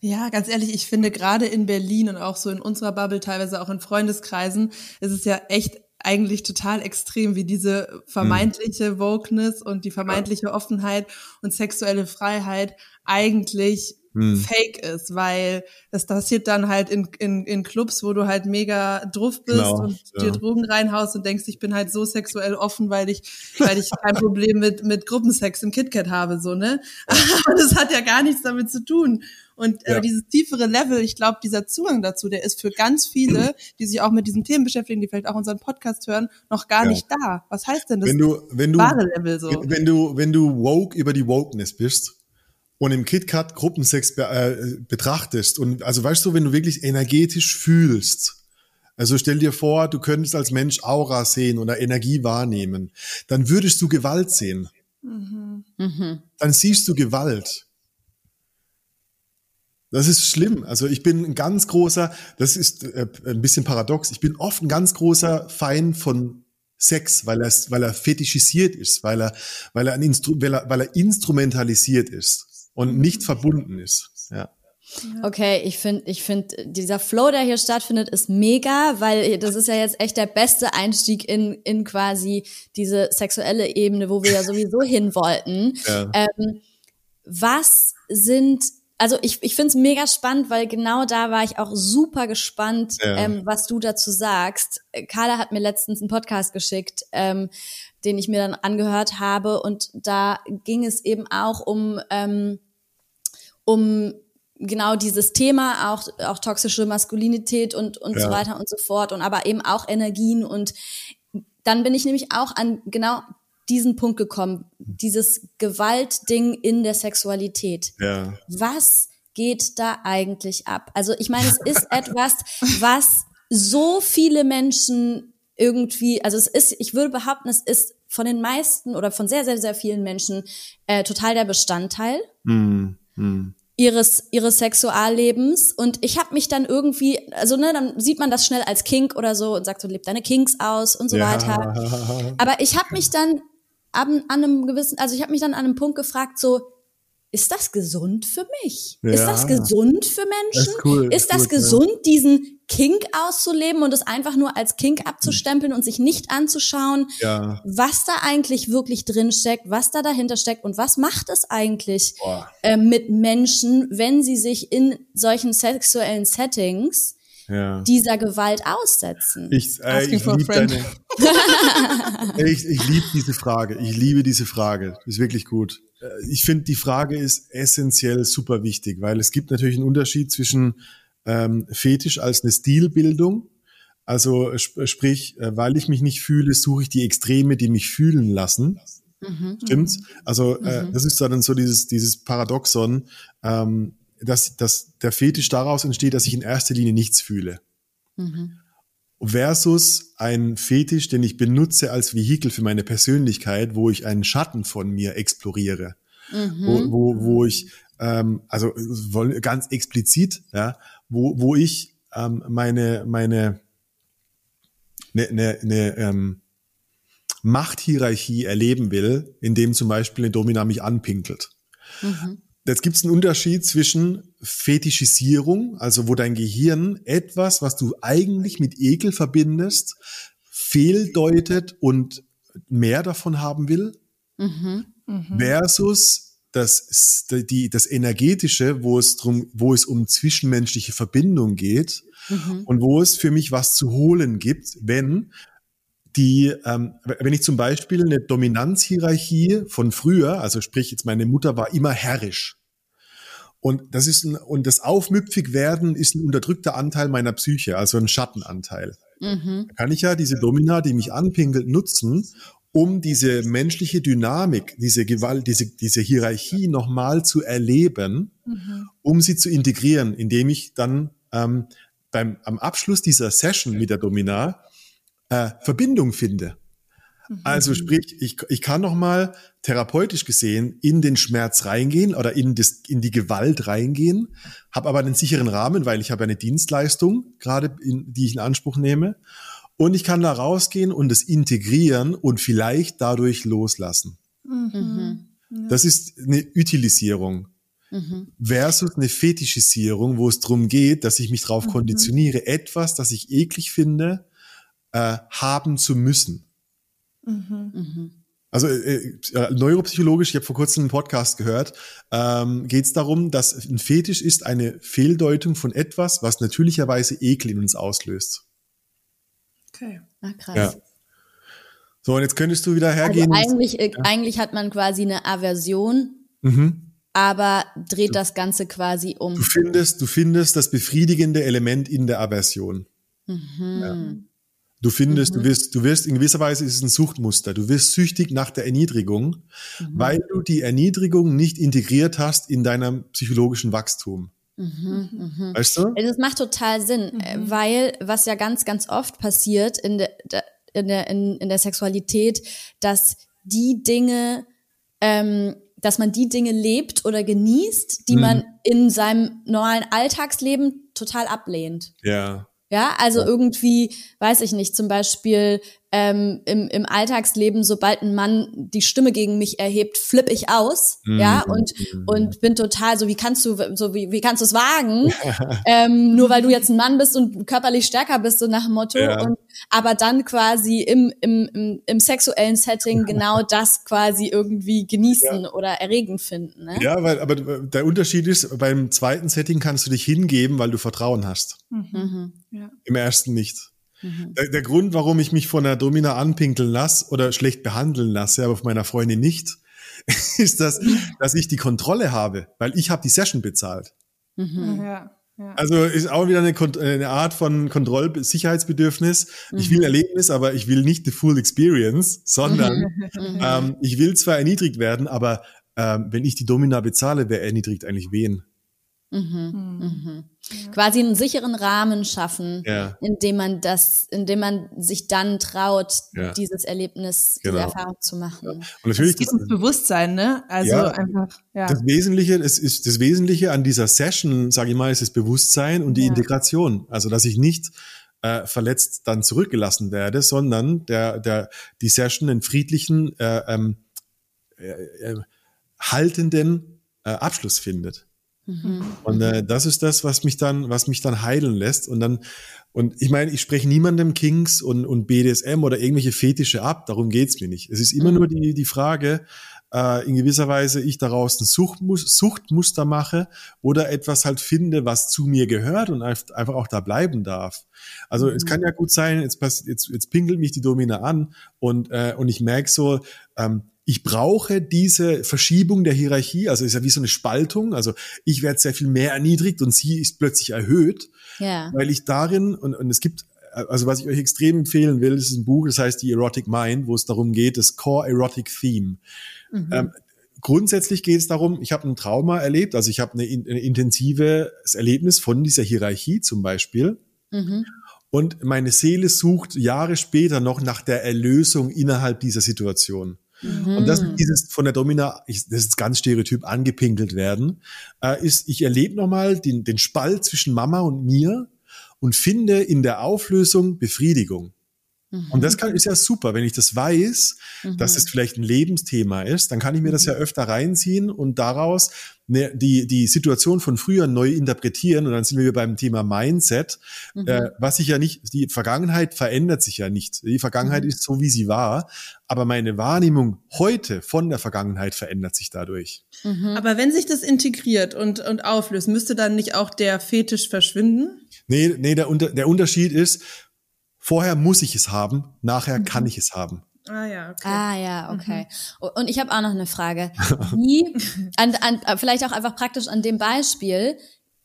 [0.00, 0.28] Ja.
[0.28, 3.70] ganz ehrlich, ich finde gerade in Berlin und auch so in unserer Bubble, teilweise auch
[3.70, 4.70] in Freundeskreisen,
[5.00, 11.06] ist es ja echt eigentlich total extrem, wie diese vermeintliche Wokeness und die vermeintliche Offenheit
[11.42, 14.36] und sexuelle Freiheit eigentlich hm.
[14.36, 19.04] fake ist, weil das passiert dann halt in, in, in Clubs, wo du halt mega
[19.12, 20.24] druff bist genau, und ja.
[20.24, 23.22] dir Drogen reinhaust und denkst, ich bin halt so sexuell offen, weil ich,
[23.58, 26.80] weil ich kein Problem mit, mit Gruppensex im KitKat habe, so, ne?
[27.06, 29.22] Aber das hat ja gar nichts damit zu tun.
[29.54, 30.00] Und äh, ja.
[30.00, 34.02] dieses tiefere Level, ich glaube, dieser Zugang dazu, der ist für ganz viele, die sich
[34.02, 36.90] auch mit diesen Themen beschäftigen, die vielleicht auch unseren Podcast hören, noch gar ja.
[36.90, 37.44] nicht da.
[37.48, 39.64] Was heißt denn das wenn du, wenn du, wahre Level so?
[39.66, 42.15] Wenn du, wenn du woke über die Wokeness bist,
[42.78, 47.56] und im KitKat Gruppensex be äh, betrachtest und also weißt du, wenn du wirklich energetisch
[47.56, 48.44] fühlst,
[48.96, 52.92] also stell dir vor, du könntest als Mensch Aura sehen oder Energie wahrnehmen,
[53.28, 54.68] dann würdest du Gewalt sehen.
[55.02, 56.22] Mhm.
[56.38, 57.66] Dann siehst du Gewalt.
[59.90, 60.64] Das ist schlimm.
[60.64, 64.62] Also ich bin ein ganz großer, das ist äh, ein bisschen paradox, ich bin oft
[64.62, 66.44] ein ganz großer Feind von
[66.78, 69.34] Sex, weil er, weil er fetischisiert ist, weil er,
[69.72, 72.45] weil er, ein Instru weil er, weil er instrumentalisiert ist
[72.76, 74.28] und nicht verbunden ist.
[74.30, 74.50] Ja.
[75.24, 79.66] Okay, ich finde, ich finde, dieser Flow, der hier stattfindet, ist mega, weil das ist
[79.66, 82.46] ja jetzt echt der beste Einstieg in, in quasi
[82.76, 85.76] diese sexuelle Ebene, wo wir ja sowieso hin wollten.
[85.86, 86.10] Ja.
[86.14, 86.60] Ähm,
[87.24, 88.62] was sind
[88.98, 92.96] also ich, ich finde es mega spannend, weil genau da war ich auch super gespannt,
[93.02, 93.16] ja.
[93.16, 94.80] ähm, was du dazu sagst.
[95.08, 97.50] Carla hat mir letztens einen Podcast geschickt, ähm,
[98.06, 102.58] den ich mir dann angehört habe und da ging es eben auch um, ähm,
[103.66, 104.14] um
[104.58, 108.22] genau dieses Thema, auch, auch toxische Maskulinität und, und ja.
[108.22, 110.72] so weiter und so fort und aber eben auch Energien und
[111.62, 113.20] dann bin ich nämlich auch an genau
[113.68, 117.92] diesen Punkt gekommen, dieses Gewaltding in der Sexualität.
[117.98, 118.34] Ja.
[118.46, 120.92] Was geht da eigentlich ab?
[120.94, 122.36] Also ich meine, es ist etwas,
[122.78, 128.40] was so viele Menschen irgendwie, also es ist, ich würde behaupten, es ist von den
[128.40, 130.44] meisten oder von sehr, sehr, sehr vielen Menschen
[130.86, 132.20] äh, total der Bestandteil.
[132.44, 138.18] Mm, mm ihres ihres Sexuallebens und ich habe mich dann irgendwie also ne dann sieht
[138.18, 141.10] man das schnell als Kink oder so und sagt so lebt deine Kinks aus und
[141.10, 141.30] so ja.
[141.30, 141.74] weiter
[142.38, 143.42] aber ich habe mich dann
[143.92, 146.62] an, an einem gewissen also ich habe mich dann an einem Punkt gefragt so
[147.36, 148.98] ist das gesund für mich?
[149.02, 149.10] Ja.
[149.10, 150.72] Ist das gesund für Menschen?
[150.72, 152.00] Ist, cool, ist das gut, gesund, ja.
[152.06, 157.60] diesen Kink auszuleben und es einfach nur als Kink abzustempeln und sich nicht anzuschauen, ja.
[157.66, 162.14] was da eigentlich wirklich drin steckt, was da dahinter steckt und was macht es eigentlich
[162.62, 167.15] äh, mit Menschen, wenn sie sich in solchen sexuellen Settings
[167.48, 167.82] ja.
[167.82, 169.48] dieser Gewalt aussetzen?
[169.50, 170.84] Ich, äh, ich liebe deine,
[172.38, 173.78] ich, ich liebe diese Frage.
[173.78, 174.96] Ich liebe diese Frage.
[175.06, 175.82] Ist wirklich gut.
[176.00, 180.30] Äh, ich finde, die Frage ist essentiell super wichtig, weil es gibt natürlich einen Unterschied
[180.30, 180.74] zwischen
[181.24, 183.48] ähm, Fetisch als eine Stilbildung.
[184.04, 187.90] Also sp sprich, äh, weil ich mich nicht fühle, suche ich die Extreme, die mich
[187.90, 188.78] fühlen lassen.
[189.20, 189.58] Mhm.
[189.64, 189.98] Stimmt's?
[190.24, 190.92] Also äh, mhm.
[190.92, 193.08] das ist dann so dieses, dieses Paradoxon,
[193.42, 197.60] ähm, dass, dass der Fetisch daraus entsteht, dass ich in erster Linie nichts fühle.
[198.16, 198.58] Mhm.
[199.22, 204.64] Versus ein Fetisch, den ich benutze als Vehikel für meine Persönlichkeit, wo ich einen Schatten
[204.64, 205.96] von mir exploriere.
[206.30, 206.66] Mhm.
[206.66, 208.74] Wo, wo, wo ich, ähm, also
[209.40, 210.78] ganz explizit, ja,
[211.08, 213.60] wo, wo ich ähm, meine, meine
[215.12, 216.40] ne, ne, ne, ähm,
[217.42, 221.50] Machthierarchie erleben will, indem zum Beispiel eine Domina mich anpinkelt.
[222.02, 222.42] Mhm.
[222.66, 228.58] Jetzt gibt es einen Unterschied zwischen Fetischisierung, also wo dein Gehirn etwas, was du eigentlich
[228.58, 229.94] mit Ekel verbindest,
[230.42, 232.24] fehldeutet und
[232.68, 233.92] mehr davon haben will,
[234.36, 234.86] mhm.
[235.06, 235.38] Mhm.
[235.38, 242.62] versus das, die, das Energetische, wo es drum, wo es um zwischenmenschliche Verbindung geht mhm.
[242.64, 245.32] und wo es für mich was zu holen gibt, wenn
[246.16, 251.56] die, ähm, wenn ich zum Beispiel eine Dominanzhierarchie von früher, also sprich jetzt meine Mutter
[251.56, 252.56] war immer herrisch.
[253.60, 257.98] Und das ist ein, und das aufmüpfig werden ist ein unterdrückter Anteil meiner Psyche, also
[257.98, 258.96] ein Schattenanteil.
[259.20, 259.66] Mhm.
[259.68, 262.26] Da kann ich ja diese Domina, die mich anpinkelt, nutzen,
[262.72, 268.88] um diese menschliche Dynamik, diese Gewalt, diese, diese Hierarchie nochmal zu erleben, mhm.
[269.02, 271.66] um sie zu integrieren, indem ich dann ähm,
[272.10, 274.60] beim, am Abschluss dieser Session mit der Domina
[275.28, 276.56] äh, Verbindung finde.
[277.28, 277.40] Mhm.
[277.44, 282.54] Also sprich, ich, ich kann noch mal therapeutisch gesehen in den Schmerz reingehen oder in,
[282.54, 284.28] das, in die Gewalt reingehen,
[284.70, 288.40] habe aber einen sicheren Rahmen, weil ich habe eine Dienstleistung gerade, in, die ich in
[288.40, 289.16] Anspruch nehme.
[289.76, 294.18] Und ich kann da rausgehen und es integrieren und vielleicht dadurch loslassen.
[294.44, 295.26] Mhm.
[295.68, 297.48] Das ist eine Utilisierung.
[297.90, 298.32] Mhm.
[298.42, 301.70] Versus eine Fetischisierung, wo es darum geht, dass ich mich darauf mhm.
[301.70, 304.24] konditioniere, etwas, das ich eklig finde,
[304.96, 306.46] äh, haben zu müssen.
[307.22, 307.72] Mhm.
[307.74, 308.10] mhm.
[308.52, 311.74] Also äh, äh, neuropsychologisch, ich habe vor kurzem einen Podcast gehört,
[312.10, 317.50] ähm, geht es darum, dass ein Fetisch ist eine Fehldeutung von etwas, was natürlicherweise Ekel
[317.50, 318.46] in uns auslöst.
[319.74, 320.56] Okay, ah, krass.
[320.56, 320.74] Ja.
[322.00, 323.30] So, und jetzt könntest du wieder hergehen.
[323.30, 323.98] Also eigentlich, äh, ja.
[324.04, 326.92] eigentlich hat man quasi eine Aversion, mhm.
[327.12, 329.34] aber dreht das Ganze quasi um.
[329.34, 332.86] Du findest, du findest das befriedigende Element in der Aversion.
[333.26, 333.80] Mhm.
[333.82, 334.25] Ja.
[334.86, 335.38] Du findest, mhm.
[335.40, 337.52] du wirst, du wirst in gewisser Weise ist es ein Suchtmuster.
[337.52, 339.42] Du wirst süchtig nach der Erniedrigung,
[339.80, 339.88] mhm.
[339.94, 344.30] weil du die Erniedrigung nicht integriert hast in deinem psychologischen Wachstum.
[344.56, 345.54] Mhm, mh.
[345.56, 345.92] Weißt du?
[345.96, 347.50] Das macht total Sinn, äh, mhm.
[347.50, 350.10] weil was ja ganz, ganz oft passiert in der,
[350.72, 352.46] in der, in, in der Sexualität,
[352.78, 354.46] dass die Dinge,
[355.00, 358.20] ähm, dass man die Dinge lebt oder genießt, die mhm.
[358.20, 361.92] man in seinem normalen Alltagsleben total ablehnt.
[362.04, 362.46] Ja.
[362.70, 365.60] Ja, also irgendwie, weiß ich nicht, zum Beispiel
[365.98, 371.00] ähm, im, im Alltagsleben, sobald ein Mann die Stimme gegen mich erhebt, flippe ich aus,
[371.06, 371.18] mhm.
[371.18, 371.72] ja, und,
[372.06, 375.10] und bin total so, wie kannst du, so wie, wie kannst du es wagen,
[375.66, 378.74] ähm, nur weil du jetzt ein Mann bist und körperlich stärker bist, so nach dem
[378.74, 379.22] Motto, ja.
[379.22, 379.38] und,
[379.70, 385.52] aber dann quasi im, im, im, im sexuellen Setting genau das quasi irgendwie genießen ja.
[385.52, 386.66] oder erregend finden.
[386.66, 386.76] Ne?
[386.82, 390.76] Ja, weil, aber der Unterschied ist, beim zweiten Setting kannst du dich hingeben, weil du
[390.76, 391.56] Vertrauen hast.
[391.70, 391.88] Mhm.
[391.92, 392.32] mhm.
[392.50, 392.70] Ja.
[392.84, 393.70] Im ersten nicht.
[394.06, 394.34] Mhm.
[394.34, 398.44] Der, der, Grund, warum ich mich von der Domina anpinkeln lasse oder schlecht behandeln lasse,
[398.44, 399.56] aber von meiner Freundin nicht,
[400.38, 400.80] ist, dass,
[401.18, 403.94] dass ich die Kontrolle habe, weil ich habe die Session bezahlt.
[404.36, 404.80] Mhm.
[404.80, 405.10] Ja.
[405.38, 405.52] Ja.
[405.56, 409.26] Also ist auch wieder eine, eine Art von Kontrollsicherheitsbedürfnis.
[409.52, 409.58] Mhm.
[409.58, 412.72] Ich will ein Erlebnis, aber ich will nicht die Full Experience, sondern
[413.18, 413.40] mhm.
[413.42, 415.42] ähm, ich will zwar erniedrigt werden, aber
[415.76, 418.44] ähm, wenn ich die Domina bezahle, wer erniedrigt eigentlich wen?
[419.10, 419.78] Mhm, hm.
[419.78, 420.24] mhm.
[420.50, 420.70] Ja.
[420.70, 422.96] Quasi einen sicheren Rahmen schaffen, ja.
[423.00, 426.32] indem man das, indem man sich dann traut, ja.
[426.32, 427.56] dieses Erlebnis, genau.
[427.56, 428.48] diese Erfahrung zu machen.
[428.48, 430.44] Und natürlich es geht ums Bewusstsein, ne?
[430.48, 431.28] Also einfach.
[431.54, 431.66] Ja.
[431.66, 435.82] Das Wesentliche, es ist das Wesentliche an dieser Session, sage ich mal, ist das Bewusstsein
[435.82, 436.86] und die Integration.
[436.90, 437.72] Also dass ich nicht
[438.22, 441.50] äh, verletzt dann zurückgelassen werde, sondern der der
[441.80, 443.76] die Session einen friedlichen, äh, ähm,
[444.58, 445.20] äh, äh
[445.78, 448.06] haltenden äh, Abschluss findet.
[448.46, 448.84] Mhm.
[449.02, 451.88] Und äh, das ist das, was mich dann, was mich dann heilen lässt.
[451.88, 452.20] Und dann,
[452.72, 456.86] und ich meine, ich spreche niemandem Kings und, und BDSM oder irgendwelche Fetische ab.
[456.86, 457.70] Darum geht's mir nicht.
[457.70, 458.18] Es ist immer mhm.
[458.18, 459.26] nur die, die Frage,
[459.74, 463.28] äh, in gewisser Weise ich daraus ein Suchtmus Suchtmuster mache
[463.62, 467.64] oder etwas halt finde, was zu mir gehört und einfach auch da bleiben darf.
[468.08, 468.36] Also mhm.
[468.36, 472.14] es kann ja gut sein, jetzt, jetzt, jetzt pinkelt mich die Domina an und, äh,
[472.16, 473.00] und ich merke so,
[473.36, 477.94] ähm, ich brauche diese Verschiebung der Hierarchie, also ist ja wie so eine Spaltung, also
[478.24, 481.08] ich werde sehr viel mehr erniedrigt und sie ist plötzlich erhöht,
[481.38, 481.70] ja.
[481.72, 485.30] weil ich darin, und, und es gibt, also was ich euch extrem empfehlen will, ist
[485.30, 488.96] ein Buch, das heißt die Erotic Mind, wo es darum geht, das Core Erotic Theme.
[489.52, 489.68] Mhm.
[489.70, 489.92] Ähm,
[490.40, 494.74] grundsätzlich geht es darum, ich habe ein Trauma erlebt, also ich habe eine, eine intensives
[494.74, 496.98] Erlebnis von dieser Hierarchie zum Beispiel.
[497.30, 497.64] Mhm.
[498.10, 503.18] Und meine Seele sucht Jahre später noch nach der Erlösung innerhalb dieser Situation.
[503.42, 503.76] Mhm.
[503.76, 507.62] Und das dieses von der Domina, ich, das ist ganz stereotyp angepinkelt werden,
[508.02, 511.48] äh, ist, ich erlebe nochmal den, den Spalt zwischen Mama und mir
[512.00, 514.52] und finde in der Auflösung Befriedigung.
[515.10, 515.30] Mhm.
[515.30, 517.76] Und das kann, ist ja super, wenn ich das weiß, mhm.
[517.76, 520.20] dass es vielleicht ein Lebensthema ist, dann kann ich mir das ja mhm.
[520.20, 521.90] öfter reinziehen und daraus
[522.26, 525.06] ne, die, die Situation von früher neu interpretieren.
[525.06, 526.78] Und dann sind wir beim Thema Mindset,
[527.14, 527.28] mhm.
[527.28, 530.22] äh, was sich ja nicht, die Vergangenheit verändert sich ja nicht.
[530.24, 530.90] Die Vergangenheit mhm.
[530.90, 531.88] ist so, wie sie war,
[532.26, 536.04] aber meine Wahrnehmung heute von der Vergangenheit verändert sich dadurch.
[536.24, 536.48] Mhm.
[536.56, 541.20] Aber wenn sich das integriert und, und auflöst, müsste dann nicht auch der Fetisch verschwinden?
[541.46, 543.22] Nee, nee, der, der Unterschied ist,
[544.06, 545.84] Vorher muss ich es haben, nachher mhm.
[545.84, 546.62] kann ich es haben.
[546.88, 547.48] Ah ja, okay.
[547.48, 548.46] Ah ja, okay.
[548.80, 548.90] Mhm.
[548.94, 550.12] Und ich habe auch noch eine Frage.
[550.54, 550.94] Wie,
[551.36, 553.98] an, an, vielleicht auch einfach praktisch an dem Beispiel,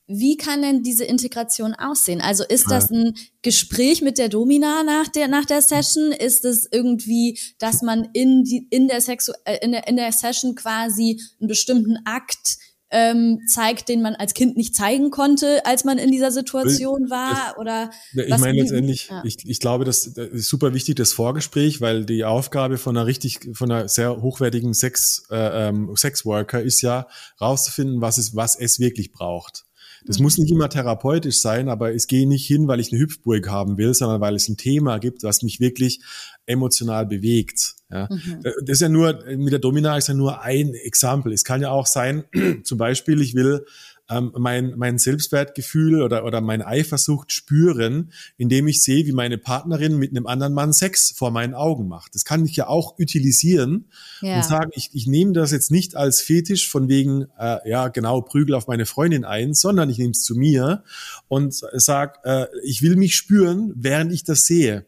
[0.08, 2.22] wie kann denn diese Integration aussehen?
[2.22, 3.14] Also ist das ein
[3.44, 6.12] Gespräch mit der Domina nach der nach der Session?
[6.12, 10.12] Ist es irgendwie, dass man in die in der Sexu äh, in der in der
[10.12, 12.58] Session quasi einen bestimmten Akt
[12.92, 17.58] ähm, zeigt, den man als Kind nicht zeigen konnte, als man in dieser Situation war?
[17.58, 19.24] Oder ich meine letztendlich, ja.
[19.26, 23.06] ich, ich glaube, das, das ist super wichtig, das Vorgespräch, weil die Aufgabe von einer
[23.06, 27.08] richtig, von einer sehr hochwertigen Sex, äh, ähm, Sexworker ist ja
[27.40, 29.66] rauszufinden, was es, was es wirklich braucht.
[30.06, 30.24] Das mhm.
[30.24, 33.78] muss nicht immer therapeutisch sein, aber es gehe nicht hin, weil ich eine Hüpfburg haben
[33.78, 36.02] will, sondern weil es ein Thema gibt, was mich wirklich
[36.46, 37.76] emotional bewegt.
[37.90, 38.08] Ja.
[38.10, 38.42] Mhm.
[38.44, 41.34] Das ist ja nur, mit der Domina ist ja nur ein Exempel.
[41.34, 42.24] Es kann ja auch sein,
[42.64, 43.66] zum Beispiel, ich will
[44.12, 49.98] ähm, mein, mein Selbstwertgefühl oder, oder meine Eifersucht spüren, indem ich sehe, wie meine Partnerin
[49.98, 52.16] mit einem anderen Mann Sex vor meinen Augen macht.
[52.16, 53.86] Das kann ich ja auch utilisieren
[54.22, 54.38] ja.
[54.38, 58.22] und sagen, ich, ich nehme das jetzt nicht als Fetisch von wegen, äh, ja genau,
[58.22, 60.84] Prügel auf meine Freundin ein, sondern ich nehme es zu mir
[61.28, 64.86] und sage, äh, ich will mich spüren, während ich das sehe.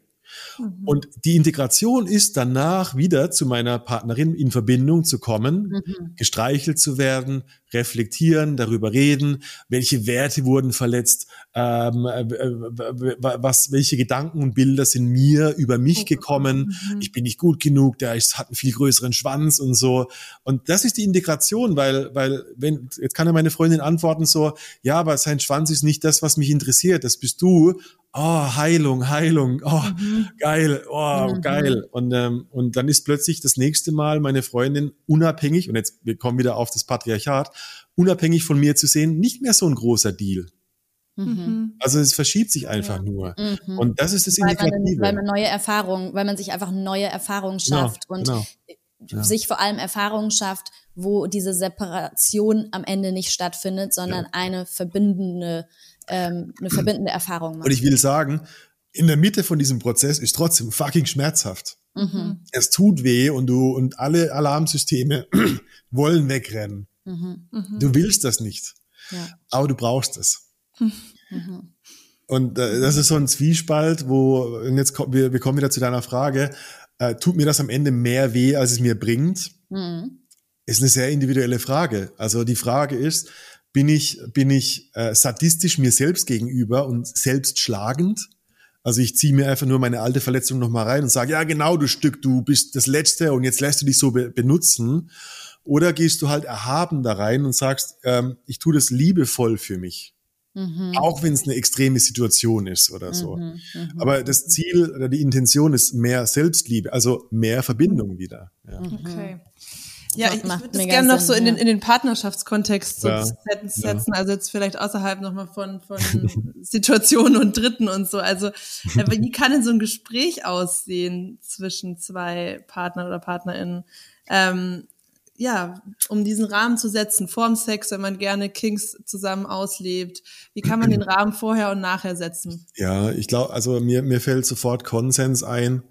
[0.58, 0.74] Mhm.
[0.86, 6.16] Und die Integration ist danach wieder zu meiner Partnerin in Verbindung zu kommen, mhm.
[6.16, 7.44] gestreichelt zu werden,
[7.74, 12.26] reflektieren, darüber reden, welche Werte wurden verletzt, ähm, äh,
[13.20, 17.02] was, welche Gedanken und Bilder sind mir über mich oh, gekommen, mhm.
[17.02, 20.08] ich bin nicht gut genug, der ist, hat einen viel größeren Schwanz und so.
[20.44, 24.54] Und das ist die Integration, weil, weil, wenn, jetzt kann ja meine Freundin antworten so,
[24.82, 27.80] ja, aber sein Schwanz ist nicht das, was mich interessiert, das bist du
[28.14, 30.30] oh, Heilung, Heilung, oh, mhm.
[30.40, 31.42] geil, oh, mhm.
[31.42, 31.84] geil.
[31.92, 36.18] Und, ähm, und dann ist plötzlich das nächste Mal meine Freundin unabhängig, und jetzt wir
[36.18, 37.50] kommen wieder auf das Patriarchat,
[37.96, 40.46] unabhängig von mir zu sehen, nicht mehr so ein großer Deal.
[41.16, 41.76] Mhm.
[41.80, 43.04] Also es verschiebt sich einfach ja.
[43.04, 43.36] nur.
[43.38, 43.80] Mhm.
[43.80, 47.06] Und das ist das weil Man, weil man neue Erfahrungen, weil man sich einfach neue
[47.06, 48.46] Erfahrungen genau, schafft genau, und genau.
[49.12, 49.24] Ja.
[49.24, 54.30] sich vor allem Erfahrungen schafft, wo diese Separation am Ende nicht stattfindet, sondern ja.
[54.32, 55.68] eine verbindende
[56.08, 57.68] ähm, eine verbindende Erfahrung macht.
[57.68, 58.42] Und ich will sagen,
[58.92, 61.78] in der Mitte von diesem Prozess ist trotzdem fucking schmerzhaft.
[61.96, 62.40] Mhm.
[62.52, 65.28] Es tut weh und du und alle Alarmsysteme
[65.92, 66.88] wollen wegrennen.
[67.06, 67.48] Mhm.
[67.52, 67.80] Mhm.
[67.80, 68.74] Du willst das nicht,
[69.12, 69.28] ja.
[69.50, 70.52] aber du brauchst es.
[70.80, 71.74] Mhm.
[72.28, 75.70] Und äh, das ist so ein Zwiespalt, wo und jetzt kommen wir, wir kommen wieder
[75.70, 76.52] zu deiner Frage.
[77.00, 79.52] Äh, tut mir das am Ende mehr weh, als es mir bringt?
[79.70, 80.20] Mhm.
[80.66, 82.14] Ist eine sehr individuelle Frage.
[82.18, 83.30] Also die Frage ist,
[83.74, 88.30] bin ich, bin ich äh, sadistisch mir selbst gegenüber und selbst schlagend.
[88.84, 91.78] Also ich ziehe mir einfach nur meine alte Verletzung nochmal rein und sage, ja genau,
[91.78, 95.10] du Stück, du bist das Letzte und jetzt lässt du dich so be benutzen.
[95.64, 99.78] Oder gehst du halt erhaben da rein und sagst, ähm, ich tue das liebevoll für
[99.78, 100.14] mich.
[100.54, 100.92] Mhm.
[100.98, 103.38] Auch wenn es eine extreme Situation ist oder so.
[103.38, 103.90] Mhm, mh.
[103.98, 108.52] Aber das Ziel oder die Intention ist mehr Selbstliebe, also mehr Verbindung wieder.
[108.70, 108.82] Ja.
[108.82, 109.40] Okay.
[110.16, 113.24] Ja, ich, ich würde das gerne noch so in den, in den Partnerschaftskontext so ja,
[113.24, 114.14] setzen, ja.
[114.14, 116.00] also jetzt vielleicht außerhalb nochmal von, von
[116.62, 118.20] Situationen und Dritten und so.
[118.20, 118.48] Also
[118.98, 123.84] äh, wie kann denn so ein Gespräch aussehen zwischen zwei Partnern oder PartnerInnen?
[124.30, 124.88] Ähm,
[125.36, 130.22] ja, um diesen Rahmen zu setzen, vorm Sex, wenn man gerne Kings zusammen auslebt.
[130.54, 132.66] Wie kann man den Rahmen vorher und nachher setzen?
[132.76, 135.84] Ja, ich glaube, also mir, mir fällt sofort Konsens ein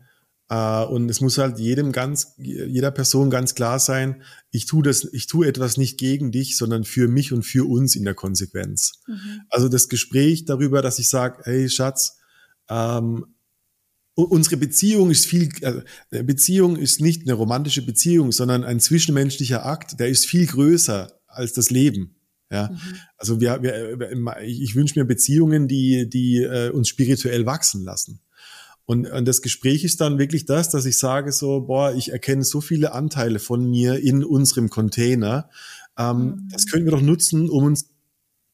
[0.52, 5.26] und es muss halt jedem ganz, jeder Person ganz klar sein, ich tue das, ich
[5.26, 8.92] tue etwas nicht gegen dich, sondern für mich und für uns in der Konsequenz.
[9.06, 9.42] Mhm.
[9.48, 12.18] Also das Gespräch darüber, dass ich sage, hey Schatz,
[12.68, 13.24] ähm,
[14.14, 15.48] unsere Beziehung ist viel,
[16.10, 21.18] äh, Beziehung ist nicht eine romantische Beziehung, sondern ein zwischenmenschlicher Akt, der ist viel größer
[21.28, 22.16] als das Leben.
[22.50, 22.96] Ja, mhm.
[23.16, 28.20] also wir, wir, ich wünsche mir Beziehungen, die, die äh, uns spirituell wachsen lassen.
[28.84, 32.44] Und, und das Gespräch ist dann wirklich das, dass ich sage so, boah, ich erkenne
[32.44, 35.48] so viele Anteile von mir in unserem Container.
[35.96, 36.48] Ähm, mhm.
[36.50, 37.90] Das können wir doch nutzen, um uns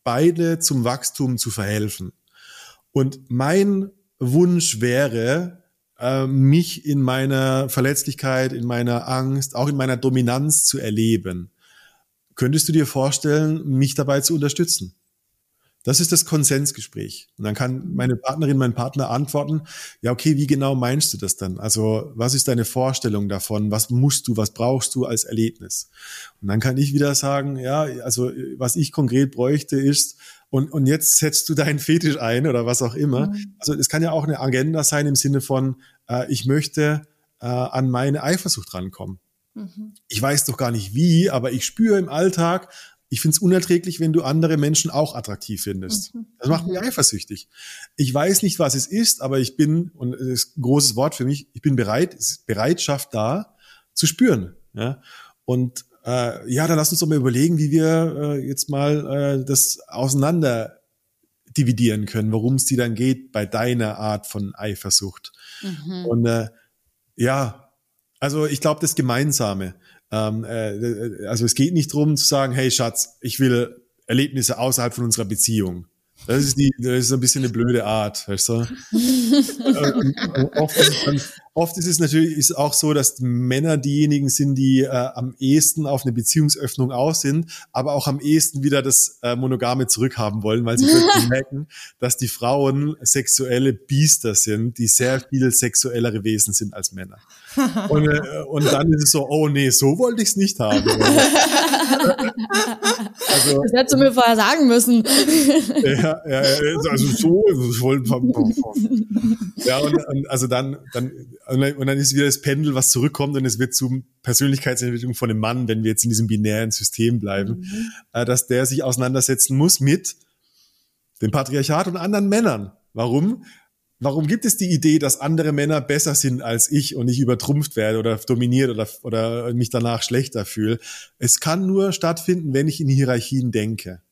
[0.05, 2.13] beide zum Wachstum zu verhelfen.
[2.93, 5.63] Und mein Wunsch wäre,
[5.99, 11.51] äh, mich in meiner Verletzlichkeit, in meiner Angst, auch in meiner Dominanz zu erleben.
[12.35, 14.95] Könntest du dir vorstellen, mich dabei zu unterstützen?
[15.85, 17.29] Das ist das Konsensgespräch.
[17.39, 19.63] Und dann kann meine Partnerin, mein Partner antworten,
[20.03, 21.59] ja, okay, wie genau meinst du das dann?
[21.59, 23.71] Also, was ist deine Vorstellung davon?
[23.71, 25.89] Was musst du, was brauchst du als Erlebnis?
[26.43, 30.19] Und dann kann ich wieder sagen, ja, also, was ich konkret bräuchte ist,
[30.51, 33.29] und, und jetzt setzt du deinen Fetisch ein oder was auch immer.
[33.29, 33.55] Mhm.
[33.59, 35.77] Also, es kann ja auch eine Agenda sein im Sinne von,
[36.09, 37.07] äh, ich möchte
[37.41, 39.21] äh, an meine Eifersucht rankommen.
[39.55, 39.95] Mhm.
[40.09, 42.73] Ich weiß doch gar nicht wie, aber ich spüre im Alltag,
[43.11, 46.15] ich finde es unerträglich, wenn du andere Menschen auch attraktiv findest.
[46.15, 46.27] Mhm.
[46.39, 46.87] Das macht mich mhm.
[46.87, 47.49] eifersüchtig.
[47.97, 51.15] Ich weiß nicht, was es ist, aber ich bin, und das ist ein großes Wort
[51.15, 53.57] für mich, ich bin bereit, es ist Bereitschaft da,
[53.95, 54.57] zu spüren.
[54.75, 55.01] Ja?
[55.45, 59.45] Und äh, ja, dann lass uns doch mal überlegen, wie wir äh, jetzt mal äh,
[59.45, 60.81] das auseinander
[61.57, 65.33] dividieren können, worum es dir dann geht bei deiner Art von Eifersucht.
[65.63, 66.05] Mhm.
[66.07, 66.49] Und äh,
[67.17, 67.73] ja,
[68.21, 69.75] also ich glaube, das Gemeinsame.
[70.11, 73.77] Ähm, äh, also es geht nicht drum zu sagen, hey Schatz, ich will
[74.07, 75.87] Erlebnisse außerhalb von unserer Beziehung.
[76.27, 78.67] Das ist die, das ist ein bisschen eine blöde Art, weißt du?
[79.69, 80.77] Äh, oft,
[81.55, 85.87] oft, ist es natürlich ist auch so, dass Männer diejenigen sind, die äh, am ehesten
[85.87, 90.65] auf eine Beziehungsöffnung aus sind, aber auch am ehesten wieder das äh, Monogame zurückhaben wollen,
[90.65, 91.69] weil sie wirklich merken,
[91.99, 97.19] dass die Frauen sexuelle Biester sind, die sehr viel sexuellere Wesen sind als Männer.
[97.89, 100.89] Und, äh, und dann ist es so, oh nee, so wollte ich es nicht haben.
[103.29, 105.03] also, das hättest du mir vorher sagen müssen.
[105.83, 106.43] Ja, ja,
[106.91, 108.11] also so, ich wollte,
[109.65, 111.11] ja, und, und also dann, dann,
[111.47, 115.41] und dann ist wieder das Pendel, was zurückkommt und es wird zu Persönlichkeitsentwicklung von einem
[115.41, 117.91] Mann, wenn wir jetzt in diesem binären System bleiben, mhm.
[118.13, 120.17] Äh, dass der sich auseinandersetzen muss mit
[121.23, 122.73] dem Patriarchat und anderen Männern.
[122.93, 123.45] Warum?
[124.01, 127.77] Warum gibt es die Idee, dass andere Männer besser sind als ich und ich übertrumpft
[127.77, 130.79] werde oder dominiert oder, oder mich danach schlechter fühle?
[131.19, 134.03] Es kann nur stattfinden, wenn ich in Hierarchien denke.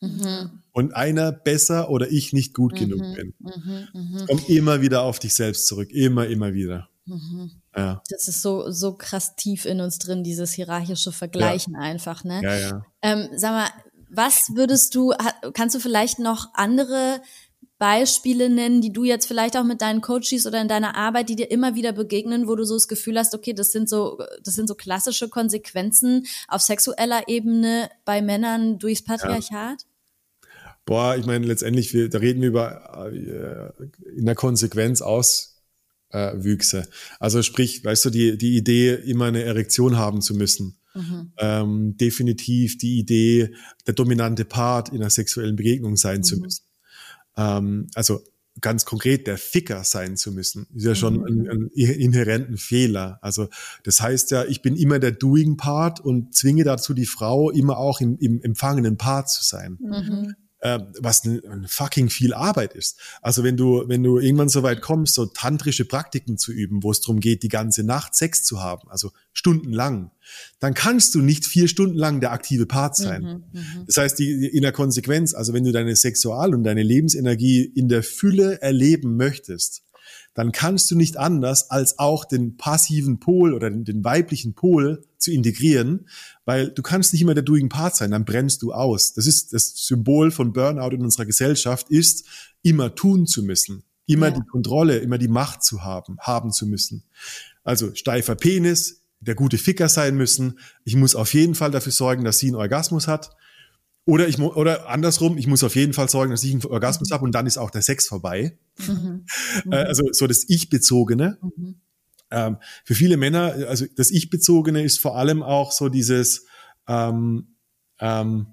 [0.00, 0.62] Mhm.
[0.72, 2.78] Und einer besser oder ich nicht gut mhm.
[2.78, 3.34] genug bin.
[3.38, 3.88] Mhm.
[3.94, 4.24] mhm.
[4.28, 5.90] Komm immer wieder auf dich selbst zurück.
[5.90, 6.88] Immer, immer wieder.
[7.06, 7.50] Mhm.
[7.74, 8.02] Ja.
[8.10, 11.80] Das ist so, so krass tief in uns drin, dieses hierarchische Vergleichen ja.
[11.80, 12.40] einfach, ne?
[12.42, 12.86] Ja, ja.
[13.02, 13.70] Ähm, sag mal,
[14.08, 15.12] was würdest du,
[15.52, 17.20] kannst du vielleicht noch andere
[17.78, 21.36] Beispiele nennen, die du jetzt vielleicht auch mit deinen Coaches oder in deiner Arbeit, die
[21.36, 24.54] dir immer wieder begegnen, wo du so das Gefühl hast, okay, das sind so, das
[24.54, 29.82] sind so klassische Konsequenzen auf sexueller Ebene bei Männern durchs Patriarchat?
[29.82, 30.76] Ja.
[30.86, 36.78] Boah, ich meine, letztendlich, wir, da reden wir über äh, in der Konsequenz Auswüchse.
[36.78, 36.86] Äh,
[37.18, 40.78] also sprich, weißt du, die, die Idee, immer eine Erektion haben zu müssen.
[40.94, 41.32] Mhm.
[41.38, 43.54] Ähm, definitiv die Idee,
[43.86, 46.22] der dominante Part in einer sexuellen Begegnung sein mhm.
[46.22, 46.66] zu müssen
[47.36, 48.20] ähm, also
[48.60, 51.24] ganz konkret der Ficker sein zu müssen, ist ja schon mhm.
[51.24, 53.18] ein, ein inhärenten Fehler.
[53.20, 53.48] Also
[53.84, 57.76] das heißt ja, ich bin immer der Doing Part und zwinge dazu die Frau immer
[57.76, 59.78] auch im, im empfangenen Part zu sein.
[59.80, 60.34] Mhm
[60.66, 62.98] äh, was ein, fucking viel Arbeit ist.
[63.22, 66.90] Also wenn du, wenn du irgendwann so weit kommst, so tantrische Praktiken zu üben, wo
[66.90, 70.10] es darum geht, die ganze Nacht Sex zu haben, also stundenlang,
[70.58, 73.22] dann kannst du nicht vier Stunden lang der aktive Part sein.
[73.22, 73.84] Mhm, mhm.
[73.86, 77.88] das heißt, die, in der Konsequenz, also wenn du deine Sexual- und deine Lebensenergie in
[77.88, 79.82] der Fülle erleben möchtest,
[80.36, 85.02] dann kannst du nicht anders, als auch den passiven Pol oder den, den, weiblichen Pol
[85.16, 86.08] zu integrieren,
[86.44, 89.14] weil du kannst nicht immer der Doing Part sein, dann brennst du aus.
[89.14, 92.26] Das ist das Symbol von Burnout in unserer Gesellschaft, ist
[92.60, 94.34] immer tun zu müssen, immer ja.
[94.34, 97.04] die Kontrolle, immer die Macht zu haben, haben zu müssen.
[97.64, 100.58] Also steifer Penis, der gute Ficker sein müssen.
[100.84, 103.34] Ich muss auf jeden Fall dafür sorgen, dass sie einen Orgasmus hat.
[104.06, 107.14] Oder ich oder andersrum, ich muss auf jeden Fall sorgen, dass ich einen Orgasmus mhm.
[107.14, 108.56] habe und dann ist auch der Sex vorbei.
[108.86, 109.26] Mhm.
[109.70, 111.38] Äh, also so das Ich-Bezogene.
[111.42, 111.80] Mhm.
[112.30, 116.46] Ähm, für viele Männer, also das Ich-Bezogene ist vor allem auch so dieses,
[116.86, 117.56] ähm,
[117.98, 118.46] ähm,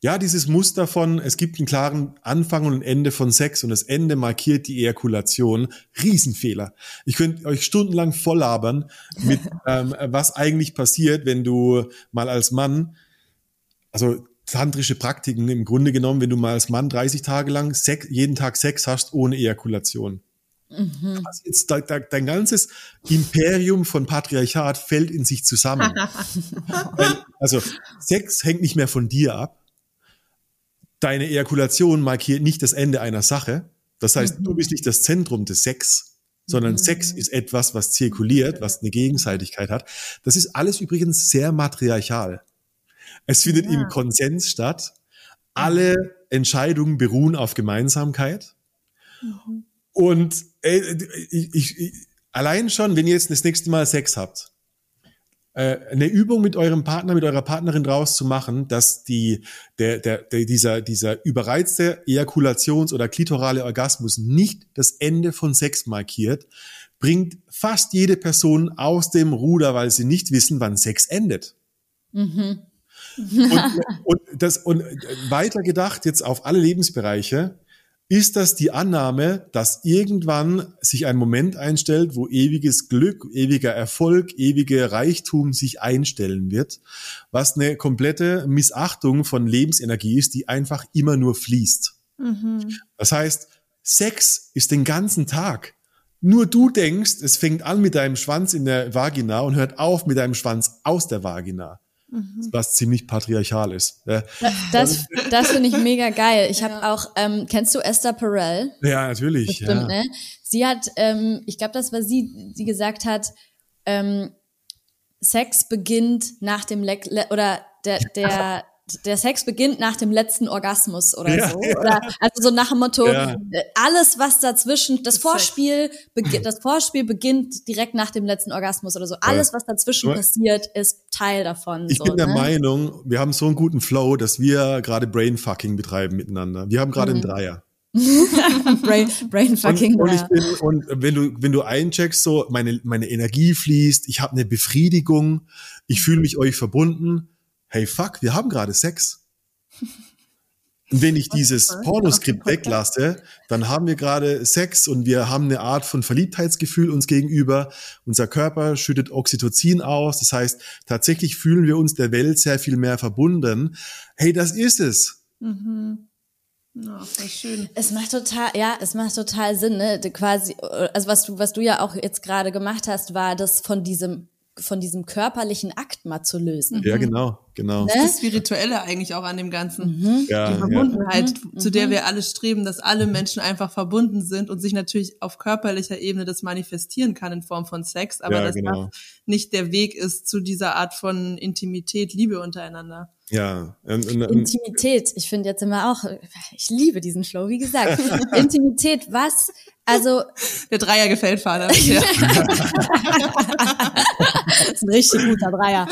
[0.00, 3.70] ja, dieses Muster von, es gibt einen klaren Anfang und ein Ende von Sex und
[3.70, 5.68] das Ende markiert die Ejakulation.
[6.02, 6.74] Riesenfehler.
[7.04, 8.90] Ich könnte euch stundenlang volllabern
[9.22, 12.96] mit, ähm, was eigentlich passiert, wenn du mal als Mann,
[13.92, 18.06] also tantrische Praktiken im Grunde genommen, wenn du mal als Mann 30 Tage lang Sex,
[18.10, 20.20] jeden Tag Sex hast ohne Ejakulation.
[20.70, 21.22] Mhm.
[21.24, 22.68] Also jetzt, da, da, dein ganzes
[23.08, 25.92] Imperium von Patriarchat fällt in sich zusammen.
[27.40, 27.62] also
[28.00, 29.58] Sex hängt nicht mehr von dir ab.
[31.00, 33.70] Deine Ejakulation markiert nicht das Ende einer Sache.
[33.98, 34.44] Das heißt, mhm.
[34.44, 36.16] du bist nicht das Zentrum des Sex,
[36.46, 36.78] sondern mhm.
[36.78, 39.88] Sex ist etwas, was zirkuliert, was eine Gegenseitigkeit hat.
[40.24, 42.42] Das ist alles übrigens sehr matriarchal.
[43.28, 43.72] Es findet ja.
[43.72, 44.94] im Konsens statt.
[45.54, 45.94] Alle
[46.30, 48.56] Entscheidungen beruhen auf Gemeinsamkeit.
[49.22, 49.64] Mhm.
[49.92, 50.80] Und ey,
[51.30, 51.92] ich, ich, ich,
[52.32, 54.52] allein schon, wenn ihr jetzt das nächste Mal Sex habt,
[55.52, 59.44] äh, eine Übung mit eurem Partner, mit eurer Partnerin draus zu machen, dass die,
[59.78, 65.86] der, der, der, dieser, dieser überreizte Ejakulations- oder klitorale Orgasmus nicht das Ende von Sex
[65.86, 66.46] markiert,
[66.98, 71.56] bringt fast jede Person aus dem Ruder, weil sie nicht wissen, wann Sex endet.
[72.12, 72.62] Mhm.
[73.18, 73.74] Und,
[74.04, 74.82] und, das, und
[75.28, 77.58] weiter gedacht jetzt auf alle Lebensbereiche,
[78.10, 84.32] ist das die Annahme, dass irgendwann sich ein Moment einstellt, wo ewiges Glück, ewiger Erfolg,
[84.38, 86.80] ewige Reichtum sich einstellen wird,
[87.32, 91.94] was eine komplette Missachtung von Lebensenergie ist, die einfach immer nur fließt.
[92.16, 92.78] Mhm.
[92.96, 93.48] Das heißt,
[93.82, 95.74] Sex ist den ganzen Tag.
[96.20, 100.06] Nur du denkst, es fängt an mit deinem Schwanz in der Vagina und hört auf
[100.06, 101.80] mit deinem Schwanz aus der Vagina.
[102.10, 102.48] Mhm.
[102.52, 104.02] Was ziemlich patriarchal ist.
[104.06, 104.22] Ja.
[104.72, 106.48] Das, das finde ich mega geil.
[106.50, 108.72] Ich habe auch, ähm, kennst du Esther Perel?
[108.82, 109.46] Ja, natürlich.
[109.46, 109.86] Bestimmt, ja.
[109.86, 110.04] Ne?
[110.42, 113.28] Sie hat, ähm, ich glaube, das war sie, die gesagt hat,
[113.84, 114.32] ähm,
[115.20, 116.98] Sex beginnt nach dem Le
[117.30, 118.64] oder der, der
[119.04, 121.60] der Sex beginnt nach dem letzten Orgasmus oder ja, so.
[121.62, 121.78] Ja.
[121.78, 123.36] Oder also so nach dem Motto, ja.
[123.74, 125.90] alles, was dazwischen, das Vorspiel,
[126.42, 129.16] das Vorspiel beginnt direkt nach dem letzten Orgasmus oder so.
[129.20, 131.86] Alles, was dazwischen passiert, ist Teil davon.
[131.90, 132.34] Ich so, bin der ne?
[132.34, 136.66] Meinung, wir haben so einen guten Flow, dass wir gerade Brainfucking betreiben miteinander.
[136.68, 137.16] Wir haben gerade mhm.
[137.16, 137.62] einen Dreier.
[138.82, 139.94] Brain, Brainfucking.
[139.94, 144.08] Und, und, ich bin, und wenn du, wenn du eincheckst, so meine, meine Energie fließt,
[144.08, 145.46] ich habe eine Befriedigung,
[145.86, 147.28] ich fühle mich euch verbunden
[147.68, 149.26] hey fuck, wir haben gerade Sex.
[150.90, 155.60] Und wenn ich dieses Pornoskript weglasse, dann haben wir gerade Sex und wir haben eine
[155.60, 157.70] Art von Verliebtheitsgefühl uns gegenüber.
[158.06, 160.20] Unser Körper schüttet Oxytocin aus.
[160.20, 163.76] Das heißt, tatsächlich fühlen wir uns der Welt sehr viel mehr verbunden.
[164.16, 165.24] Hey, das ist es.
[165.40, 166.08] Mhm.
[166.74, 167.68] Ja, voll schön.
[167.74, 170.00] Es macht total, ja, es macht total Sinn, ne?
[170.12, 170.54] Quasi,
[170.94, 174.28] also was du, was du ja auch jetzt gerade gemacht hast, war das von diesem
[174.60, 176.82] von diesem körperlichen Akt mal zu lösen.
[176.84, 177.86] Ja, genau, genau.
[177.86, 180.00] Das ist das Spirituelle eigentlich auch an dem Ganzen.
[180.00, 180.26] Mhm.
[180.28, 184.60] Ja, Die Verbundenheit, zu der wir alle streben, dass alle Menschen einfach verbunden sind und
[184.60, 188.54] sich natürlich auf körperlicher Ebene das manifestieren kann in Form von Sex, aber Ja, dass
[188.54, 188.86] genau.
[188.86, 193.12] das nicht der Weg ist zu dieser Art von Intimität, Liebe untereinander.
[193.30, 196.04] Ja, und, und, und, Intimität, ich finde jetzt immer auch,
[196.52, 198.00] ich liebe diesen Flow, wie gesagt.
[198.34, 199.52] Intimität, was?
[199.84, 200.22] Also,
[200.70, 201.68] Der Dreier gefällt Vater.
[201.74, 202.00] Ja.
[204.48, 205.86] das ist ein richtig guter Dreier.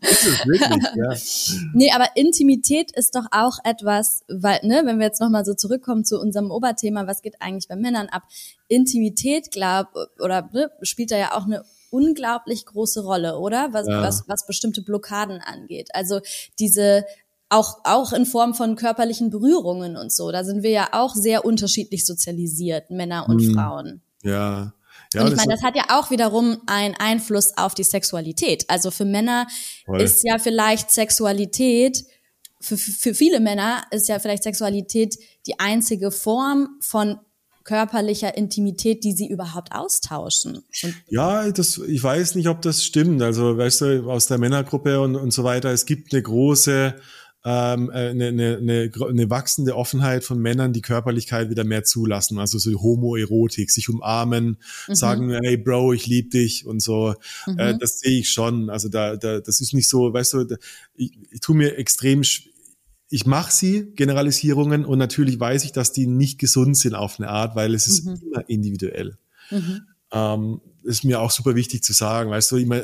[0.00, 1.14] ist es wirklich, ja.
[1.74, 6.04] Nee, aber Intimität ist doch auch etwas, weil, ne, wenn wir jetzt nochmal so zurückkommen
[6.04, 8.22] zu unserem Oberthema, was geht eigentlich bei Männern ab?
[8.68, 9.88] Intimität, glaub,
[10.20, 13.68] oder ne, spielt da ja auch eine unglaublich große Rolle, oder?
[13.72, 14.02] Was, Ja.
[14.02, 15.90] was, was bestimmte Blockaden angeht.
[15.94, 16.20] Also
[16.58, 17.04] diese
[17.48, 20.32] auch, auch in Form von körperlichen Berührungen und so.
[20.32, 23.54] Da sind wir ja auch sehr unterschiedlich sozialisiert, Männer und Mhm.
[23.54, 24.00] Frauen.
[24.22, 24.72] Ja.
[25.12, 28.64] Ja, und ich das- meine, das hat ja auch wiederum einen Einfluss auf die Sexualität.
[28.68, 29.46] Also für Männer
[29.84, 30.00] Voll.
[30.00, 32.04] ist ja vielleicht Sexualität,
[32.60, 37.18] für, für viele Männer ist ja vielleicht Sexualität die einzige Form von
[37.64, 40.56] körperlicher Intimität, die sie überhaupt austauschen.
[40.56, 43.22] Und Ja, das, ich weiß nicht, ob das stimmt.
[43.22, 46.94] Also, weißt du, aus der Männergruppe und, und so weiter, es gibt eine große,
[47.44, 52.38] ähm, äh, eine, eine, eine, eine wachsende Offenheit von Männern, die Körperlichkeit wieder mehr zulassen.
[52.38, 54.58] Also so Homoerotik, sich umarmen,
[54.88, 57.14] sagen, hey Bro, ich lieb dich und so.
[57.56, 58.70] Äh, das sehe ich schon.
[58.70, 60.56] Also da, da, das ist nicht so, weißt du,
[60.94, 62.22] ich, ich tue mir extrem
[63.12, 67.28] ich mache sie, Generalisierungen, und natürlich weiß ich, dass die nicht gesund sind auf eine
[67.28, 69.18] Art, weil es ist immer individuell.
[70.12, 72.82] Ähm, ist mir auch super wichtig zu sagen, weißt du, immer,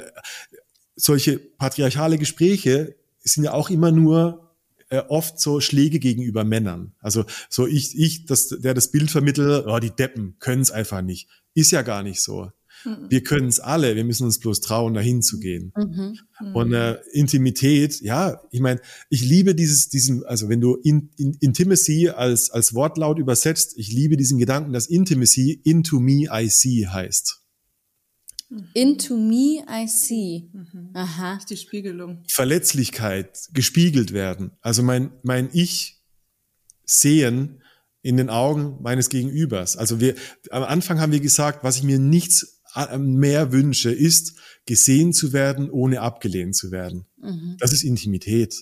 [0.97, 4.55] solche patriarchale Gespräche sind ja auch immer nur
[4.91, 6.93] äh, oft so Schläge gegenüber Männern.
[7.01, 11.01] Also so ich, ich, das, der das Bild vermittelt, oh, die Deppen können es einfach
[11.01, 11.29] nicht.
[11.55, 12.53] Ist ja gar nicht so.
[13.09, 15.73] Wir können es alle, wir müssen uns bloß trauen, dahin zu gehen.
[16.55, 18.81] Und äh, Intimität, ja, ich meine,
[19.11, 23.93] ich liebe dieses, diesen, also wenn du in, in, Intimacy als, als Wortlaut übersetzt, ich
[23.93, 27.41] liebe diesen Gedanken, dass Intimacy into me I see heißt.
[28.75, 30.51] into me I see.
[30.95, 31.35] Aha.
[31.35, 32.25] Das ist die Spiegelung.
[32.29, 34.53] Verletzlichkeit gespiegelt werden.
[34.61, 36.01] Also mein, mein Ich
[36.85, 37.63] sehen
[38.03, 39.77] in den Augen meines Gegenübers.
[39.77, 40.15] Also wir,
[40.51, 42.58] am Anfang haben wir gesagt, was ich mir nichts
[42.99, 47.07] mehr wünsche, ist, gesehen zu werden, ohne abgelehnt zu werden.
[47.59, 48.55] Das ist Intimität.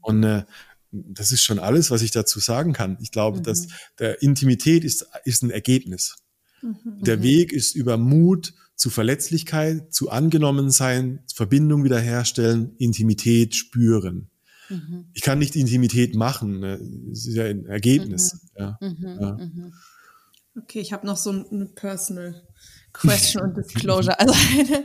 [0.00, 0.44] Und äh,
[0.90, 2.96] das ist schon alles, was ich dazu sagen kann.
[3.00, 6.16] Ich glaube, dass der Intimität ist, ist ein Ergebnis.
[6.84, 14.30] Der Weg ist über Mut zu Verletzlichkeit, zu Angenommensein, Verbindung wiederherstellen, Intimität spüren.
[15.14, 16.74] Ich kann nicht Intimität machen, ne?
[17.10, 18.38] es ist ja ein Ergebnis.
[18.56, 18.78] Ja.
[18.80, 19.38] Ja.
[20.56, 22.46] Okay, ich habe noch so eine Personal
[23.00, 24.16] Question und Disclosure.
[24.18, 24.84] Also, eine,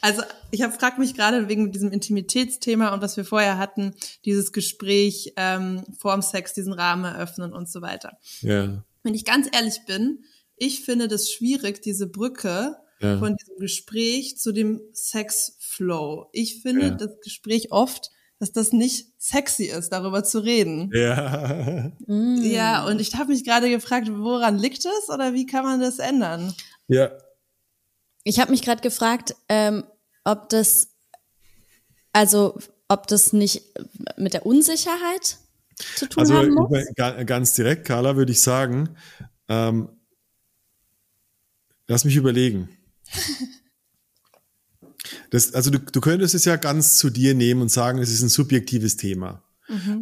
[0.00, 3.94] also ich habe frag mich gerade wegen diesem Intimitätsthema und was wir vorher hatten,
[4.24, 8.18] dieses Gespräch ähm, vorm Sex, diesen Rahmen eröffnen und so weiter.
[8.40, 8.84] Ja.
[9.02, 10.24] Wenn ich ganz ehrlich bin,
[10.56, 13.18] ich finde das schwierig, diese Brücke Ja.
[13.18, 16.28] von diesem Gespräch zu dem Sexflow.
[16.32, 16.90] Ich finde Ja.
[16.92, 20.90] das Gespräch oft, dass das nicht sexy ist, darüber zu reden.
[20.92, 21.92] Ja.
[22.06, 25.98] Ja, und ich habe mich gerade gefragt, woran liegt es oder wie kann man das
[25.98, 26.52] ändern?
[26.88, 27.10] ja.
[28.24, 29.84] Ich habe mich gerade gefragt, ähm,
[30.24, 30.88] ob das,
[32.12, 33.62] also ob das nicht
[34.16, 35.38] mit der Unsicherheit
[35.96, 36.70] zu tun Also haben muss.
[36.96, 38.96] ga- ganz direkt, Carla, würde ich sagen,
[39.48, 39.88] ähm,
[41.86, 42.68] lass mich überlegen.
[45.30, 48.22] Das, also du, du könntest es ja ganz zu dir nehmen und sagen, es ist
[48.22, 49.42] ein subjektives Thema.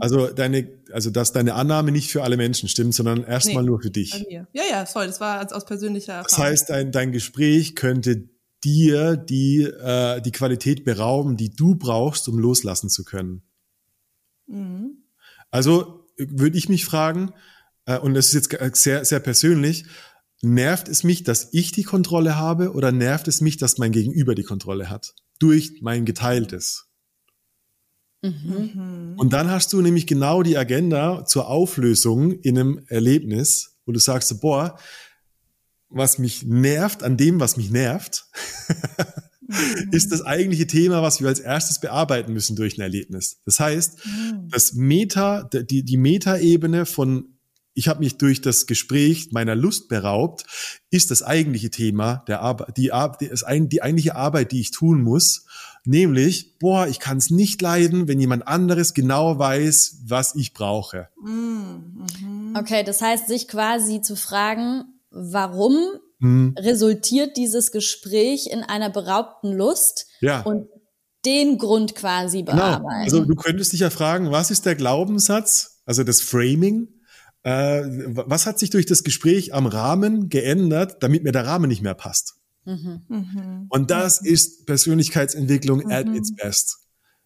[0.01, 3.81] Also deine, also dass deine Annahme nicht für alle Menschen stimmt, sondern erstmal Nee, nur
[3.81, 4.27] für dich.
[4.29, 5.07] Ja, ja, voll.
[5.07, 6.29] Das war aus persönlicher Erfahrung.
[6.31, 8.29] Das heißt, dein, dein Gespräch könnte
[8.65, 13.43] dir die, äh, die Qualität berauben, die du brauchst, um loslassen zu können.
[15.51, 17.33] Also äh, würde ich mich fragen,
[17.87, 19.85] äh, und das ist jetzt sehr, sehr persönlich,
[20.43, 24.35] nervt es mich, dass ich die Kontrolle habe oder nervt es mich, dass mein Gegenüber
[24.35, 25.15] die Kontrolle hat?
[25.39, 26.92] Durch mein Geteiltes.
[28.23, 33.99] Und dann hast du nämlich genau die Agenda zur Auflösung in einem Erlebnis, wo du
[33.99, 34.79] sagst, so, boah,
[35.89, 38.27] was mich nervt an dem, was mich nervt,
[39.91, 43.41] ist das eigentliche Thema, was wir als erstes bearbeiten müssen durch ein Erlebnis.
[43.45, 43.99] Das heißt,
[44.49, 47.29] das Meta, die, die Metaebene von
[47.75, 50.45] ich habe mich durch das Gespräch meiner Lust beraubt,
[50.91, 53.31] ist das eigentliche Thema der Arbeit, die, Arbeit,
[53.73, 55.47] die eigentliche Arbeit, die ich tun muss,
[55.85, 61.09] nämlich, boah, ich kann es nicht leiden, wenn jemand anderes genau weiß, was ich brauche.
[61.23, 62.55] Mhm.
[62.59, 65.77] Okay, das heißt, sich quasi zu fragen, warum
[66.19, 66.55] mhm.
[66.59, 70.43] resultiert dieses Gespräch in einer beraubten Lust ja.
[70.43, 70.69] und
[71.25, 72.83] den Grund quasi bearbeiten.
[72.83, 73.03] Genau.
[73.05, 76.89] Also du könntest dich ja fragen, was ist der Glaubenssatz, also das Framing,
[77.45, 81.83] äh, was hat sich durch das Gespräch am Rahmen geändert, damit mir der Rahmen nicht
[81.83, 82.42] mehr passt?
[82.65, 83.67] Mhm.
[83.69, 85.91] Und das ist Persönlichkeitsentwicklung mhm.
[85.91, 86.79] at its best.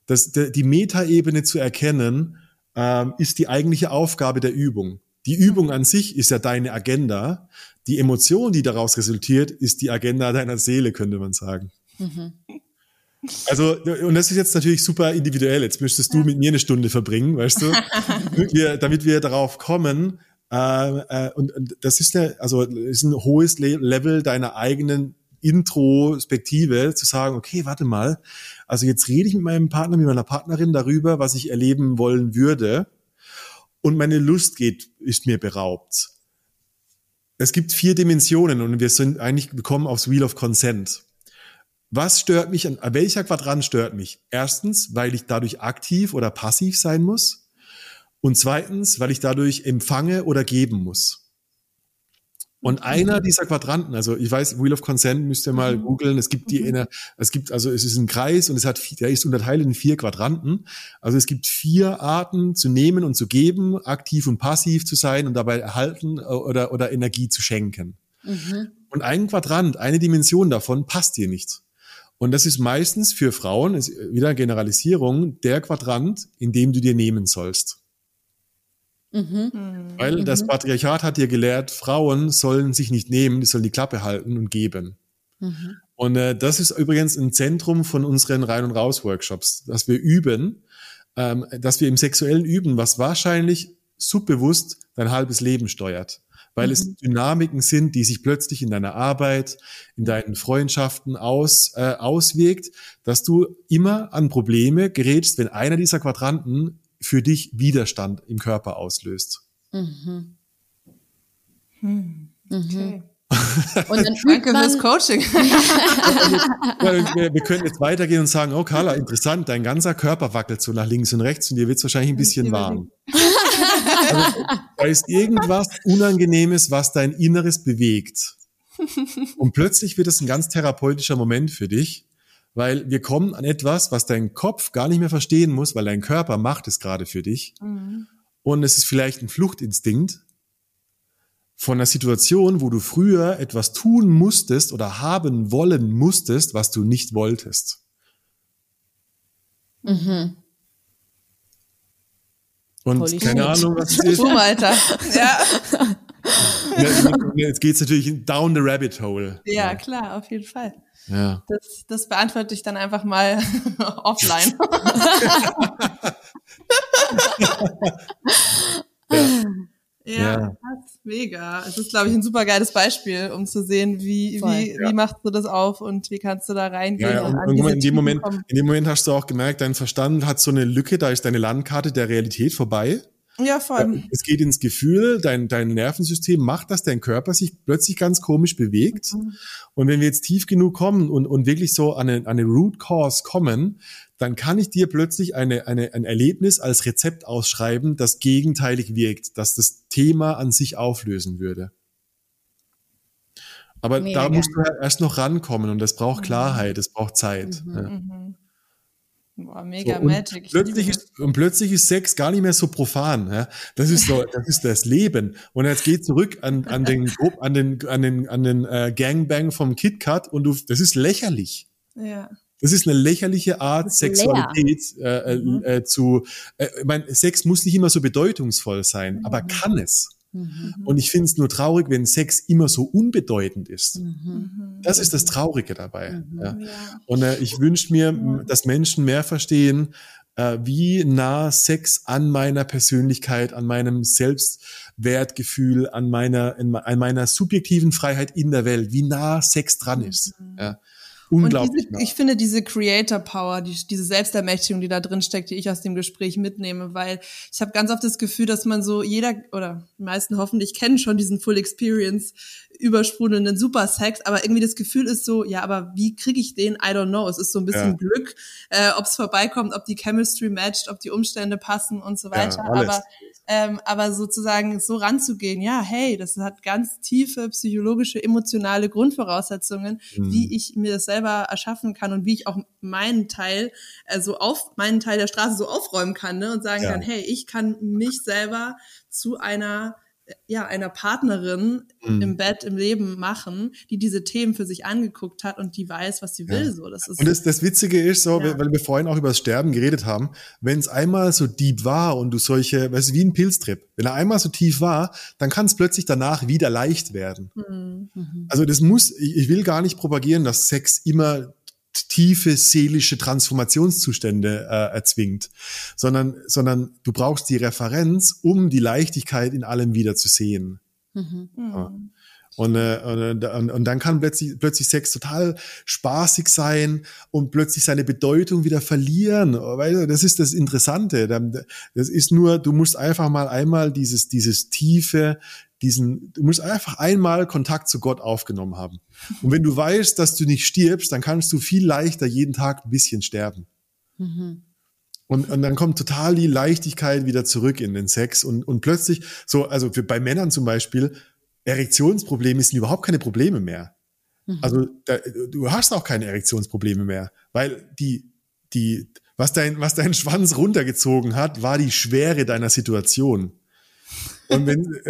[0.06, 2.38] Das, die Metaebene zu erkennen,
[2.74, 5.00] ähm, ist die eigentliche Aufgabe der Übung.
[5.26, 7.48] Die Übung an sich ist ja deine Agenda.
[7.88, 11.72] Die Emotion, die daraus resultiert, ist die Agenda deiner Seele, könnte man sagen.
[11.98, 12.32] Mhm.
[13.48, 15.62] Also, und das ist jetzt natürlich super individuell.
[15.62, 17.72] Jetzt müsstest du mit mir eine Stunde verbringen, weißt du,
[18.30, 20.20] damit wir, damit wir darauf kommen.
[20.52, 25.16] Äh, äh, und, und das ist ja, also ist ein hohes Level deiner eigenen
[25.46, 28.20] Introspektive zu sagen, okay, warte mal,
[28.66, 32.34] also jetzt rede ich mit meinem Partner, mit meiner Partnerin darüber, was ich erleben wollen
[32.34, 32.86] würde
[33.82, 36.10] und meine Lust geht, ist mir beraubt.
[37.38, 41.02] Es gibt vier Dimensionen und wir sind eigentlich gekommen aufs Wheel of Consent.
[41.90, 44.20] Was stört mich an, welcher Quadrant stört mich?
[44.30, 47.48] Erstens, weil ich dadurch aktiv oder passiv sein muss.
[48.20, 51.25] Und zweitens, weil ich dadurch empfange oder geben muss.
[52.60, 55.82] Und einer dieser Quadranten, also ich weiß, Wheel of Consent müsst ihr mal mhm.
[55.82, 56.18] googeln.
[56.18, 56.86] Es gibt die, mhm.
[57.16, 59.96] es gibt, also es ist ein Kreis und es hat, der ist unterteilt in vier
[59.96, 60.66] Quadranten.
[61.00, 65.26] Also es gibt vier Arten zu nehmen und zu geben, aktiv und passiv zu sein
[65.26, 67.96] und dabei erhalten oder, oder Energie zu schenken.
[68.24, 68.68] Mhm.
[68.88, 71.60] Und ein Quadrant, eine Dimension davon passt dir nicht.
[72.18, 76.94] Und das ist meistens für Frauen, ist wieder Generalisierung, der Quadrant, in dem du dir
[76.94, 77.82] nehmen sollst.
[79.16, 79.52] Mhm.
[79.96, 80.24] Weil mhm.
[80.26, 84.36] das Patriarchat hat dir gelehrt, Frauen sollen sich nicht nehmen, die sollen die Klappe halten
[84.36, 84.96] und geben.
[85.40, 85.76] Mhm.
[85.94, 90.64] Und äh, das ist übrigens ein Zentrum von unseren Rein- und Raus-Workshops, dass wir üben,
[91.16, 96.20] ähm, dass wir im Sexuellen üben, was wahrscheinlich subbewusst dein halbes Leben steuert.
[96.54, 96.72] Weil mhm.
[96.72, 99.56] es Dynamiken sind, die sich plötzlich in deiner Arbeit,
[99.96, 102.66] in deinen Freundschaften aus, äh, auswirkt,
[103.02, 108.76] dass du immer an Probleme gerätst, wenn einer dieser Quadranten für dich Widerstand im Körper
[108.76, 109.42] auslöst.
[109.72, 110.36] Mhm.
[111.80, 112.28] Hm.
[112.50, 113.02] Okay.
[113.88, 115.20] Und dann Danke fürs Coaching.
[116.80, 120.72] wir, wir, können jetzt weitergehen und sagen, oh Carla, interessant, dein ganzer Körper wackelt so
[120.72, 122.92] nach links und rechts und dir wird es wahrscheinlich ein bisschen warm.
[124.08, 124.44] Also,
[124.76, 128.36] da ist irgendwas Unangenehmes, was dein Inneres bewegt.
[129.38, 132.06] Und plötzlich wird es ein ganz therapeutischer Moment für dich
[132.56, 136.00] weil wir kommen an etwas, was dein Kopf gar nicht mehr verstehen muss, weil dein
[136.00, 137.54] Körper macht es gerade für dich.
[137.60, 138.08] Mhm.
[138.42, 140.20] Und es ist vielleicht ein Fluchtinstinkt
[141.54, 146.82] von einer Situation, wo du früher etwas tun musstest oder haben wollen musstest, was du
[146.82, 147.84] nicht wolltest.
[149.82, 150.38] Mhm.
[152.84, 153.64] Und Holy keine shit.
[153.64, 154.18] Ahnung, was es ist.
[154.18, 154.72] Boom, Alter.
[155.14, 155.38] ja.
[157.36, 159.42] Jetzt geht's natürlich down the rabbit hole.
[159.44, 160.72] Ja, ja, klar, auf jeden Fall.
[161.08, 161.42] Ja.
[161.48, 163.38] Das, das beantworte ich dann einfach mal
[164.02, 164.54] offline.
[169.10, 169.44] ja.
[170.08, 170.56] Ja, ja.
[171.02, 171.64] mega.
[171.66, 174.88] Es ist, glaube ich, ein super geiles Beispiel, um zu sehen, wie, wie, ja.
[174.88, 177.10] wie machst du das auf und wie kannst du da reingehen.
[177.10, 180.24] Ja, und, und in, dem Moment, in dem Moment hast du auch gemerkt, dein Verstand
[180.24, 183.02] hat so eine Lücke, da ist deine Landkarte der Realität vorbei.
[183.38, 184.04] Ja, vor allem.
[184.10, 188.56] Es geht ins Gefühl, dein, dein Nervensystem macht, dass dein Körper sich plötzlich ganz komisch
[188.56, 189.12] bewegt.
[189.12, 189.34] Mhm.
[189.74, 192.44] Und wenn wir jetzt tief genug kommen und, und wirklich so an eine, an eine
[192.44, 193.80] Root Cause kommen,
[194.16, 199.36] dann kann ich dir plötzlich eine, eine, ein Erlebnis als Rezept ausschreiben, das gegenteilig wirkt,
[199.36, 201.72] das das Thema an sich auflösen würde.
[203.82, 204.22] Aber Mega.
[204.22, 206.26] da musst du ja erst noch rankommen und das braucht mhm.
[206.26, 207.62] Klarheit, es braucht Zeit.
[207.66, 208.45] Mhm, ja.
[209.36, 210.50] Boah, mega so, und Magic.
[210.50, 213.30] Plötzlich ist, und plötzlich ist Sex gar nicht mehr so profan.
[213.30, 213.48] Ja?
[213.74, 215.36] Das ist so, das ist das Leben.
[215.52, 219.52] Und jetzt geht zurück an, an den, an den, an den, an den äh, Gangbang
[219.52, 221.68] vom KitKat und du, das ist lächerlich.
[221.94, 222.30] Ja.
[222.62, 225.62] Das ist eine lächerliche Art, Sexualität äh, äh, mhm.
[225.62, 226.26] äh, zu.
[226.56, 229.26] Äh, ich mein, Sex muss nicht immer so bedeutungsvoll sein, mhm.
[229.26, 230.15] aber kann es.
[230.36, 230.74] Mhm.
[230.84, 233.98] Und ich finde es nur traurig, wenn Sex immer so unbedeutend ist.
[233.98, 234.80] Mhm.
[234.82, 236.22] Das ist das Traurige dabei.
[236.30, 236.40] Mhm.
[236.40, 236.58] Ja.
[237.06, 239.88] Und äh, ich wünsche mir, dass Menschen mehr verstehen,
[240.36, 247.26] äh, wie nah Sex an meiner Persönlichkeit, an meinem Selbstwertgefühl, an meiner, in, an meiner
[247.26, 250.34] subjektiven Freiheit in der Welt, wie nah Sex dran ist.
[250.38, 250.56] Mhm.
[250.58, 250.80] Ja.
[251.30, 251.88] Unglaublich.
[251.88, 255.68] Diese, ich finde diese Creator Power, die, diese Selbstermächtigung, die da drin steckt, die ich
[255.68, 257.20] aus dem Gespräch mitnehme, weil
[257.52, 260.98] ich habe ganz oft das Gefühl, dass man so jeder oder die meisten hoffentlich kennen
[260.98, 262.32] schon diesen Full Experience
[262.78, 266.74] übersprudelnden Supersex, aber irgendwie das Gefühl ist so, ja, aber wie kriege ich den?
[266.74, 267.28] I don't know.
[267.28, 267.96] Es ist so ein bisschen ja.
[267.96, 268.34] Glück,
[268.70, 272.64] äh, ob es vorbeikommt, ob die Chemistry matcht, ob die Umstände passen und so weiter.
[272.64, 273.02] Ja, aber
[273.48, 280.32] ähm, aber sozusagen so ranzugehen, ja, hey, das hat ganz tiefe psychologische, emotionale Grundvoraussetzungen, mhm.
[280.32, 283.72] wie ich mir das selber erschaffen kann und wie ich auch meinen Teil,
[284.06, 286.92] also auf meinen Teil der Straße so aufräumen kann ne, und sagen ja.
[286.92, 288.76] kann, hey, ich kann mich selber
[289.08, 289.96] zu einer
[290.48, 292.22] ja, einer Partnerin mhm.
[292.22, 296.22] im Bett, im Leben machen, die diese Themen für sich angeguckt hat und die weiß,
[296.22, 296.66] was sie will.
[296.66, 296.72] Ja.
[296.72, 298.58] So, das ist und das, das Witzige ist so, ja.
[298.58, 300.30] weil wir vorhin auch über das Sterben geredet haben,
[300.60, 304.06] wenn es einmal so deep war und du solche, weißt du, wie ein Pilztrip, wenn
[304.06, 307.50] er einmal so tief war, dann kann es plötzlich danach wieder leicht werden.
[307.54, 308.10] Mhm.
[308.14, 308.46] mhm.
[308.48, 311.54] Also das muss, ich, ich will gar nicht propagieren, dass Sex immer
[312.08, 315.50] tiefe seelische Transformationszustände äh, erzwingt,
[315.96, 320.80] sondern, sondern du brauchst die Referenz, um die Leichtigkeit in allem wieder zu sehen.
[321.14, 321.48] Mhm.
[321.56, 321.92] Ja.
[322.56, 328.02] Und, äh, und, und dann kann plötzlich, plötzlich Sex total spaßig sein und plötzlich seine
[328.02, 329.54] Bedeutung wieder verlieren.
[329.54, 331.28] Weil das ist das Interessante.
[331.94, 335.38] Das ist nur, du musst einfach mal einmal dieses, dieses tiefe,
[335.82, 339.00] diesen, du musst einfach einmal Kontakt zu Gott aufgenommen haben.
[339.42, 342.84] Und wenn du weißt, dass du nicht stirbst, dann kannst du viel leichter jeden Tag
[342.84, 343.66] ein bisschen sterben.
[344.16, 344.62] Mhm.
[345.28, 349.24] Und, und dann kommt total die Leichtigkeit wieder zurück in den Sex und, und plötzlich,
[349.46, 351.16] so, also für, bei Männern zum Beispiel,
[351.64, 353.96] Erektionsprobleme sind überhaupt keine Probleme mehr.
[354.46, 354.58] Mhm.
[354.62, 355.18] Also da,
[355.50, 358.32] du hast auch keine Erektionsprobleme mehr, weil die,
[358.72, 363.52] die, was dein, was dein Schwanz runtergezogen hat, war die Schwere deiner Situation.
[364.48, 364.84] Und wenn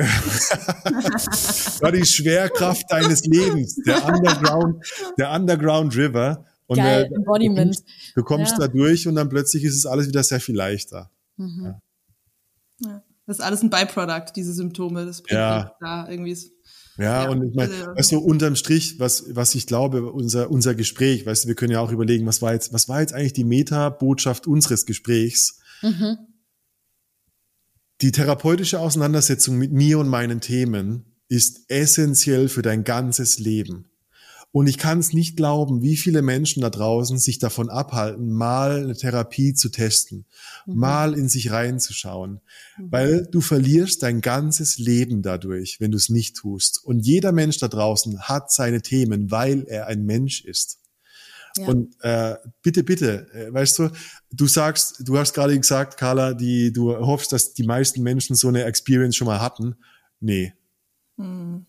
[1.81, 4.85] war die Schwerkraft deines Lebens, der Underground,
[5.19, 6.45] der Underground River.
[6.69, 7.77] Und Geil, der, Embodiment.
[7.77, 8.59] Du kommst, du kommst ja.
[8.59, 11.11] da durch und dann plötzlich ist es alles wieder sehr viel leichter.
[11.37, 11.65] Mhm.
[11.65, 11.81] Ja.
[12.89, 13.03] ja.
[13.27, 15.05] Das ist alles ein Byproduct, diese Symptome.
[15.05, 15.73] Das bringt ja.
[15.81, 16.37] da irgendwie.
[16.99, 20.51] Ja, ja, und ich meine, also, weißt du, unterm Strich, was, was ich glaube, unser,
[20.51, 23.13] unser Gespräch, weißt du, wir können ja auch überlegen, was war jetzt, was war jetzt
[23.13, 25.61] eigentlich die Meta-Botschaft unseres Gesprächs?
[25.83, 26.17] Mhm.
[28.03, 33.87] Die therapeutische Auseinandersetzung mit mir und meinen Themen ist essentiell für dein ganzes Leben.
[34.53, 38.85] Und ich kann es nicht glauben, wie viele Menschen da draußen sich davon abhalten, mal
[38.85, 40.25] eine Therapie zu testen,
[40.67, 40.77] mhm.
[40.77, 42.41] mal in sich reinzuschauen,
[42.79, 42.93] mhm.
[42.93, 46.83] weil du verlierst dein ganzes Leben dadurch, wenn du es nicht tust.
[46.85, 50.79] Und jeder Mensch da draußen hat seine Themen, weil er ein Mensch ist.
[51.59, 51.69] Ja.
[51.69, 53.91] Und äh, bitte, bitte, äh, weißt du,
[54.33, 58.49] du sagst, du hast gerade gesagt, Carla, die, du hoffst, dass die meisten Menschen so
[58.49, 59.77] eine Experience schon mal hatten.
[60.21, 60.55] Nee.
[61.17, 61.67] Hm.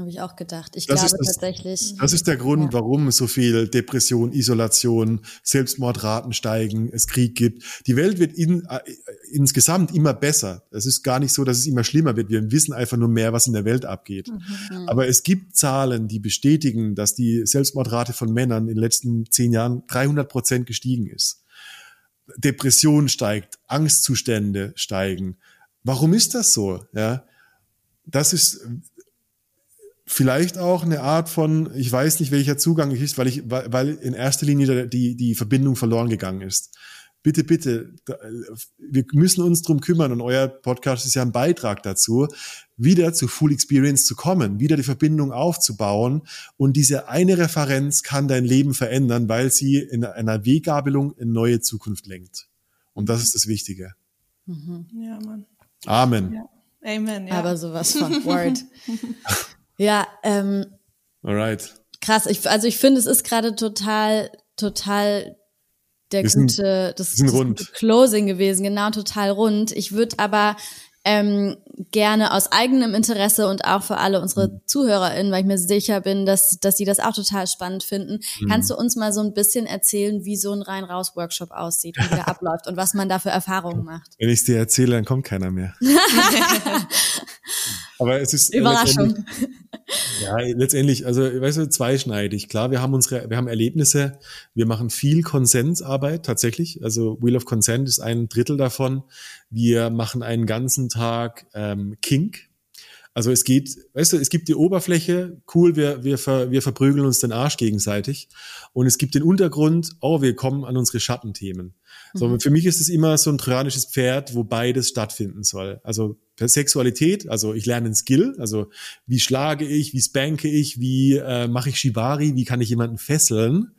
[0.00, 0.76] Habe ich auch gedacht.
[0.76, 1.94] Ich das glaube das, tatsächlich.
[1.98, 2.72] Das ist der Grund, ja.
[2.72, 7.62] warum so viel Depression, Isolation, Selbstmordraten steigen, es Krieg gibt.
[7.86, 8.78] Die Welt wird in, äh,
[9.30, 10.62] insgesamt immer besser.
[10.70, 12.30] Es ist gar nicht so, dass es immer schlimmer wird.
[12.30, 14.28] Wir wissen einfach nur mehr, was in der Welt abgeht.
[14.28, 14.88] Mhm.
[14.88, 19.52] Aber es gibt Zahlen, die bestätigen, dass die Selbstmordrate von Männern in den letzten zehn
[19.52, 21.44] Jahren 300 Prozent gestiegen ist.
[22.38, 25.36] Depression steigt, Angstzustände steigen.
[25.84, 26.84] Warum ist das so?
[26.94, 27.24] Ja,
[28.06, 28.66] das ist
[30.12, 34.12] vielleicht auch eine Art von, ich weiß nicht, welcher Zugang ist, weil ich, weil in
[34.12, 36.76] erster Linie die, die Verbindung verloren gegangen ist.
[37.22, 37.94] Bitte, bitte,
[38.78, 42.26] wir müssen uns drum kümmern und euer Podcast ist ja ein Beitrag dazu,
[42.76, 46.22] wieder zu Full Experience zu kommen, wieder die Verbindung aufzubauen
[46.56, 51.60] und diese eine Referenz kann dein Leben verändern, weil sie in einer Weggabelung in neue
[51.60, 52.48] Zukunft lenkt.
[52.94, 53.94] Und das ist das Wichtige.
[54.46, 54.86] Mhm.
[54.92, 55.46] Ja, Mann.
[55.86, 56.32] Amen.
[56.32, 56.96] Ja.
[56.96, 57.34] Amen, ja.
[57.34, 58.64] Aber sowas von Word.
[59.80, 60.66] Ja, ähm,
[61.22, 61.72] Alright.
[62.02, 62.26] krass.
[62.26, 65.36] Ich, also ich finde, es ist gerade total, total
[66.12, 67.60] der wir gute, sind, das, das rund.
[67.60, 69.72] gute Closing gewesen, genau, total rund.
[69.72, 70.56] Ich würde aber
[71.06, 71.56] ähm,
[71.90, 74.60] gerne aus eigenem Interesse und auch für alle unsere mhm.
[74.66, 78.20] ZuhörerInnen, weil ich mir sicher bin, dass, dass sie das auch total spannend finden.
[78.40, 78.48] Mhm.
[78.50, 82.28] Kannst du uns mal so ein bisschen erzählen, wie so ein Rein-Raus-Workshop aussieht wie der
[82.28, 84.10] abläuft und was man da für Erfahrungen macht?
[84.18, 85.74] Wenn ich es dir erzähle, dann kommt keiner mehr.
[88.00, 89.24] Aber es ist Überraschung.
[90.22, 92.48] Ja, letztendlich, also weißt du, zweischneidig.
[92.48, 94.18] Klar, wir haben unsere, wir haben Erlebnisse,
[94.54, 96.82] wir machen viel Konsensarbeit tatsächlich.
[96.84, 99.02] Also Wheel of Consent ist ein Drittel davon.
[99.50, 102.50] Wir machen einen ganzen Tag ähm, Kink.
[103.12, 107.04] Also es geht, weißt du, es gibt die Oberfläche, cool, wir, wir, ver, wir verprügeln
[107.04, 108.28] uns den Arsch gegenseitig.
[108.72, 111.74] Und es gibt den Untergrund, oh, wir kommen an unsere Schattenthemen.
[112.14, 112.40] So, mhm.
[112.40, 115.80] für mich ist es immer so ein trojanisches Pferd, wo beides stattfinden soll.
[115.82, 116.18] Also
[116.48, 118.70] Sexualität, also ich lerne einen Skill, also
[119.06, 122.98] wie schlage ich, wie spanke ich, wie äh, mache ich Shibari, wie kann ich jemanden
[122.98, 123.72] fesseln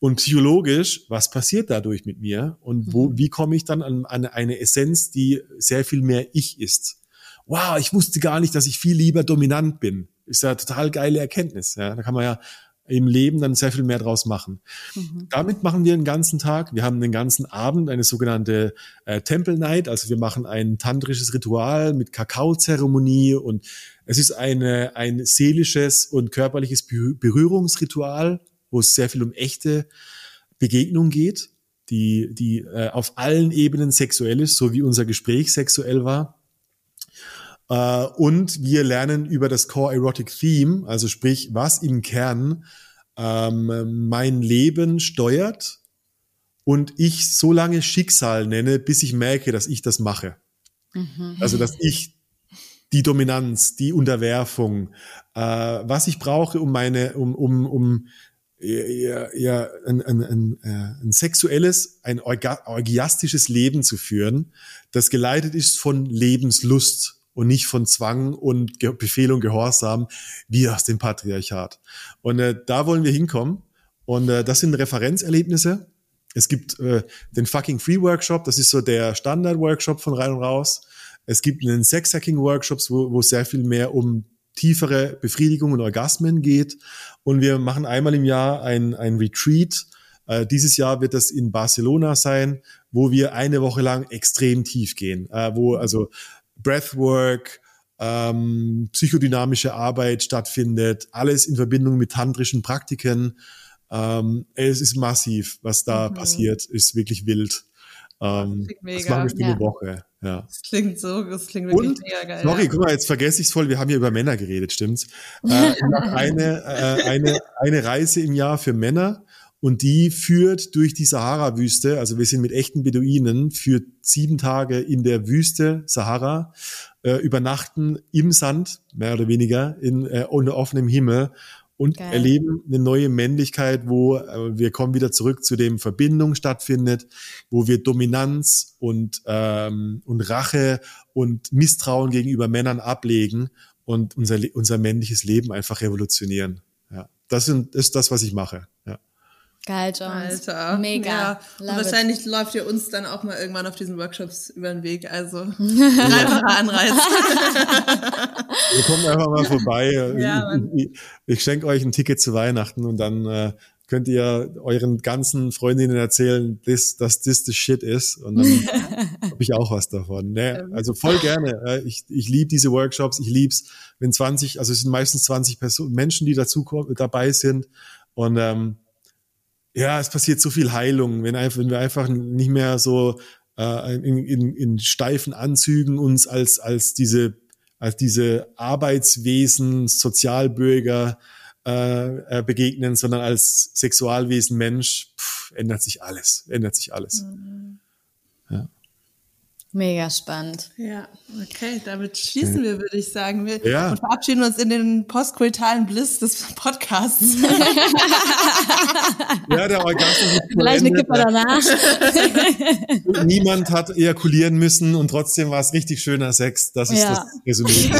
[0.00, 3.18] und psychologisch, was passiert dadurch mit mir und wo, mhm.
[3.18, 7.00] wie komme ich dann an, an eine Essenz, die sehr viel mehr ich ist.
[7.46, 10.08] Wow, ich wusste gar nicht, dass ich viel lieber dominant bin.
[10.26, 11.74] Ist ja total geile Erkenntnis.
[11.76, 12.40] Ja, da kann man ja
[12.88, 14.60] im Leben dann sehr viel mehr draus machen.
[14.94, 15.26] Mhm.
[15.30, 16.74] Damit machen wir den ganzen Tag.
[16.74, 18.74] Wir haben den ganzen Abend eine sogenannte
[19.04, 19.88] äh, Temple Night.
[19.88, 23.66] Also wir machen ein tantrisches Ritual mit Kakaozeremonie und
[24.06, 28.40] es ist eine, ein seelisches und körperliches Berührungsritual,
[28.70, 29.86] wo es sehr viel um echte
[30.58, 31.50] Begegnung geht,
[31.90, 36.37] die, die äh, auf allen Ebenen sexuell ist, so wie unser Gespräch sexuell war.
[37.70, 42.64] Uh, und wir lernen über das Core Erotic Theme, also sprich, was im Kern
[43.18, 45.80] ähm, mein Leben steuert
[46.64, 50.36] und ich so lange Schicksal nenne, bis ich merke, dass ich das mache.
[50.94, 51.36] Mhm.
[51.40, 52.16] Also, dass ich
[52.92, 54.90] die Dominanz, die Unterwerfung,
[55.34, 58.08] äh, was ich brauche, um meine, um, um, um
[58.60, 64.52] ja, ja, ein, ein, ein, äh, ein sexuelles, ein orgiastisches Leben zu führen,
[64.90, 70.08] das geleitet ist von Lebenslust und nicht von Zwang und Befehl und Gehorsam
[70.48, 71.78] wie aus dem Patriarchat.
[72.20, 73.62] Und äh, da wollen wir hinkommen.
[74.06, 75.86] Und äh, das sind Referenzerlebnisse.
[76.34, 80.42] Es gibt äh, den fucking Free Workshop, das ist so der Standard-Workshop von rein und
[80.42, 80.80] raus.
[81.26, 84.24] Es gibt einen Sex-Hacking-Workshops, wo, wo sehr viel mehr um
[84.56, 86.76] tiefere Befriedigung und Orgasmen geht.
[87.22, 89.86] Und wir machen einmal im Jahr ein, ein Retreat.
[90.26, 94.96] Äh, dieses Jahr wird das in Barcelona sein, wo wir eine Woche lang extrem tief
[94.96, 96.10] gehen, äh, wo also
[96.58, 97.60] Breathwork,
[97.98, 103.38] ähm, psychodynamische Arbeit stattfindet, alles in Verbindung mit tantrischen Praktiken.
[103.90, 106.14] Ähm, es ist massiv, was da mhm.
[106.14, 107.64] passiert, ist wirklich wild.
[108.20, 109.46] Ähm, das, das machen wir für ja.
[109.48, 110.04] eine Woche.
[110.20, 110.42] Ja.
[110.42, 112.42] Das klingt so, das klingt wirklich Und, mega geil.
[112.42, 112.68] Sorry, ja.
[112.68, 115.06] guck mal, jetzt vergesse ich es voll, wir haben hier über Männer geredet, stimmt's?
[115.44, 115.48] äh,
[115.92, 119.24] eine, äh, eine, eine Reise im Jahr für Männer
[119.60, 124.78] und die führt durch die Sahara-Wüste, also wir sind mit echten Beduinen, führt sieben Tage
[124.78, 126.52] in der Wüste Sahara,
[127.02, 131.32] äh, übernachten im Sand, mehr oder weniger, in, äh, unter offenem Himmel
[131.76, 132.12] und Geil.
[132.12, 137.06] erleben eine neue Männlichkeit, wo äh, wir kommen wieder zurück zu dem Verbindung stattfindet,
[137.50, 140.80] wo wir Dominanz und, ähm, und Rache
[141.14, 143.48] und Misstrauen gegenüber Männern ablegen
[143.84, 146.60] und unser, unser männliches Leben einfach revolutionieren.
[146.90, 148.66] Ja, das, sind, das ist das, was ich mache.
[149.68, 150.48] Geil, Jones.
[150.48, 150.78] Alter.
[150.78, 151.10] Mega.
[151.10, 151.40] Ja.
[151.60, 155.10] Und wahrscheinlich läuft ihr uns dann auch mal irgendwann auf diesen Workshops über den Weg.
[155.10, 156.92] Also dreifacher Anreiz.
[158.74, 159.92] Wir kommen einfach mal vorbei.
[160.18, 163.52] Ja, ich, ich, ich schenke euch ein Ticket zu Weihnachten und dann äh,
[163.88, 168.16] könnt ihr euren ganzen Freundinnen erzählen, dass das das the shit ist.
[168.16, 168.46] Und dann
[169.22, 170.32] habe ich auch was davon.
[170.32, 170.66] Ne?
[170.72, 171.82] Also voll gerne.
[171.84, 173.20] Ich, ich liebe diese Workshops.
[173.20, 173.64] Ich lieb's,
[173.98, 176.64] wenn 20, also es sind meistens 20 Personen, Menschen, die dazu
[176.94, 177.68] dabei sind.
[178.14, 178.78] Und ähm,
[179.78, 183.20] ja, es passiert so viel Heilung, wenn, wenn wir einfach nicht mehr so
[183.56, 187.36] äh, in, in, in steifen Anzügen uns als, als diese,
[187.78, 191.18] als diese Arbeitswesen, Sozialbürger
[191.64, 197.22] äh, äh, begegnen, sondern als Sexualwesen Mensch, pff, ändert sich alles, ändert sich alles.
[197.22, 197.67] Mhm.
[199.78, 200.70] Mega spannend.
[200.76, 201.08] Ja,
[201.40, 203.46] okay, damit schließen wir, würde ich sagen.
[203.46, 203.92] Wir ja.
[203.92, 207.36] und verabschieden uns in den postkultalen Bliss des Podcasts.
[209.48, 211.60] ja, der Orgasmus Vielleicht eine Kippe danach.
[213.24, 216.72] Niemand hat ejakulieren müssen und trotzdem war es richtig schöner Sex.
[216.72, 217.14] Das ist ja.
[217.14, 217.92] das Resümee.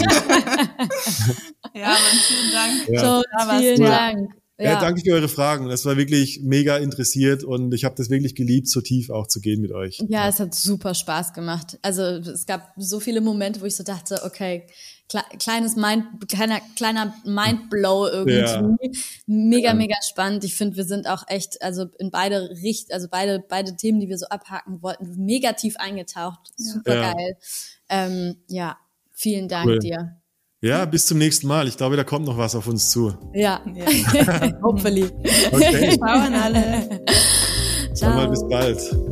[1.74, 2.88] ja, man, vielen Dank.
[2.88, 3.04] Ja.
[3.04, 3.22] So,
[3.56, 4.30] vielen Dank.
[4.58, 4.72] Ja.
[4.72, 5.68] ja, danke für eure Fragen.
[5.68, 9.40] Das war wirklich mega interessiert und ich habe das wirklich geliebt, so tief auch zu
[9.40, 9.98] gehen mit euch.
[10.08, 11.78] Ja, ja, es hat super Spaß gemacht.
[11.82, 14.66] Also es gab so viele Momente, wo ich so dachte, okay,
[15.38, 18.38] kleines Mind, kleiner, kleiner Mindblow irgendwie.
[18.38, 18.76] Ja.
[19.26, 20.42] Mega, mega spannend.
[20.42, 24.08] Ich finde, wir sind auch echt, also in beide Richt, also beide, beide Themen, die
[24.08, 26.40] wir so abhaken wollten, mega tief eingetaucht.
[26.56, 27.36] Super geil.
[27.88, 28.76] Ähm, ja,
[29.12, 29.78] vielen Dank cool.
[29.78, 30.16] dir.
[30.60, 31.68] Ja, bis zum nächsten Mal.
[31.68, 33.14] Ich glaube, da kommt noch was auf uns zu.
[33.32, 34.52] Ja, ja.
[34.62, 35.04] hopefully.
[35.52, 35.96] Okay.
[35.96, 37.04] Ciao an alle.
[37.94, 38.14] Ciao.
[38.14, 39.07] Mal bis bald.